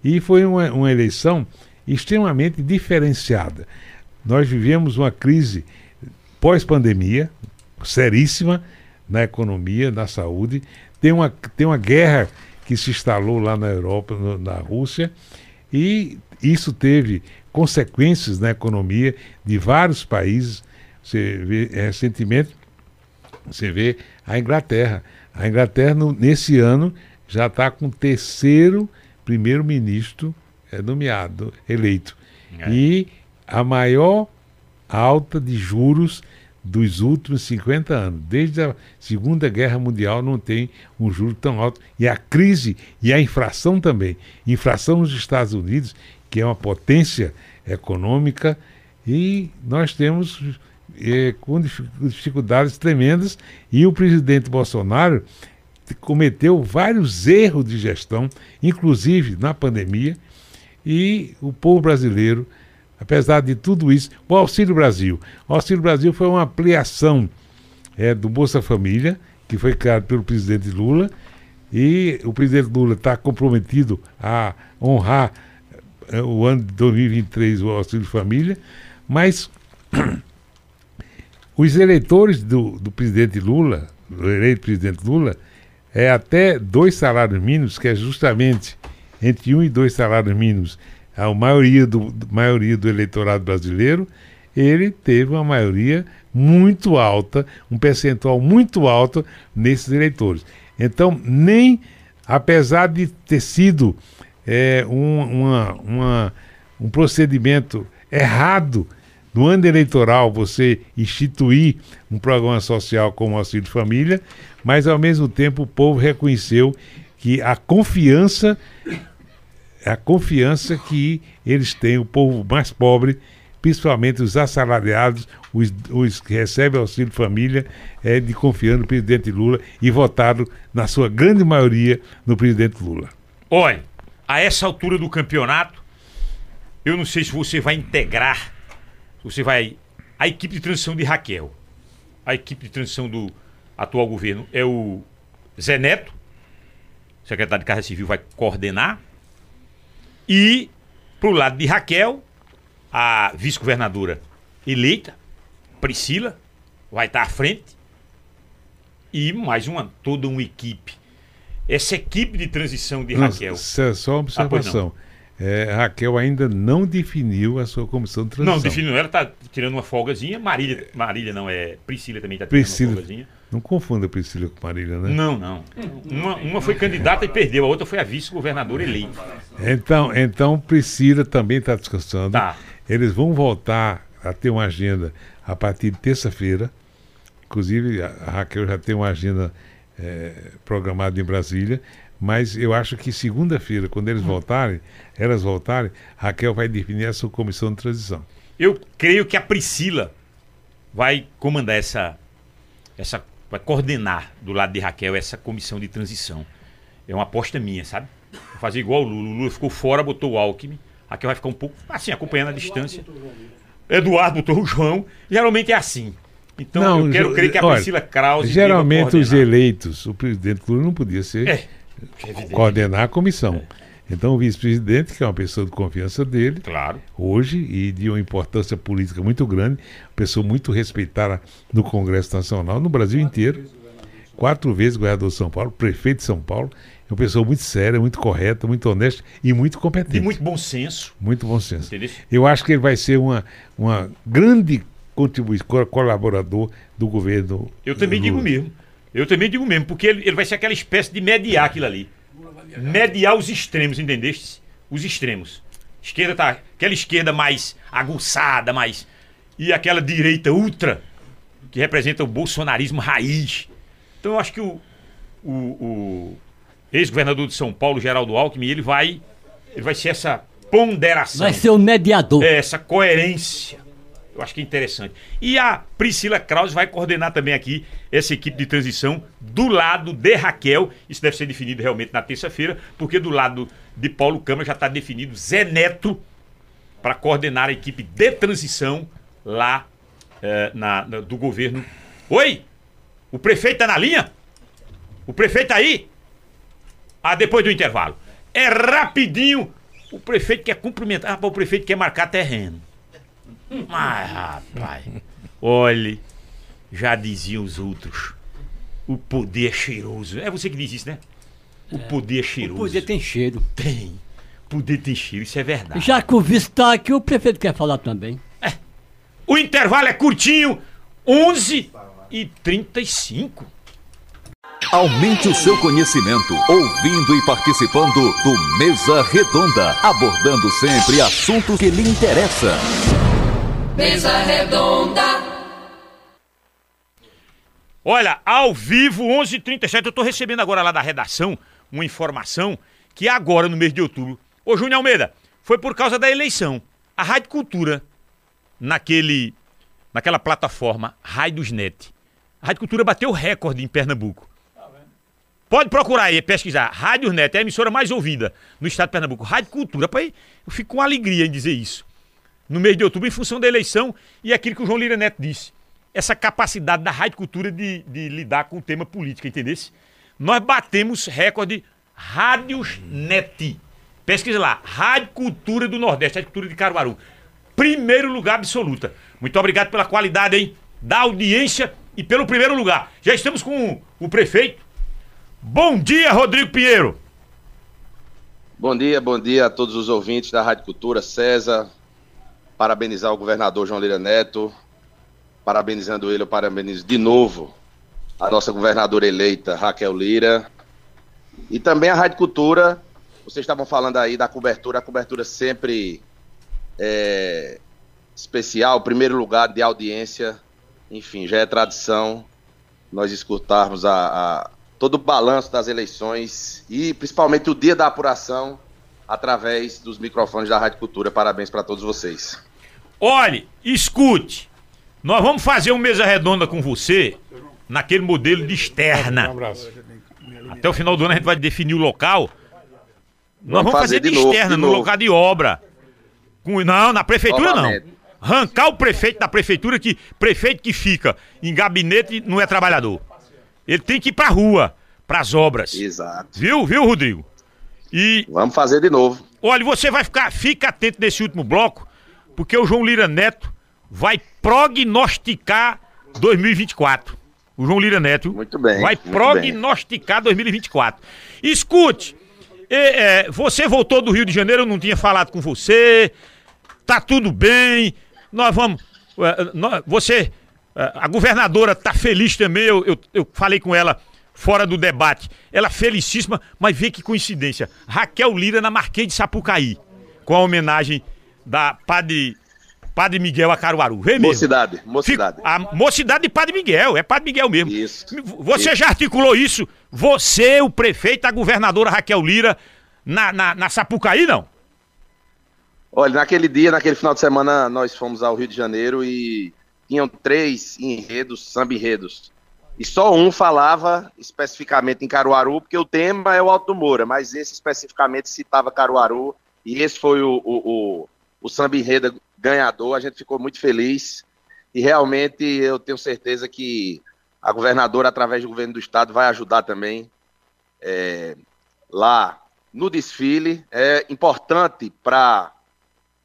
[0.03, 1.45] E foi uma, uma eleição
[1.88, 3.68] extremamente diferenciada.
[4.26, 5.64] Nós vivemos uma crise
[6.41, 7.30] pós-pandemia,
[7.84, 8.64] seríssima
[9.07, 10.61] na economia, na saúde.
[10.99, 12.27] Tem uma, tem uma guerra
[12.69, 15.11] que se instalou lá na Europa, no- na Rússia,
[15.73, 20.63] e isso teve consequências na economia de vários países.
[21.03, 22.55] Você vê eh, recentemente,
[23.43, 25.03] você vê a Inglaterra.
[25.33, 26.93] A Inglaterra, no- nesse ano,
[27.27, 28.87] já está com o terceiro
[29.25, 30.35] primeiro-ministro
[30.71, 32.15] eh, nomeado, eleito.
[32.71, 33.07] E
[33.47, 34.27] a maior
[34.87, 36.21] alta de juros
[36.69, 38.21] dos últimos 50 anos.
[38.29, 40.69] Desde a Segunda Guerra Mundial não tem
[40.99, 41.81] um juro tão alto.
[41.99, 44.15] E a crise e a inflação também.
[44.45, 45.95] Inflação nos Estados Unidos,
[46.29, 47.33] que é uma potência
[47.67, 48.57] econômica,
[49.07, 50.43] e nós temos
[51.01, 53.37] eh, com dif- dificuldades tremendas.
[53.71, 55.23] E o presidente Bolsonaro
[55.99, 58.29] cometeu vários erros de gestão,
[58.61, 60.15] inclusive na pandemia,
[60.85, 62.45] e o povo brasileiro,
[62.99, 65.19] apesar de tudo isso, o Auxílio Brasil.
[65.47, 67.30] O Auxílio Brasil foi uma ampliação
[67.97, 71.09] é, do Bolsa Família, que foi criado pelo presidente Lula,
[71.71, 75.31] e o presidente Lula está comprometido a honrar
[76.11, 78.57] eh, o ano de 2023 o Auxílio Família,
[79.07, 79.49] mas
[81.55, 85.35] os eleitores do, do presidente Lula, do eleito presidente Lula,
[85.93, 88.77] é até dois salários mínimos, que é justamente
[89.21, 90.80] entre um e dois salários mínimos,
[91.19, 94.07] a maioria do, maioria do eleitorado brasileiro,
[94.55, 99.25] ele teve uma maioria muito alta, um percentual muito alto
[99.55, 100.45] nesses eleitores.
[100.79, 101.79] Então, nem,
[102.25, 103.95] apesar de ter sido
[104.47, 106.33] é, um, uma- uma-
[106.81, 108.87] um procedimento errado
[109.31, 111.75] no ano eleitoral você instituir
[112.09, 114.19] um programa social como o Auxílio Família,
[114.63, 116.73] mas ao mesmo tempo o povo reconheceu
[117.17, 118.57] que a confiança
[119.85, 123.19] a confiança que eles têm, o povo mais pobre,
[123.61, 127.65] principalmente os assalariados, os, os que recebem auxílio família,
[128.03, 133.10] é de confiar no presidente Lula e votaram, na sua grande maioria, no presidente Lula.
[133.49, 133.84] Olha,
[134.27, 135.84] a essa altura do campeonato,
[136.85, 138.53] eu não sei se você vai integrar,
[139.23, 139.76] você vai.
[140.18, 141.53] A equipe de transição de Raquel.
[142.26, 143.31] A equipe de transição do
[143.77, 145.01] atual governo é o
[145.60, 146.14] Zé Neto,
[147.23, 148.99] secretário de Casa Civil, vai coordenar.
[150.30, 150.69] E,
[151.19, 152.23] pro lado de Raquel,
[152.93, 154.22] a vice-governadora
[154.65, 155.15] eleita,
[155.81, 156.39] Priscila,
[156.91, 157.76] vai estar à frente.
[159.11, 160.93] E mais uma, toda uma equipe.
[161.68, 163.53] Essa equipe de transição de Raquel.
[163.53, 164.93] Não, só uma observação.
[165.40, 168.56] É, Raquel ainda não definiu a sua comissão de transição.
[168.56, 170.38] Não, definindo ela, tá tirando uma folgazinha.
[170.38, 171.78] Marília, Marília não, é.
[171.88, 172.90] Priscila também tá tirando Priscila.
[172.90, 173.28] uma folgazinha.
[173.49, 175.10] Não confunda Priscila com Marília, né?
[175.10, 175.64] Não, não.
[176.06, 179.20] Uma, uma foi candidata e perdeu, a outra foi a vice-governadora eleita.
[179.60, 182.34] Então, então Priscila também está descansando.
[182.34, 182.57] Tá.
[182.88, 185.14] Eles vão voltar a ter uma agenda
[185.48, 186.70] a partir de terça-feira.
[187.45, 189.52] Inclusive, a Raquel já tem uma agenda
[189.98, 191.82] eh, programada em Brasília.
[192.19, 194.81] Mas eu acho que segunda-feira, quando eles voltarem,
[195.17, 198.25] elas voltarem, Raquel vai definir a sua comissão de transição.
[198.59, 200.13] Eu creio que a Priscila
[200.93, 202.17] vai comandar essa.
[202.97, 206.45] essa vai coordenar do lado de Raquel essa comissão de transição.
[207.07, 208.07] É uma aposta minha, sabe?
[208.31, 209.29] Vou fazer igual o Lula.
[209.29, 210.77] O Lula ficou fora, botou o Alckmin.
[211.09, 213.03] Aqui vai ficar um pouco, assim, acompanhando a distância.
[213.89, 215.05] Eduardo botou o João.
[215.31, 216.13] Geralmente é assim.
[216.59, 218.51] Então eu quero crer que a olha, Priscila Krause.
[218.51, 221.67] Geralmente os eleitos, o presidente Lula não podia ser é
[222.23, 222.53] evidente.
[222.53, 223.61] coordenar a comissão.
[224.11, 226.99] Então o vice-presidente, que é uma pessoa de confiança dele, Claro.
[227.17, 229.77] hoje e de uma importância política muito grande,
[230.15, 231.39] pessoa muito respeitada
[231.71, 233.65] no Congresso Nacional, no Brasil inteiro.
[234.35, 237.99] Quatro vezes governador de São Paulo, prefeito de São Paulo, é uma pessoa muito séria,
[237.99, 240.13] muito correta, muito honesta e muito competente.
[240.13, 241.13] De muito bom senso.
[241.19, 241.88] Muito bom senso.
[241.88, 242.09] Entendeu?
[242.31, 243.43] Eu acho que ele vai ser uma,
[243.77, 244.81] uma grande
[245.13, 247.69] contribuição, co- colaborador do governo.
[247.85, 248.49] Eu também digo Lula.
[248.49, 248.71] mesmo.
[249.14, 252.10] Eu também digo mesmo, porque ele, ele vai ser aquela espécie de mediar aquilo ali.
[252.77, 254.61] Mediar os extremos, entendeste?
[254.90, 255.64] Os extremos.
[256.02, 256.49] Esquerda tá.
[256.49, 259.07] Aquela esquerda mais aguçada, mais.
[259.57, 261.02] E aquela direita ultra,
[261.72, 263.68] que representa o bolsonarismo raiz.
[264.19, 264.80] Então eu acho que o,
[265.44, 266.38] o, o
[266.94, 269.22] ex-governador de São Paulo, Geraldo Alckmin, ele vai.
[269.73, 271.45] Ele vai ser essa ponderação.
[271.45, 272.44] Vai ser o mediador.
[272.44, 273.80] É, essa coerência.
[274.40, 275.14] Eu acho que é interessante.
[275.41, 280.34] E a Priscila Krause vai coordenar também aqui essa equipe de transição do lado de
[280.36, 280.91] Raquel.
[281.10, 283.68] Isso deve ser definido realmente na terça-feira, porque do lado
[283.98, 286.20] de Paulo Câmara já está definido Zé Neto
[287.02, 289.07] para coordenar a equipe de transição
[289.44, 289.86] lá
[290.41, 291.84] eh, na, na- do governo.
[292.30, 292.61] Oi!
[293.32, 294.32] O prefeito tá na linha?
[295.28, 296.07] O prefeito aí?
[297.22, 298.18] Ah, depois do intervalo.
[298.53, 299.74] É rapidinho.
[300.14, 301.38] O prefeito quer cumprimentar.
[301.41, 302.82] Ah, o prefeito quer marcar terreno.
[303.87, 305.05] Mas, rapaz,
[305.61, 306.19] olhe,
[306.91, 308.33] já diziam os outros.
[309.07, 310.39] O poder é cheiroso.
[310.39, 311.17] É você que diz isso, né?
[311.91, 312.81] O poder é cheiroso.
[312.81, 313.63] O poder tem cheiro.
[313.75, 314.19] Tem.
[314.67, 316.05] Poder tem cheiro, isso é verdade.
[316.05, 318.39] Já que o vice está aqui, o prefeito quer falar também.
[319.47, 320.79] O intervalo é curtinho,
[321.25, 321.91] 11
[322.29, 323.65] e 35.
[324.91, 332.07] Aumente o seu conhecimento ouvindo e participando do Mesa Redonda, abordando sempre assuntos que lhe
[332.07, 332.77] interessam.
[333.99, 335.21] Mesa redonda.
[338.05, 341.59] Olha, ao vivo, 11h37, eu tô recebendo agora lá da redação
[341.91, 342.80] uma informação
[343.13, 346.81] que agora, no mês de outubro, ô Júnior Almeida, foi por causa da eleição.
[347.17, 348.01] A Rádio Cultura,
[348.80, 349.53] naquele,
[350.13, 352.13] naquela plataforma Raiosnet,
[352.61, 354.49] a Rádio Cultura bateu recorde em Pernambuco.
[355.67, 356.89] Pode procurar aí, pesquisar.
[356.93, 359.43] Rádio Net é a emissora mais ouvida no estado de Pernambuco.
[359.43, 360.07] Rádio Cultura.
[360.07, 360.34] Pai,
[360.65, 362.07] eu fico com alegria em dizer isso.
[362.69, 364.13] No mês de outubro, em função da eleição
[364.43, 365.73] e aquilo que o João Lira Neto disse.
[366.13, 369.91] Essa capacidade da Rádio Cultura de, de lidar com o tema político, entendesse?
[370.37, 371.83] Nós batemos recorde
[372.13, 373.79] Rádios Net.
[374.25, 374.79] Pesquisa lá.
[374.83, 377.17] Rádio Cultura do Nordeste, Rádio Cultura de Caruaru.
[377.75, 379.13] Primeiro lugar absoluta.
[379.41, 380.75] Muito obrigado pela qualidade, hein?
[381.01, 383.11] Da audiência e pelo primeiro lugar.
[383.21, 384.85] Já estamos com o prefeito.
[385.61, 387.17] Bom dia, Rodrigo Pinheiro.
[388.77, 391.89] Bom dia, bom dia a todos os ouvintes da Rádio Cultura, César.
[392.80, 394.73] Parabenizar o governador João Lira Neto.
[395.65, 397.73] Parabenizando ele, eu parabenizo de novo
[398.39, 400.72] a nossa governadora eleita, Raquel Lira.
[401.69, 403.03] E também a Rádio Cultura.
[403.43, 406.22] Vocês estavam falando aí da cobertura, a cobertura sempre
[406.97, 407.81] é,
[408.34, 410.57] especial, primeiro lugar de audiência.
[411.11, 412.45] Enfim, já é tradição
[413.11, 418.80] nós escutarmos a, a todo o balanço das eleições e principalmente o dia da apuração
[419.27, 421.30] através dos microfones da Rádio Cultura.
[421.30, 422.68] Parabéns para todos vocês.
[423.19, 424.69] Olhe, escute.
[425.21, 427.35] Nós vamos fazer uma mesa redonda com você
[427.87, 429.49] naquele modelo de externa.
[429.49, 429.91] Um abraço.
[430.69, 432.49] Até o final do ano a gente vai definir o local.
[433.61, 435.81] Nós Vamos vamos fazer, fazer de, de novo, externa, de no local de obra.
[436.63, 438.05] Com- não, na prefeitura Novamente.
[438.05, 438.19] não.
[438.41, 443.19] Arrancar o prefeito da prefeitura, que prefeito que fica em gabinete não é trabalhador.
[443.85, 444.95] Ele tem que ir pra rua,
[445.27, 445.93] pras obras.
[445.93, 446.57] Exato.
[446.57, 447.45] Viu, viu, Rodrigo?
[448.13, 449.45] E Vamos fazer de novo.
[449.61, 452.07] Olha, você vai ficar, fica atento nesse último bloco,
[452.60, 453.73] porque o João Lira Neto
[454.11, 455.98] vai prognosticar
[456.41, 457.38] 2024.
[457.77, 461.23] O João Lira Neto Muito bem, vai muito prognosticar 2024.
[461.64, 462.36] Escute,
[462.90, 466.34] é, é, você voltou do Rio de Janeiro, eu não tinha falado com você,
[467.06, 468.14] tá tudo bem,
[468.52, 469.02] nós vamos.
[469.40, 470.52] é, nós- você,
[470.94, 474.19] é, a governadora tá feliz também, eu, eu, eu falei com ela
[474.53, 475.49] fora do debate.
[475.72, 477.90] Ela felicíssima, mas vê que coincidência.
[478.06, 479.98] Raquel Lira na Marquês de Sapucaí,
[480.44, 481.23] com a homenagem
[481.65, 482.56] da Padre,
[483.15, 484.18] Padre Miguel a Caruaru.
[484.23, 484.48] Mesmo.
[484.48, 485.57] Mocidade, mocidade.
[485.57, 487.91] Fico- a mocidade de Padre Miguel, é Padre Miguel mesmo.
[487.91, 488.26] Isso,
[488.60, 488.95] Você isso.
[488.95, 489.88] já articulou isso?
[490.11, 492.77] Você, o prefeito, a governadora Raquel Lira,
[493.26, 494.68] na, na, na Sapucaí, não?
[496.11, 499.73] Olha, naquele dia, naquele final de semana, nós fomos ao Rio de Janeiro e
[500.07, 502.52] tinham três enredos, samba enredos.
[502.98, 507.53] e só um falava especificamente em Caruaru, porque o tema é o Alto Moura, mas
[507.53, 509.56] esse especificamente citava Caruaru,
[509.86, 510.77] e esse foi o, o,
[511.23, 511.30] o,
[511.61, 514.44] o samba enredo ganhador, a gente ficou muito feliz,
[514.94, 517.22] e realmente eu tenho certeza que
[517.61, 520.30] a governadora, através do governo do estado, vai ajudar também
[521.02, 521.56] é,
[522.10, 522.61] lá
[522.94, 523.86] no desfile.
[523.91, 525.73] É importante para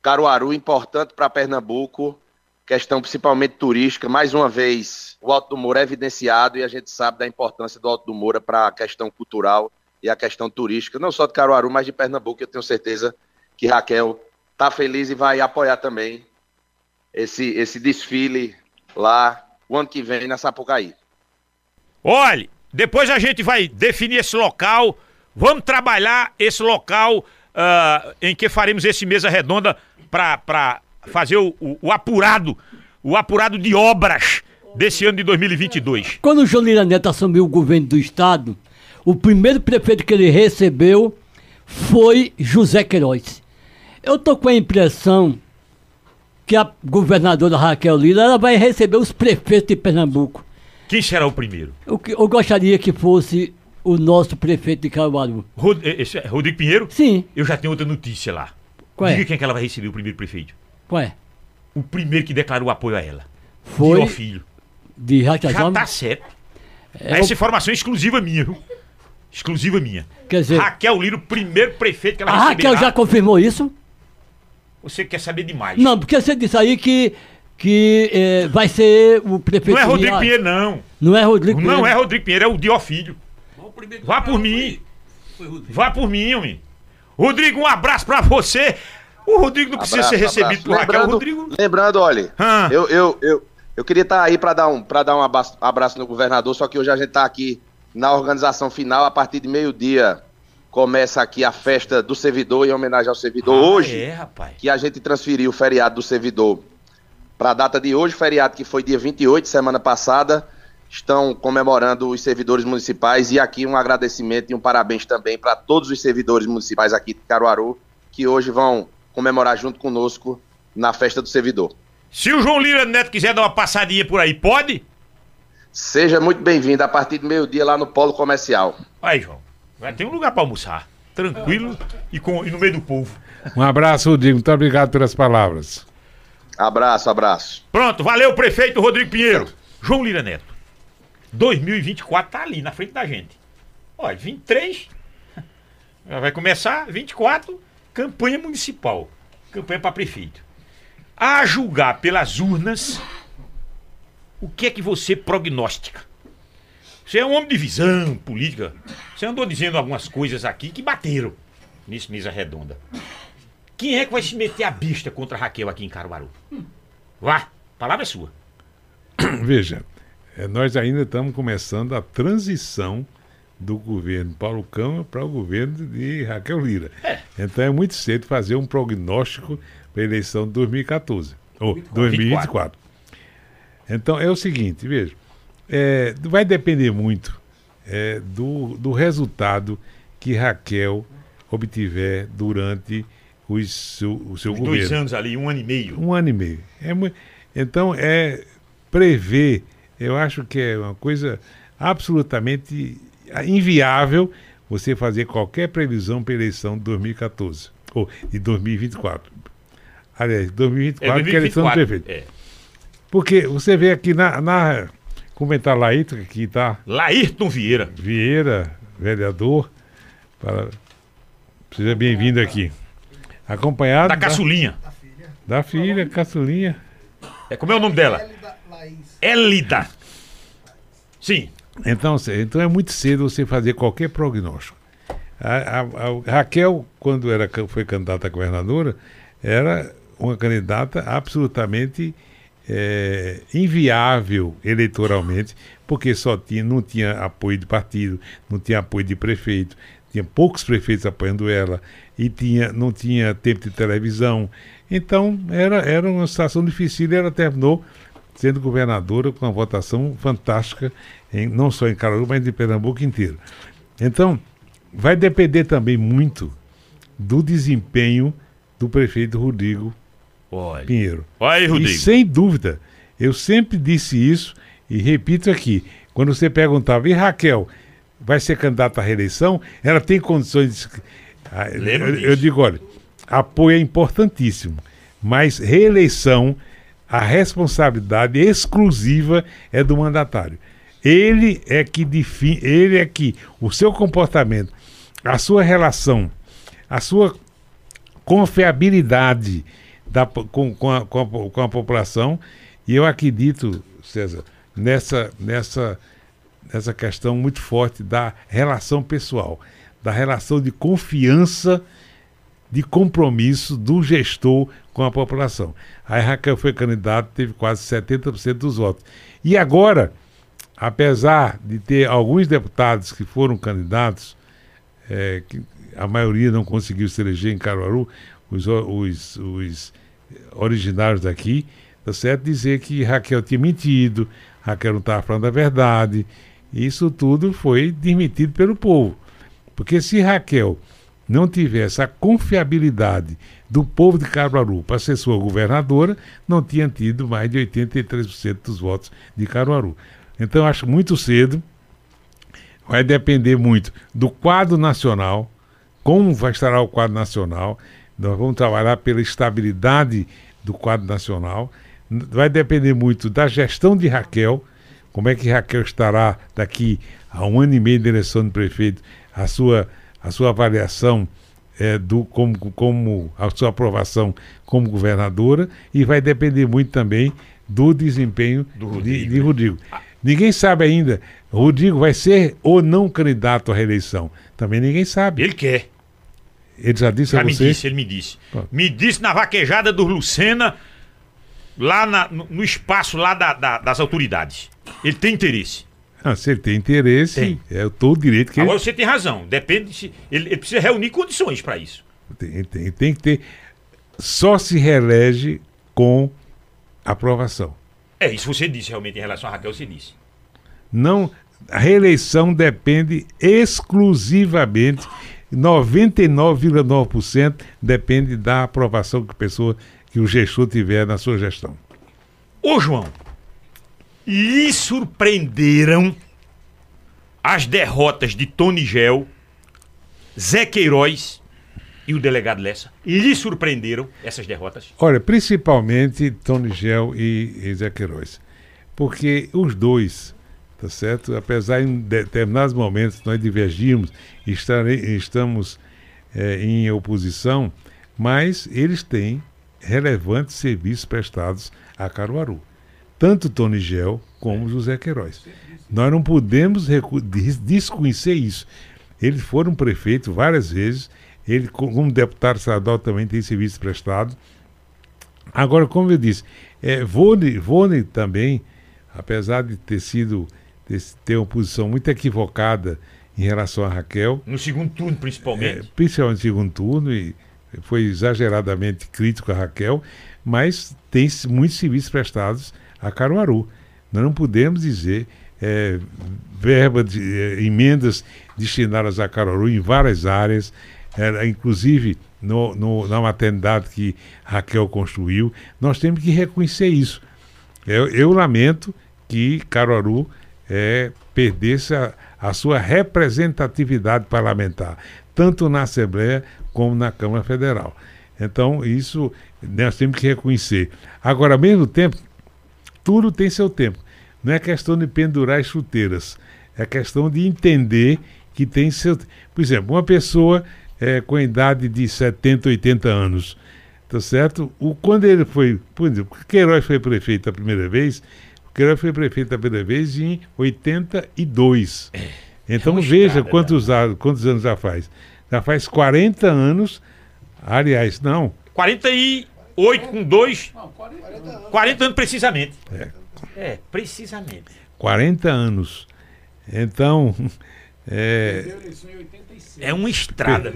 [0.02, 2.18] Caruaru, importante para Pernambuco,
[2.66, 4.08] questão principalmente turística.
[4.08, 7.80] Mais uma vez, o Alto do Moura é evidenciado e a gente sabe da importância
[7.80, 9.70] do Alto do Moura para a questão cultural
[10.02, 12.42] e a questão turística, não só de Caruaru, mas de Pernambuco.
[12.42, 13.14] Eu tenho certeza
[13.56, 14.20] que Raquel
[14.54, 16.24] está feliz e vai apoiar também
[17.12, 18.54] esse, esse desfile
[18.96, 20.94] lá o ano que vem na Sapucaí.
[22.02, 24.98] Olhe, depois a gente vai definir esse local,
[25.34, 29.76] vamos trabalhar esse local uh, em que faremos esse mesa redonda
[30.10, 32.56] para fazer o, o, o, apurado,
[33.02, 34.42] o apurado de obras
[34.76, 36.18] desse ano de 2022.
[36.22, 38.56] Quando o João Lira Neto assumiu o governo do estado,
[39.04, 41.16] o primeiro prefeito que ele recebeu
[41.66, 43.43] foi José Queiroz.
[44.04, 45.38] Eu tô com a impressão
[46.46, 50.44] que a governadora Raquel Lira ela vai receber os prefeitos de Pernambuco.
[50.88, 51.72] Quem será o primeiro?
[51.86, 55.44] Eu, eu gostaria que fosse o nosso prefeito de Caruaru.
[55.56, 56.86] Rod, esse é Rodrigo Pinheiro?
[56.90, 57.24] Sim.
[57.34, 58.50] Eu já tenho outra notícia lá.
[58.94, 59.14] Qual é?
[59.14, 60.54] Diga quem é que ela vai receber o primeiro prefeito.
[60.86, 61.14] Qual é?
[61.74, 63.24] O primeiro que declarou apoio a ela.
[63.64, 63.98] Foi.
[63.98, 64.44] Meu filho.
[64.96, 65.72] De Já Rachazão?
[65.72, 66.24] tá certo.
[67.00, 68.56] É, Essa informação é exclusiva minha, viu?
[69.32, 70.06] Exclusiva minha.
[70.28, 72.80] Quer dizer- Raquel Lira, o primeiro prefeito que ela A Raquel receberá.
[72.80, 73.72] já confirmou isso?
[74.84, 75.78] Você quer saber demais.
[75.82, 77.14] Não, porque você disse aí que,
[77.58, 79.74] que eh, vai ser o prefeito.
[79.76, 80.80] Não é Rodrigo Pinheiro, não.
[81.00, 81.86] Não é Rodrigo Não Pinheiro.
[81.86, 83.16] é Rodrigo Pinheiro, é o Dió Filho.
[84.04, 84.78] Vá por mim.
[85.70, 86.60] Vá por mim, homem.
[87.18, 88.76] Rodrigo, um abraço pra você.
[89.26, 90.64] O Rodrigo não precisa Abraço, ser recebido abraço.
[90.64, 90.86] por Raquel.
[90.86, 91.48] O Lembrando, Rodrigo.
[91.58, 92.68] lembrando, olha, Ah.
[92.70, 93.46] eu, eu, eu,
[93.76, 96.68] eu queria estar aí para dar um, pra dar um abraço, abraço no governador, só
[96.68, 97.58] que hoje a gente está aqui
[97.94, 100.20] na organização final, a partir de meio-dia
[100.74, 103.54] começa aqui a festa do servidor em homenagem ao servidor.
[103.54, 104.54] Ah, hoje, É, rapaz.
[104.58, 106.58] que a gente transferiu o feriado do servidor
[107.38, 110.44] para a data de hoje, feriado que foi dia 28, semana passada,
[110.90, 115.90] estão comemorando os servidores municipais e aqui um agradecimento e um parabéns também para todos
[115.92, 117.78] os servidores municipais aqui de Caruaru,
[118.10, 120.40] que hoje vão comemorar junto conosco
[120.74, 121.72] na festa do servidor.
[122.10, 124.84] Se o João Lira Neto quiser dar uma passadinha por aí, pode?
[125.70, 128.74] Seja muito bem-vindo a partir do meio-dia lá no Polo Comercial.
[129.00, 129.43] Aí, João.
[129.84, 130.88] Vai ter um lugar pra almoçar.
[131.14, 131.76] Tranquilo
[132.10, 133.14] e, com, e no meio do povo.
[133.54, 134.36] Um abraço, Rodrigo.
[134.36, 135.86] Muito obrigado pelas palavras.
[136.56, 137.66] Abraço, abraço.
[137.70, 139.46] Pronto, valeu, prefeito Rodrigo Pinheiro.
[139.82, 140.54] João Lira Neto.
[141.34, 143.38] 2024 tá ali na frente da gente.
[143.98, 144.88] Olha, 23.
[146.08, 147.60] Já vai começar, 24,
[147.92, 149.10] campanha municipal.
[149.52, 150.42] Campanha para prefeito.
[151.14, 152.98] A julgar pelas urnas,
[154.40, 156.00] o que é que você prognostica?
[157.06, 158.72] Você é um homem de visão política.
[159.14, 161.32] Você andou dizendo algumas coisas aqui que bateram
[161.86, 162.78] nesse mesa redonda.
[163.76, 166.30] Quem é que vai se meter a besta contra a Raquel aqui em Caruaru?
[167.20, 167.48] Vá,
[167.78, 168.32] palavra é sua.
[169.42, 169.84] Veja,
[170.36, 173.06] eh, nós ainda estamos começando a transição
[173.58, 176.90] do governo Paulo Câmara para o governo de Raquel Lira.
[177.02, 177.20] É.
[177.38, 179.60] Então é muito cedo fazer um prognóstico
[179.92, 182.78] para a eleição de 2014 ou 2024.
[183.88, 185.14] Então é o seguinte, veja,
[185.68, 187.40] é, vai depender muito
[187.86, 189.78] é, do, do resultado
[190.18, 191.04] que Raquel
[191.50, 193.04] obtiver durante
[193.48, 194.64] os seu, o seu Os governo.
[194.64, 196.00] dois anos ali, um ano e meio.
[196.00, 196.60] Um ano e meio.
[196.82, 196.92] É
[197.54, 198.42] então, é
[198.90, 199.62] prever,
[199.98, 201.38] eu acho que é uma coisa
[201.78, 203.00] absolutamente
[203.46, 204.30] inviável
[204.68, 209.32] você fazer qualquer previsão para a eleição de 2014 ou de 2024.
[210.18, 212.10] Aliás, 2024, que é a eleição do prefeito.
[212.10, 212.24] É.
[213.10, 214.40] Porque você vê aqui na.
[214.40, 214.88] na
[215.34, 217.90] como é que tá Laírton, aqui está Laírton Vieira.
[217.94, 219.70] Vieira, vereador.
[220.40, 220.68] Para,
[221.74, 222.70] seja bem-vindo aqui.
[223.46, 224.74] Acompanhado Da caçulinha.
[225.46, 226.76] da filha, caçulinha.
[227.50, 228.26] É, como é o nome dela?
[229.20, 229.86] Élida.
[231.20, 231.48] Sim.
[231.84, 234.76] Então, então é muito cedo você fazer qualquer prognóstico.
[235.40, 235.86] A, a-
[236.26, 238.96] a Raquel, quando era, foi candidata a governadora,
[239.42, 242.14] era uma candidata absolutamente
[242.68, 245.54] eh, inviável eleitoralmente,
[245.86, 248.20] porque só tinha, não tinha apoio de partido,
[248.50, 249.76] não tinha apoio de prefeito,
[250.10, 251.80] tinha poucos prefeitos apoiando ela,
[252.18, 254.48] e tinha, não tinha tempo de televisão.
[254.90, 257.84] Então era, era uma situação difícil e ela terminou
[258.34, 260.92] sendo governadora com uma votação fantástica,
[261.32, 263.38] em, não só em Caruaru, mas em Pernambuco inteiro.
[264.00, 264.38] Então,
[264.92, 266.52] vai depender também muito
[267.18, 268.34] do desempenho
[268.78, 269.94] do prefeito Rodrigo
[270.54, 270.84] Olha.
[270.84, 271.24] Pinheiro.
[271.40, 271.98] Olha aí, E Rodrigo.
[271.98, 272.80] sem dúvida,
[273.18, 274.54] eu sempre disse isso
[274.88, 277.68] e repito aqui: Quando você perguntava, e Raquel,
[278.20, 279.60] vai ser candidata à reeleição?
[279.82, 281.02] Ela tem condições de.
[281.76, 282.26] Eu, disso.
[282.26, 282.80] eu digo, olha,
[283.26, 284.76] apoio é importantíssimo,
[285.22, 286.56] mas reeleição,
[287.08, 290.58] a responsabilidade exclusiva é do mandatário.
[291.04, 294.72] Ele é que define, ele é que o seu comportamento,
[295.22, 296.30] a sua relação,
[296.88, 297.36] a sua
[298.24, 299.64] confiabilidade
[300.14, 302.38] da, com, com, a, com, a, com a população,
[302.86, 304.44] e eu acredito, César,
[304.76, 305.98] nessa, nessa,
[306.72, 309.58] nessa questão muito forte da relação pessoal,
[310.00, 311.82] da relação de confiança,
[312.70, 315.74] de compromisso do gestor com a população.
[316.08, 319.04] Aí Raquel foi candidata, teve quase 70% dos votos.
[319.42, 320.12] E agora,
[320.76, 324.36] apesar de ter alguns deputados que foram candidatos,
[325.10, 325.60] é, que
[325.96, 328.08] a maioria não conseguiu se eleger em Caruaru,
[328.48, 329.92] os, os, os
[330.52, 331.66] originários daqui,
[332.04, 332.42] tá certo?
[332.42, 334.28] Dizer que Raquel tinha mentido,
[334.62, 336.26] Raquel não estava falando a verdade.
[336.72, 339.16] Isso tudo foi desmentido pelo povo.
[339.76, 340.78] Porque se Raquel
[341.28, 343.36] não tivesse a confiabilidade
[343.68, 348.78] do povo de Caruaru para ser sua governadora, não tinha tido mais de 83% dos
[348.78, 349.96] votos de Caruaru.
[350.38, 351.62] Então, acho muito cedo
[352.86, 355.50] vai depender muito do quadro nacional,
[356.02, 357.78] como vai estar o quadro nacional.
[358.18, 360.26] Nós vamos trabalhar pela estabilidade
[360.62, 361.70] do quadro nacional.
[362.10, 364.64] Vai depender muito da gestão de Raquel,
[365.12, 366.98] como é que Raquel estará daqui
[367.30, 369.02] a um ano e meio de eleição de prefeito,
[369.34, 369.88] a sua,
[370.22, 371.26] a sua avaliação
[371.78, 374.34] eh, do como, como a sua aprovação
[374.64, 377.32] como governadora e vai depender muito também
[377.68, 379.78] do desempenho Do de, Rodrigo, de Rodrigo.
[380.22, 381.20] Ninguém sabe ainda.
[381.52, 384.30] Rodrigo vai ser ou não candidato à reeleição.
[384.56, 385.42] Também ninguém sabe.
[385.42, 385.88] Ele quer.
[386.78, 387.68] Ele já disse Já a me você.
[387.68, 388.36] disse, ele me disse.
[388.50, 388.68] Pronto.
[388.72, 390.76] Me disse na vaquejada do Lucena,
[391.78, 394.70] lá na- no, espaço lá da- da- das autoridades.
[395.04, 395.84] Ele tem interesse.
[396.22, 397.60] Ah, se ele tem interesse, Tem.
[397.70, 399.46] é todo o direito que Agora você tem razão.
[399.46, 400.12] Depende se.
[400.32, 402.02] Ele, ele precisa reunir condições para isso.
[402.40, 403.40] ele tem, tem, tem que ter.
[404.18, 405.60] Só se reelege
[405.94, 406.30] com
[407.04, 407.74] aprovação.
[408.18, 410.14] É, isso você disse realmente em relação a Raquel, você disse.
[410.90, 411.30] Não,
[411.68, 415.06] a reeleição depende exclusivamente,
[415.56, 419.76] 99,9% depende da aprovação que a pessoa,
[420.10, 421.76] que o gestor tiver na sua gestão.
[422.62, 423.06] Ô, João,
[424.26, 426.14] lhe surpreenderam
[427.42, 429.28] as derrotas de Tony Gel,
[430.38, 431.42] Zé Queiroz
[432.08, 432.90] e o delegado Lessa?
[433.04, 434.94] Lhe surpreenderam essas derrotas?
[434.98, 438.40] Olha, principalmente Tony Gel e, e Zé Queiroz.
[438.96, 440.34] Porque os dois,
[440.80, 441.34] tá certo?
[441.36, 444.12] Apesar em determinados momentos nós divergimos
[444.46, 445.78] estare- estamos
[446.34, 447.72] eh, em oposição,
[448.18, 449.42] mas eles têm
[449.80, 452.60] relevantes serviços prestados a Caruaru.
[453.18, 455.42] Tanto Tony Gel como José Queiroz.
[455.88, 456.88] Nós não podemos
[457.62, 458.66] desconhecer isso.
[459.22, 461.08] Eles foram prefeitos várias vezes,
[461.46, 464.36] ele, co- como deputado estadual, também tem serviço prestado.
[465.52, 466.42] Agora, como eu disse,
[466.82, 468.60] é, Vone, Vone também,
[469.14, 470.46] apesar de ter sido
[471.24, 472.98] ter, uma posição muito equivocada
[473.36, 475.92] em relação a Raquel, No segundo turno, é, principalmente.
[475.96, 477.34] principalmente no segundo turno, e
[477.82, 480.02] foi exageradamente crítico a Raquel,
[480.44, 483.68] mas tem muitos serviços prestados a Caruaru.
[484.12, 485.26] Nós não podemos dizer
[485.60, 485.98] é,
[486.60, 488.24] verba de é, emendas
[488.56, 490.72] destinadas a Caruaru em várias áreas,
[491.18, 495.52] é, inclusive no, no- na maternidade que Raquel construiu.
[495.80, 497.20] Nós temos que reconhecer isso.
[497.86, 498.94] Eu, eu lamento
[499.26, 500.28] que Caruaru
[500.76, 504.98] é, perdesse a, a sua representatividade parlamentar,
[505.32, 506.42] tanto na Assembleia
[506.72, 507.96] como na Câmara Federal.
[508.40, 509.32] Então, isso
[509.62, 510.90] nós temos que reconhecer.
[511.22, 512.16] Agora, ao mesmo tempo,
[513.04, 514.00] tudo tem seu tempo.
[514.42, 516.36] Não é questão de pendurar as chuteiras.
[516.76, 518.18] É questão de entender
[518.52, 519.16] que tem seu.
[519.54, 520.64] Por exemplo, uma pessoa
[521.00, 523.56] é, com a idade de 70, 80 anos,
[524.08, 524.72] tá certo?
[524.80, 525.80] O, quando ele foi.
[525.94, 528.20] Por exemplo, Queiroz foi prefeito a primeira vez,
[528.74, 532.10] Queiroz foi prefeito a primeira vez em 82.
[532.68, 535.10] Então uma veja estrada, quantos, a- quantos anos já faz.
[535.50, 537.00] Já faz 40 anos.
[537.64, 540.72] Aliás, não, 48 com 2.
[541.70, 542.72] 40 anos precisamente.
[543.56, 544.64] É, precisamente.
[544.98, 546.06] 40 anos.
[546.72, 547.34] Então,
[548.08, 548.74] é,
[549.80, 550.72] É uma estrada.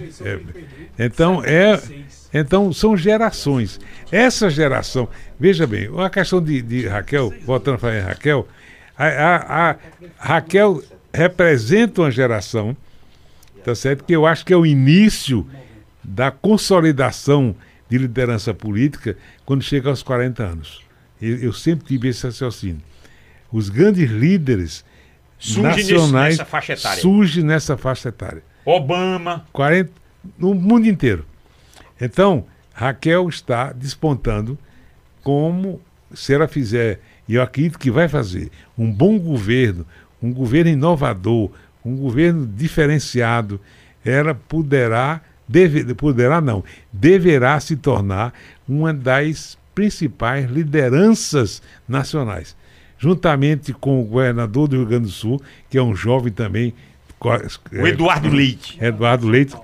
[0.98, 1.80] então é,
[2.32, 3.80] então são gerações.
[4.12, 8.46] Essa geração, veja bem, a questão de, de Raquel, voltando a falar em Raquel,
[8.96, 9.76] a, a- a
[10.18, 10.82] Raquel
[11.12, 12.76] representa uma geração,
[13.64, 14.04] tá certo?
[14.04, 15.46] Que eu acho que é o início
[16.04, 17.54] da consolidação
[17.88, 20.82] de liderança política quando chega aos 40 anos.
[21.20, 22.80] Eu, eu sempre tive esse raciocínio.
[23.50, 24.84] Os grandes líderes
[25.38, 27.00] Surge nesse- nacionais nessa faixa etária.
[27.00, 28.42] surge nessa faixa etária.
[28.64, 29.46] Obama.
[29.52, 29.90] 40,
[30.38, 31.24] no mundo inteiro.
[32.00, 34.56] Então, Raquel está despontando
[35.22, 35.80] como,
[36.14, 39.84] se ela fizer, e eu acredito que vai fazer, um bom governo,
[40.22, 41.50] um governo inovador,
[41.84, 43.60] um governo diferenciado,
[44.04, 48.32] ela poderá, deve, poderá não, deverá se tornar
[48.68, 52.56] uma das principais lideranças nacionais.
[52.98, 56.74] Juntamente com o governador do Rio Grande do Sul, que é um jovem também.
[57.72, 58.76] O Eduardo Leite.
[58.80, 59.56] Eduardo Leite.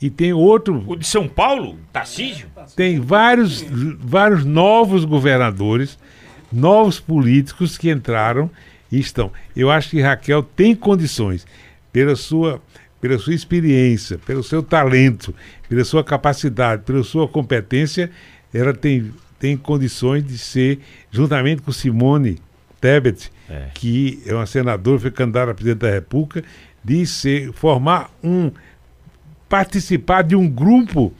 [0.00, 0.84] E tem outro.
[0.86, 2.48] O de São Paulo, Tarcísio.
[2.74, 3.64] Tem vários,
[3.98, 5.98] vários novos governadores,
[6.52, 8.50] novos políticos que entraram
[8.90, 9.32] e estão.
[9.56, 11.46] Eu acho que Raquel tem condições,
[11.92, 12.60] pela sua,
[13.00, 15.34] pela sua experiência, pelo seu talento,
[15.68, 18.10] pela sua capacidade, pela sua competência,
[18.52, 22.38] ela tem, tem condições de ser, juntamente com Simone
[22.80, 23.30] Tebet,
[23.74, 26.44] que é uma senadora, foi candidata a presidente da República,
[26.84, 28.50] de ser, formar um
[29.48, 31.12] participar de um grupo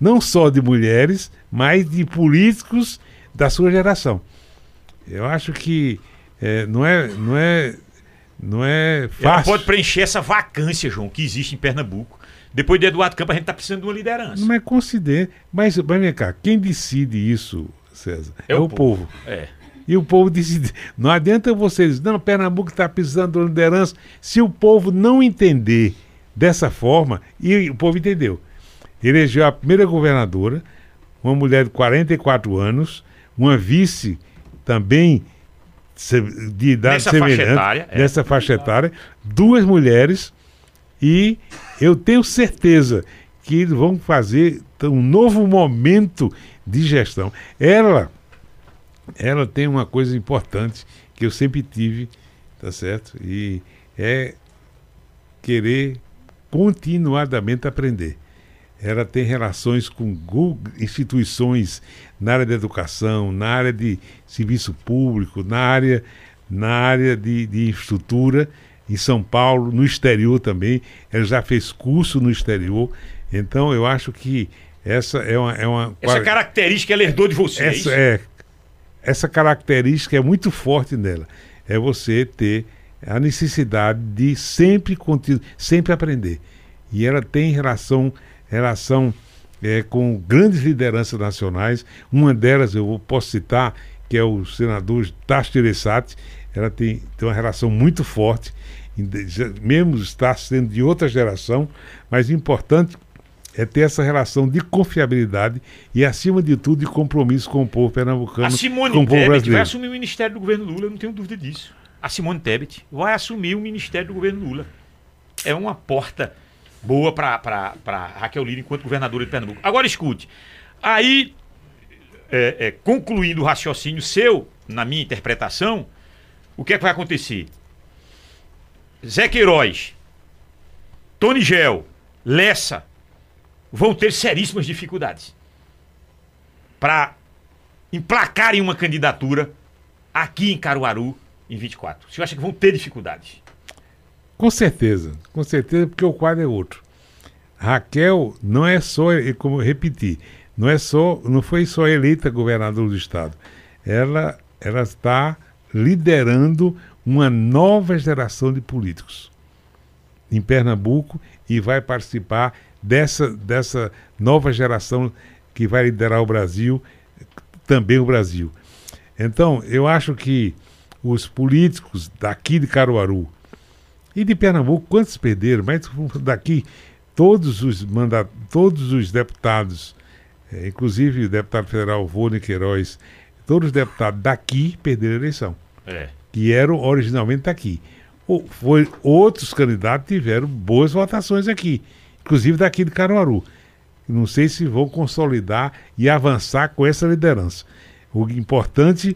[0.00, 3.00] não só de mulheres, mas de políticos
[3.34, 4.20] da sua geração.
[5.06, 6.00] Eu acho que
[6.40, 7.74] eh, não é não é
[8.40, 9.52] não é Ela fácil.
[9.52, 12.18] pode preencher essa vacância, João, que existe em Pernambuco.
[12.54, 14.44] Depois de Eduardo Campos, a gente tá precisando de uma liderança.
[14.44, 15.30] Não é coincidência.
[15.52, 18.32] Mas, mas vem cá, quem decide isso, César?
[18.48, 19.08] É, o povo.
[19.26, 19.48] É.
[19.86, 20.72] E o povo decide.
[20.96, 23.94] Não adianta vocês, não, Pernambuco está precisando de uma liderança.
[24.20, 25.94] Se o povo não entender
[26.38, 28.40] dessa forma, e o povo entendeu.
[29.02, 30.62] Elegeu a primeira governadora,
[31.22, 33.04] uma mulher de 44 anos,
[33.36, 34.16] uma vice
[34.64, 35.24] também
[36.54, 37.98] de idade Nessa faixa semelhante, etária, é.
[37.98, 38.92] nessa faixa etária,
[39.24, 40.32] duas mulheres,
[41.02, 41.36] e
[41.80, 43.04] eu tenho certeza
[43.42, 46.32] que eles vão fazer um novo momento
[46.64, 47.32] de gestão.
[47.58, 48.12] Ela,
[49.16, 50.86] ela tem uma coisa importante
[51.16, 52.08] que eu sempre tive,
[52.60, 53.18] tá certo?
[53.20, 53.60] E
[53.98, 54.34] é
[55.42, 55.96] querer
[56.50, 58.16] continuadamente aprender.
[58.80, 60.16] Ela tem relações com
[60.78, 61.82] instituições
[62.20, 66.04] na área da educação, na área de serviço público, na área,
[66.48, 68.48] na área de, de infraestrutura,
[68.88, 70.80] em São Paulo, no exterior também.
[71.12, 72.90] Ela já fez curso no exterior.
[73.32, 74.48] Então, eu acho que
[74.84, 75.52] essa é uma.
[75.54, 77.64] É uma Essa característica ela herdou de você.
[77.64, 78.20] é essa, é,
[79.02, 81.26] essa característica é muito forte nela.
[81.68, 82.64] É você ter
[83.06, 84.96] a necessidade de sempre
[85.56, 86.40] sempre aprender.
[86.92, 88.12] E ela tem relação,
[88.48, 89.12] relação
[89.62, 91.84] é, com grandes lideranças nacionais.
[92.12, 93.74] Uma delas eu posso citar,
[94.08, 96.16] que é o senador Tasso.
[96.54, 98.52] Ela tem, tem uma relação muito forte,
[99.62, 101.68] mesmo está sendo de outra geração,
[102.10, 102.96] mas importante
[103.54, 105.60] é ter essa relação de confiabilidade
[105.94, 109.10] e, acima de tudo, de compromisso com o povo pernambucano, A Simone com o povo
[109.10, 109.62] Tebet vai brasileiro.
[109.62, 111.74] assumir o ministério do governo Lula, eu não tenho dúvida disso.
[112.02, 114.66] A Simone Tebet vai assumir o ministério do governo Lula.
[115.44, 116.34] É uma porta
[116.82, 119.60] boa para Raquel Lira enquanto governadora de Pernambuco.
[119.62, 120.28] Agora escute.
[120.82, 121.34] Aí,
[122.30, 125.86] é, é, concluindo o raciocínio seu, na minha interpretação,
[126.56, 127.46] o que é que vai acontecer?
[129.04, 129.94] Zé Queiroz,
[131.18, 131.86] Tony Gel,
[132.24, 132.84] Lessa
[133.72, 135.34] vão ter seríssimas dificuldades
[136.78, 137.14] para
[137.92, 139.50] emplacarem uma candidatura
[140.12, 141.18] aqui em Caruaru
[141.48, 142.08] em 24.
[142.10, 143.42] Você acha que vão ter dificuldades?
[144.36, 146.82] Com certeza, com certeza, porque o quadro é outro.
[147.56, 149.06] Raquel não é só,
[149.36, 150.18] como repeti,
[150.56, 153.36] não é só, não foi só eleita governadora do estado.
[153.84, 155.36] Ela, ela está
[155.74, 159.30] liderando uma nova geração de políticos
[160.30, 165.12] em Pernambuco e vai participar dessa, dessa nova geração
[165.54, 166.82] que vai liderar o Brasil,
[167.66, 168.52] também o Brasil.
[169.18, 170.54] Então, eu acho que
[171.02, 173.28] os políticos daqui de Caruaru
[174.16, 175.62] e de Pernambuco, quantos perderam?
[175.64, 175.82] Mas
[176.20, 176.64] daqui,
[177.14, 179.94] todos os mandatos, todos os deputados,
[180.52, 182.98] eh, inclusive o deputado federal Vônia Queiroz,
[183.46, 185.56] todos os deputados daqui perderam a eleição
[185.86, 186.08] É.
[186.32, 187.80] que eram originalmente daqui.
[188.26, 191.80] O- foi, outros candidatos tiveram boas votações aqui,
[192.20, 193.42] inclusive daqui de Caruaru.
[194.06, 197.64] Não sei se vão consolidar e avançar com essa liderança.
[198.12, 199.14] O importante é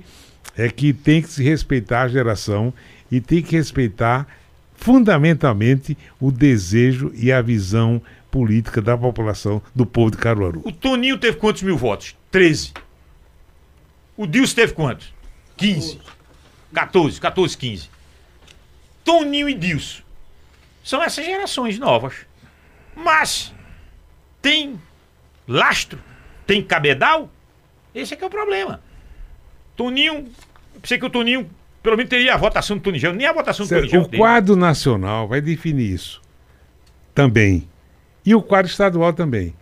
[0.74, 2.72] que tem que se respeitar a geração
[3.10, 4.26] e tem que respeitar
[4.74, 10.62] fundamentalmente o desejo e a visão política da população do povo de Caruaru.
[10.64, 12.16] O Toninho teve quantos mil votos?
[12.30, 12.72] 13.
[14.16, 15.12] O Dilson teve quantos?
[15.56, 16.00] 15.
[16.72, 17.90] 14, 14, 15.
[19.04, 20.02] Toninho e Dilson.
[20.82, 22.14] São essas gerações novas.
[22.96, 23.54] Mas
[24.40, 24.80] tem
[25.46, 25.98] lastro,
[26.46, 27.30] tem cabedal.
[27.94, 28.80] Esse é que é o problema.
[29.84, 30.14] Toninho,
[30.74, 31.48] eu pensei que o Toninho
[31.82, 33.12] Pelo menos teria a votação do Tony Gel.
[33.12, 34.20] Nem a votação do Gel O tem.
[34.20, 36.22] quadro nacional vai definir isso
[37.14, 37.68] também.
[38.24, 39.52] E o quadro estadual também.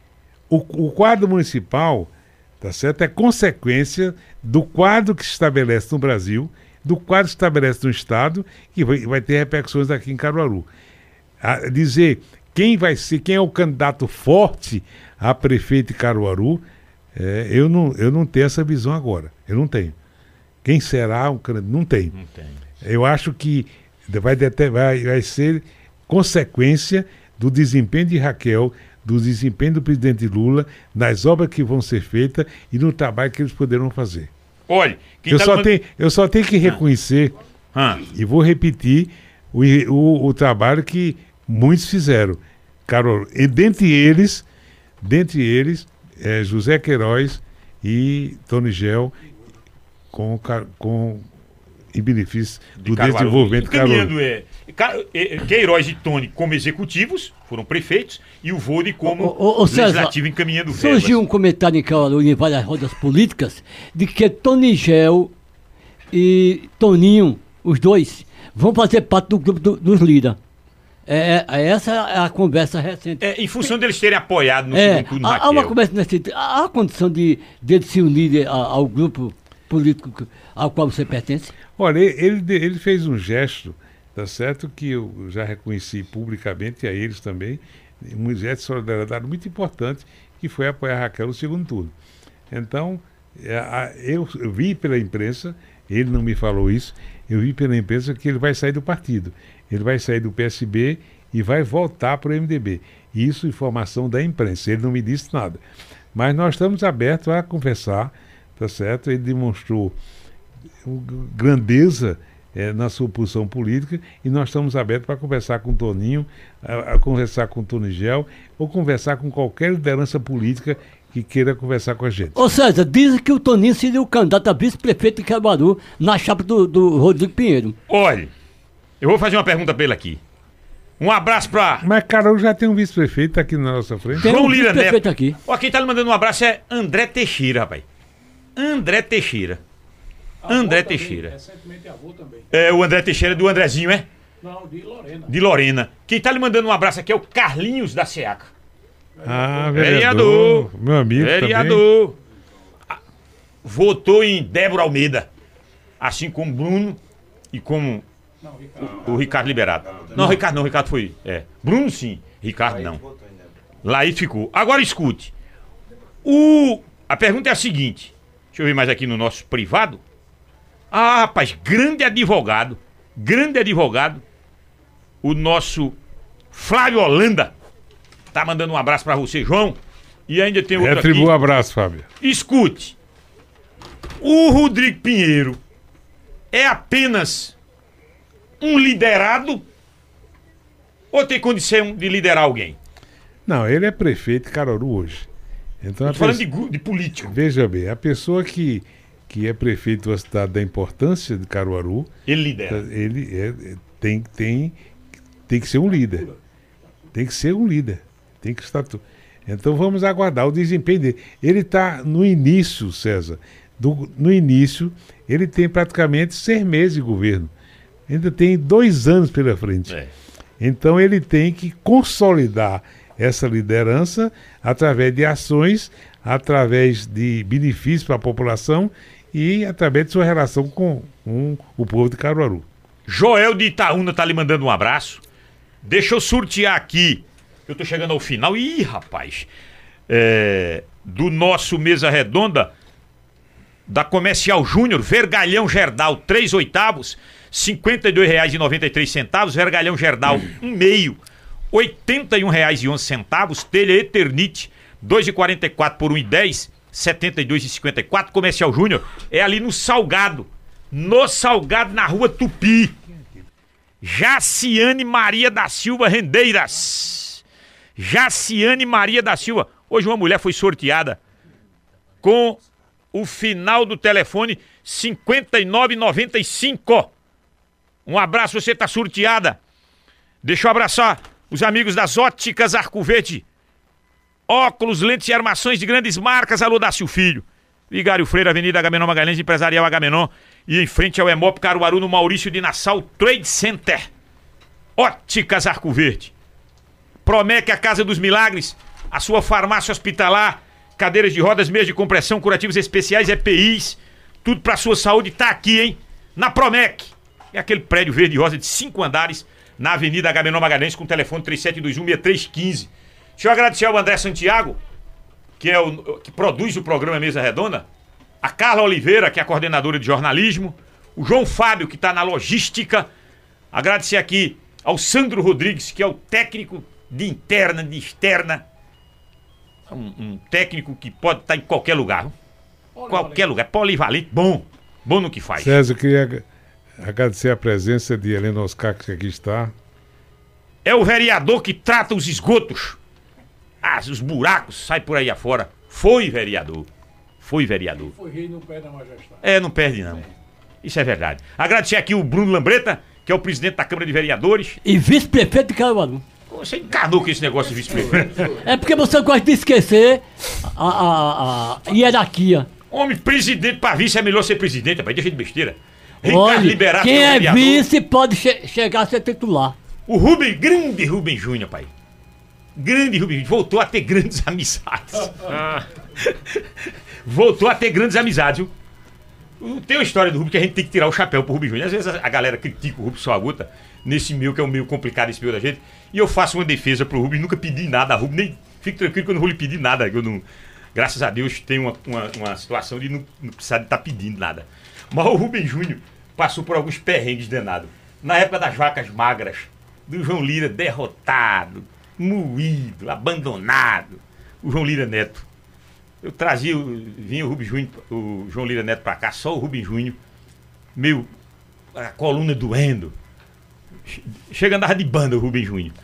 [0.48, 2.10] O, o quadro municipal,
[2.60, 3.02] tá certo?
[3.02, 6.50] É consequência do quadro que se estabelece no Brasil,
[6.84, 8.44] do quadro que se estabelece no Estado,
[8.76, 10.64] e vai, vai ter repercussões aqui em Caruaru.
[11.42, 12.20] A dizer
[12.54, 14.82] quem vai ser, quem é o candidato forte
[15.18, 16.60] a prefeito de Caruaru,
[17.16, 19.32] é, eu, não, eu não tenho essa visão agora.
[19.48, 19.94] Eu não tenho.
[20.62, 21.70] Quem será um candidato?
[21.70, 22.12] Não tenho.
[22.14, 22.44] Não tem.
[22.82, 23.66] Eu acho que
[24.08, 25.62] vai, deter- vai, vai ser
[26.06, 27.06] consequência
[27.38, 28.72] do desempenho de Raquel,
[29.04, 33.40] do desempenho do presidente Lula, nas obras que vão ser feitas e no trabalho que
[33.40, 34.28] eles poderão fazer.
[34.68, 37.32] Olha, Eu tá só, mand- tenho, eu só tenho que reconhecer,
[37.74, 39.08] Ah, e vou repetir,
[39.52, 41.16] o, o, o trabalho que
[41.48, 42.36] muitos fizeram.
[42.86, 44.44] Carol, e dentre eles,
[45.00, 45.86] dentre eles,
[46.20, 47.40] é José Queiroz
[47.82, 49.12] e Tony Gel,
[50.20, 51.20] com, com,
[51.94, 53.98] em benefício do desenvolvimento de Caruaru.
[54.00, 54.42] Caminhando é,
[54.76, 59.66] Ca- é, Queiroz e Tony como executivos, foram prefeitos, e o Vode como ô, ô,
[59.66, 61.00] César, legislativo encaminhando verbas.
[61.00, 63.62] Surgiu um comentário em Caruaru, em várias rodas políticas,
[63.94, 65.30] de que Tony Gel
[66.12, 68.24] e Toninho, os dois,
[68.54, 70.36] vão fazer parte do grupo do- dos líderes.
[71.06, 73.24] É, é- essa é a conversa recente.
[73.24, 76.10] É, em função deles terem apoiado no É, segundo turno há, há uma conversa nesse
[76.10, 76.34] sentido.
[76.36, 79.32] Há a condição de, de se unir a- ao grupo
[79.70, 81.52] político ao qual você pertence?
[81.78, 83.74] Olha, ele, ele fez um gesto,
[84.14, 87.58] tá certo, que eu já reconheci publicamente, e a eles também,
[88.16, 90.04] um gesto de solidariedade muito importante,
[90.40, 91.92] que foi apoiar a Raquel no segundo turno.
[92.50, 93.00] Então,
[93.42, 95.54] é, eu, vi pela imprensa,
[95.88, 96.92] ele não me falou isso,
[97.28, 99.32] eu vi pela imprensa que ele vai sair do partido.
[99.70, 100.98] Ele vai sair do PSB
[101.32, 102.80] e vai voltar para o MDB.
[103.14, 105.60] Isso informação da imprensa, ele não me disse nada.
[106.12, 108.12] Mas nós estamos abertos a conversar,
[108.60, 109.10] tá certo?
[109.10, 109.90] Ele demonstrou
[111.34, 112.18] grandeza
[112.54, 116.26] eh, na sua posição política e nós estamos abertos para conversar com o Toninho,
[116.62, 118.26] a, a conversar com o Tony Gel
[118.58, 120.76] ou conversar com qualquer liderança política
[121.10, 122.32] que queira conversar com a gente.
[122.34, 126.42] Ô César, dizem que o Toninho seria o candidato a vice-prefeito de Caruaru na chapa
[126.42, 127.74] do, do Rodrigo Pinheiro.
[127.88, 128.28] Olha,
[129.00, 130.18] eu vou fazer uma pergunta pra ele aqui.
[131.00, 134.20] Um abraço pra Mas Carol já tem um vice-prefeito aqui na nossa frente.
[134.20, 135.08] Tem João um Lira vice-prefeito Neto.
[135.08, 135.34] aqui.
[135.46, 137.82] Ó, quem tá lhe mandando um abraço é André Teixeira, rapaz.
[138.56, 139.60] André Teixeira.
[140.42, 141.30] André Teixeira.
[141.30, 142.40] Recentemente avô também.
[142.50, 144.06] É, o André Teixeira é do Andrezinho, é?
[144.42, 145.26] Não, de Lorena.
[145.28, 145.90] De Lorena.
[146.06, 148.46] Quem tá lhe mandando um abraço aqui é o Carlinhos da SEACA.
[149.26, 150.70] Ah, Vereador.
[150.70, 150.70] vereador.
[150.82, 151.40] Meu amigo também.
[151.40, 152.14] Vereador.
[152.88, 152.98] Ah,
[153.62, 155.30] Votou em Débora Almeida.
[155.98, 156.96] Assim como Bruno
[157.52, 158.02] e como
[159.06, 159.88] o, o Ricardo Liberado.
[160.16, 161.14] Não, Ricardo não, Ricardo foi.
[161.24, 161.42] É.
[161.62, 162.98] Bruno sim, Ricardo não.
[163.84, 164.48] Lá ficou.
[164.52, 165.34] Agora escute.
[166.24, 168.14] O, a pergunta é a seguinte.
[168.60, 169.98] Deixa eu ver mais aqui no nosso privado.
[170.92, 172.76] Ah, rapaz, grande advogado.
[173.16, 174.22] Grande advogado.
[175.22, 175.94] O nosso
[176.50, 177.54] Flávio Holanda.
[178.34, 179.74] Tá mandando um abraço pra você, João.
[180.28, 181.42] E ainda tem outro Retribua aqui.
[181.42, 182.04] abraço, Fábio.
[182.20, 182.98] Escute.
[184.20, 185.56] O Rodrigo Pinheiro
[186.52, 187.56] é apenas
[188.60, 189.62] um liderado
[191.10, 192.76] ou tem condição de liderar alguém?
[193.46, 195.29] Não, ele é prefeito de Caruaru hoje.
[195.82, 197.30] Então, a falando pessoa- de, de político.
[197.32, 198.82] Veja bem, a pessoa que,
[199.28, 202.86] que é prefeito de uma cidade da importância de Caruaru, Ele lidera.
[202.90, 203.54] ele é-
[203.98, 204.72] tem, tem,
[205.48, 206.28] tem que ser um líder.
[207.12, 208.00] Tem que ser um líder.
[208.40, 208.84] Tem que estar.
[209.48, 211.16] Então vamos aguardar o desempenho dele.
[211.42, 213.38] Ele está no início, César.
[213.78, 214.92] do- no início,
[215.26, 217.48] ele tem praticamente seis meses de governo.
[218.08, 219.94] Ainda tem dois anos pela frente.
[219.94, 220.06] É.
[220.60, 222.82] Então ele tem que consolidar
[223.20, 224.32] essa liderança
[224.62, 225.92] através de ações,
[226.24, 228.90] através de benefícios para a população
[229.32, 232.64] e através de sua relação com, com o povo de Caruaru.
[233.06, 235.20] Joel de Itaúna tá lhe mandando um abraço.
[235.82, 237.22] Deixa eu sortear aqui.
[237.68, 238.56] Eu tô chegando ao final.
[238.56, 239.46] Ih, rapaz.
[240.08, 242.72] É, do nosso Mesa Redonda,
[243.86, 247.18] da Comercial Júnior, Vergalhão Gerdal, 3 oitavos,
[247.52, 249.50] R$ 52,93.
[249.50, 251.16] Vergalhão Gerdal, 1 meio,
[251.72, 253.64] R$ 81,11.
[253.70, 254.70] Telha Eternite,
[255.04, 256.68] 2,44 por 1,10.
[256.68, 258.32] R$ 72,54.
[258.32, 260.44] Comercial Júnior é ali no Salgado.
[260.90, 262.92] No Salgado, na rua Tupi.
[264.02, 267.44] Jaciane Maria da Silva Rendeiras.
[267.96, 269.68] Jaciane Maria da Silva.
[269.88, 271.20] Hoje uma mulher foi sorteada
[272.20, 272.58] com
[273.12, 277.12] o final do telefone 5995.
[278.06, 279.60] Um abraço, você tá sorteada.
[280.42, 281.20] Deixa eu abraçar
[281.50, 283.44] os amigos das óticas Arco Verde.
[284.46, 286.62] Óculos, lentes e armações de grandes marcas.
[286.62, 287.44] Alô, Dácio Filho.
[287.90, 290.28] Vigário Freire, Avenida Agamenon Magalhães, Empresarial Agamenon.
[290.66, 294.00] e em frente ao Emop Caruaru, no Maurício de Nassau Trade Center.
[294.96, 296.32] Óticas Arco Verde.
[297.24, 298.76] Promec, a Casa dos Milagres,
[299.10, 300.62] a sua farmácia hospitalar,
[300.96, 303.98] cadeiras de rodas, meias de compressão, curativos especiais, EPIs,
[304.44, 305.98] tudo para sua saúde tá aqui, hein?
[306.36, 307.04] Na Promec.
[307.52, 309.44] É aquele prédio verde e rosa de cinco andares,
[309.80, 312.86] na Avenida Agamenon Magalhães, com o telefone 3721-6315.
[313.30, 314.76] Deixa eu agradecer ao André Santiago,
[315.58, 317.86] que, é o, que produz o programa Mesa Redonda,
[318.42, 320.74] a Carla Oliveira, que é a coordenadora de jornalismo,
[321.16, 323.08] o João Fábio, que está na logística.
[323.72, 328.66] Agradecer aqui ao Sandro Rodrigues, que é o técnico de interna, de externa.
[329.90, 332.30] Um, um técnico que pode estar em qualquer lugar.
[332.92, 333.64] Qualquer lugar.
[333.64, 334.62] Polivalente, bom.
[335.02, 335.64] Bom no que faz.
[335.64, 336.44] César, eu queria
[337.04, 339.70] agradecer a presença de Helena Oscar, que aqui está.
[340.84, 342.96] É o vereador que trata os esgotos.
[343.82, 345.70] Ah, os buracos, sai por aí afora.
[345.88, 346.84] Foi vereador.
[347.38, 348.12] Foi vereador.
[348.16, 349.24] Foi rei, não perde a majestade.
[349.42, 350.20] É, não perde não.
[350.82, 351.42] Isso é verdade.
[351.58, 354.78] Agradecer aqui o Bruno Lambreta, que é o presidente da Câmara de Vereadores.
[354.84, 356.22] E vice-prefeito de Caruaru.
[356.50, 358.34] Você encarnou com esse negócio de vice-prefeito.
[358.64, 360.20] É porque você gosta de esquecer
[360.76, 362.66] a, a- a hierarquia.
[362.90, 365.14] Homem, presidente pra vice é melhor ser presidente, rapaz.
[365.14, 365.76] Deixa de besteira.
[366.22, 367.54] Ricardo Olha, Liberato, quem é vereador.
[367.60, 369.74] vice pode che- chegar a ser titular.
[370.06, 371.86] O Rubem, grande Rubem Júnior, pai.
[372.76, 373.48] Grande Rubem Júnior.
[373.48, 375.14] Voltou a ter grandes amizades.
[375.48, 375.86] Ah.
[377.26, 378.70] Voltou a ter grandes amizades, viu?
[379.60, 381.52] O- Tem uma história do Rubem que a gente tem que tirar o chapéu pro
[381.54, 381.86] Rubem Júnior.
[381.86, 383.70] Às vezes a, galera critica o Rubem só aguta
[384.04, 385.80] nesse meio que é um meio complicado esse meio da gente.
[386.12, 389.24] E eu faço uma defesa pro Rubem, nunca pedi nada a Rubem, nem fique tranquilo
[389.26, 390.08] que eu não vou lhe pedir nada.
[390.08, 390.40] Eu não,
[390.94, 394.38] graças a Deus tenho uma, uma, uma situação de não, não precisar de estar pedindo
[394.38, 394.66] nada.
[395.12, 395.98] Mas o Rubem Júnior
[396.36, 397.88] passou por alguns perrengues danados.
[398.22, 399.56] Na época das vacas magras,
[400.06, 401.82] do João Lira derrotado,
[402.18, 404.20] moído, abandonado.
[404.62, 405.44] O João Lira Neto.
[406.22, 406.74] Eu trazia,
[407.16, 410.14] vinha o Rubem Júnior, o João Lira Neto pra cá, só o Rubem Júnior,
[410.94, 411.26] meio
[411.94, 413.10] a coluna doendo.
[414.04, 414.22] Che-
[414.52, 415.94] Chega andava de banda o Rubem Júnior.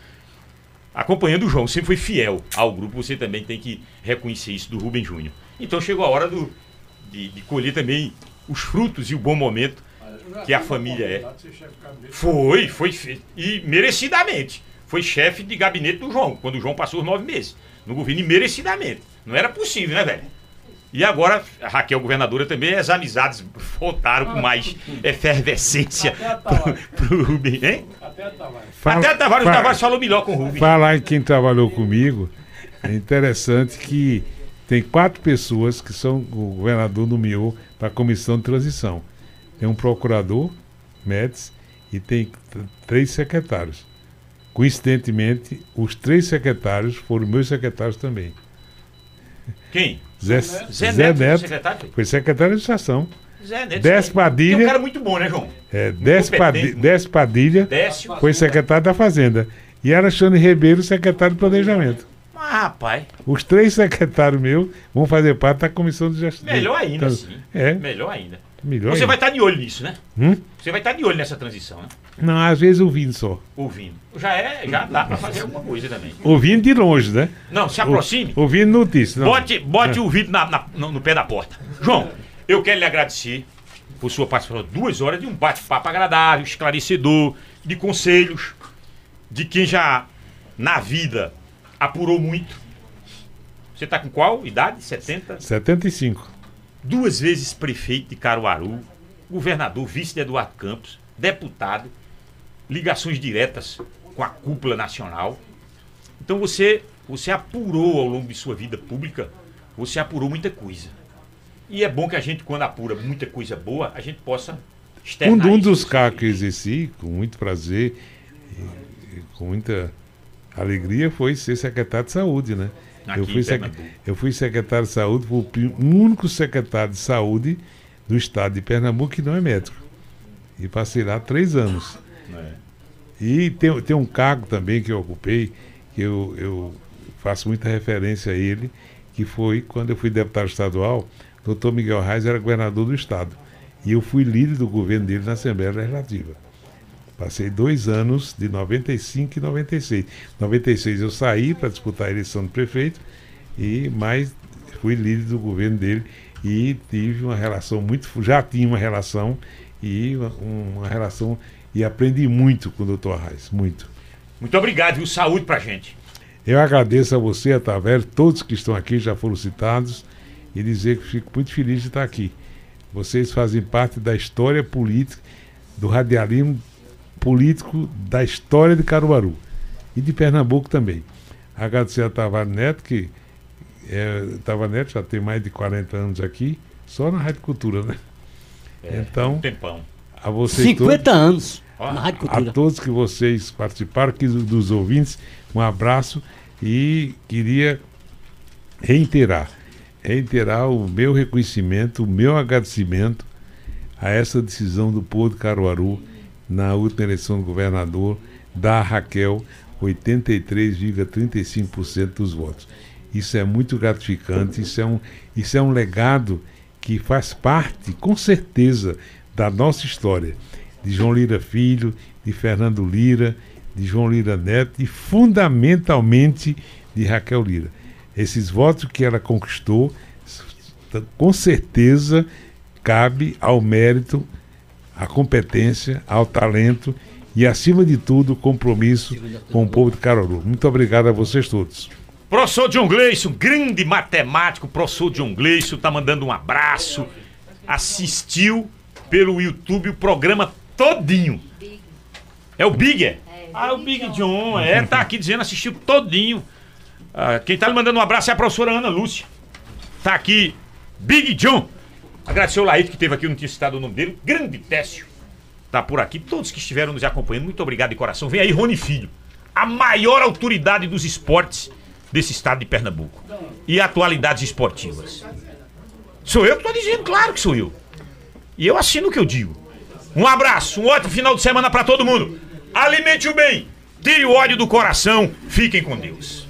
[0.95, 4.79] Acompanhando o João, sempre foi fiel ao grupo, você também tem que reconhecer isso do
[4.79, 5.33] Rubem Júnior.
[5.61, 6.51] Então chegou a hora do,
[7.11, 8.15] de, de colher também
[8.49, 9.83] os frutos e o bom momento
[10.45, 11.25] que a família é.
[12.11, 13.23] Foi, foi feito.
[13.37, 14.63] E merecidamente.
[14.87, 17.57] Foi chefe de gabinete do João, quando o João passou os nove meses.
[17.87, 19.01] No governo, e merecidamente.
[19.25, 20.23] Não era possível, né, velho?
[20.93, 23.45] E agora, a Raquel, governadora, também, as amizades
[23.79, 26.13] voltaram com mais efervescência
[26.43, 26.75] pro,
[27.09, 27.85] pro Rubem, hein?
[28.01, 28.69] Até Tavares.
[28.81, 30.61] Fala- Até Tavares, o Tavares falou melhor com o Rubem.
[30.61, 32.31] Falar em quem trabalhou comigo,
[32.83, 34.23] é interessante que
[34.69, 39.03] tem quatro pessoas que são o governador nomeou para a comissão de transição.
[39.59, 40.51] Tem um procurador,
[41.05, 41.53] Médici,
[41.93, 42.31] e tem
[42.87, 43.87] três secretários.
[44.53, 48.33] Coincidentemente, os três secretários foram meus secretários também.
[49.71, 50.01] Quem?
[50.25, 52.05] Zé, Zé Zé Neto, Neto, secretário, foi?
[52.05, 53.09] secretário de administração.
[53.47, 53.83] Zé Neto.
[53.83, 55.49] Décio Que é Padilha, um cara muito bom, né, João?
[55.73, 56.75] é, competente.
[56.75, 58.17] Décio Padilha Décio.
[58.17, 59.47] foi secretário da Fazenda.
[59.85, 62.07] E Alexandre Ribeiro, secretário de Planejamento.
[62.37, 63.05] Ah, rapaz.
[63.27, 66.53] Os três secretários meus vão fazer parte da comissão de gestão.
[66.53, 67.37] Melhor ainda, Então, sim.
[67.55, 68.39] É, Melhor ainda.
[68.63, 69.07] melhor Você ainda.
[69.07, 69.95] vai estar de olho nisso, né?
[70.19, 70.37] Hum?
[70.63, 71.89] Você vai estar de olho nessa transição, né?
[72.19, 73.41] Não, às vezes ouvindo só.
[73.57, 73.95] Ouvindo.
[74.17, 76.13] Já é, já dá pra fazer alguma coisa também.
[76.25, 77.29] Ouvindo de longe, né?
[77.51, 78.33] Não, se aproxime.
[78.37, 79.21] Ou- ouvindo notícia.
[79.21, 79.29] Não.
[79.29, 81.57] Bote, bote o ouvido na- na- no, no pé da porta.
[81.83, 82.09] João,
[82.49, 83.45] eu quero lhe agradecer
[84.01, 84.67] por sua participação.
[84.73, 87.35] Duas horas de um bate-papo agradável, esclarecedor,
[87.65, 88.55] de conselhos,
[89.31, 90.07] de quem já
[90.59, 91.33] na vida
[91.79, 92.59] apurou muito.
[93.75, 94.83] Você tá com qual idade?
[94.83, 95.41] 70?
[95.41, 96.31] 75.
[96.83, 98.81] duas vezes prefeito de Caruaru,
[99.31, 101.91] governador, vice de Eduardo Campos, deputado,
[102.71, 103.79] ligações diretas
[104.15, 105.39] com a cúpula nacional.
[106.21, 109.29] Então você, você apurou ao longo de sua vida pública,
[109.77, 110.89] você apurou muita coisa.
[111.69, 114.59] E é bom que a gente, quando apura muita coisa boa, a gente possa Um,
[115.05, 115.69] externar um isso.
[115.69, 117.95] dos cargos que exerci, com muito prazer
[119.35, 119.93] com muita
[120.57, 122.71] alegria, foi ser secretário de saúde, né?
[123.07, 123.71] Aqui eu, fui sec-
[124.07, 127.57] eu fui secretário de saúde, fui o único secretário de saúde
[128.09, 129.77] do estado de Pernambuco que não é médico.
[130.59, 131.99] E passei lá três anos.
[132.35, 132.53] É.
[133.21, 135.53] E tem, tem um cargo também que eu ocupei,
[135.95, 136.75] que eu, eu
[137.23, 138.71] faço muita referência a ele,
[139.15, 141.09] que foi quando eu fui deputado estadual,
[141.43, 143.37] o doutor Miguel Reis era governador do estado.
[143.85, 146.35] E eu fui líder do governo dele na Assembleia Legislativa.
[147.17, 150.05] Passei dois anos, de 95 e 96.
[150.39, 153.01] 96 eu saí para disputar a eleição do prefeito,
[153.59, 154.35] e mais
[154.83, 156.05] fui líder do governo dele
[156.45, 158.09] e tive uma relação muito.
[158.23, 159.39] Já tinha uma relação
[159.83, 161.39] e uma, relação.
[161.75, 163.89] E aprendi muito com o doutor Reis, muito.
[164.41, 165.07] Muito obrigado, viu?
[165.07, 165.97] Saúde pra gente.
[166.47, 170.05] Eu agradeço a você, a Taver, todos que estão aqui já foram citados,
[170.55, 172.33] e dizer que fico muito feliz de estar aqui.
[172.93, 175.21] Vocês fazem parte da história política,
[175.77, 176.59] do radialismo
[177.27, 179.35] político da história de Caruaru
[179.97, 181.03] e de Pernambuco também.
[181.57, 183.11] Agradecer a Tavares Neto, que
[183.91, 187.97] é, Tavares Neto já tem mais de 40 anos aqui, só na Rádio Cultura, né?
[188.81, 189.81] É, então, um tempão.
[190.23, 192.53] a vocês 50 todos, anos Ó, na Rádio a Cultura.
[192.53, 195.19] todos que vocês participaram, que dos ouvintes,
[195.53, 196.23] um abraço
[196.63, 197.81] e queria
[198.81, 199.51] reiterar,
[200.01, 203.27] reiterar o meu reconhecimento, o meu agradecimento
[204.01, 206.01] a essa decisão do povo de Caruaru
[206.49, 208.17] na última eleição do governador
[208.55, 209.45] da Raquel
[209.83, 212.67] 83,35% dos votos.
[213.13, 214.99] Isso é muito gratificante, isso é, um,
[215.37, 216.43] isso é um legado
[216.81, 218.97] que faz parte, com certeza,
[219.35, 220.37] da nossa história.
[220.83, 221.95] De João Lira Filho,
[222.25, 223.37] de Fernando Lira,
[223.75, 226.57] de João Lira Neto e fundamentalmente
[226.95, 227.71] de Raquel Lira.
[228.17, 229.93] Esses votos que ela conquistou,
[231.19, 232.25] com certeza,
[232.83, 234.27] cabe ao mérito,
[234.97, 236.95] à competência, ao talento
[237.35, 239.15] e, acima de tudo, o compromisso
[239.53, 240.43] com o povo de Caruaru.
[240.45, 241.91] Muito obrigado a vocês todos.
[242.31, 247.07] Professor John Gleison, grande matemático, professor John Gleison, tá mandando um abraço.
[247.69, 248.69] Assistiu
[249.11, 251.41] pelo YouTube o programa todinho.
[252.59, 253.19] É o Big, é?
[253.53, 256.43] Ah, é o Big John, é, tá aqui dizendo, assistiu todinho.
[257.15, 259.25] Ah, quem tá lhe mandando um abraço é a professora Ana Lúcia.
[260.03, 260.55] Tá aqui,
[260.99, 261.69] Big John.
[262.27, 264.19] Agradecer o Laíto que teve aqui, eu não tinha citado o nome dele.
[264.25, 265.07] Grande Técio.
[265.71, 266.19] Tá por aqui.
[266.19, 268.29] Todos que estiveram nos acompanhando, muito obrigado de coração.
[268.29, 269.09] Vem aí, Rony Filho.
[269.55, 271.71] A maior autoridade dos esportes
[272.13, 273.23] desse estado de Pernambuco.
[273.67, 275.25] E atualidades esportivas.
[276.25, 277.73] Sou eu que tô dizendo, claro que sou eu.
[278.59, 279.57] E eu assino o que eu digo.
[280.15, 282.41] Um abraço, um ótimo final de semana para todo mundo.
[282.75, 283.69] Alimente o bem,
[284.03, 286.46] tire o ódio do coração, fiquem com Deus.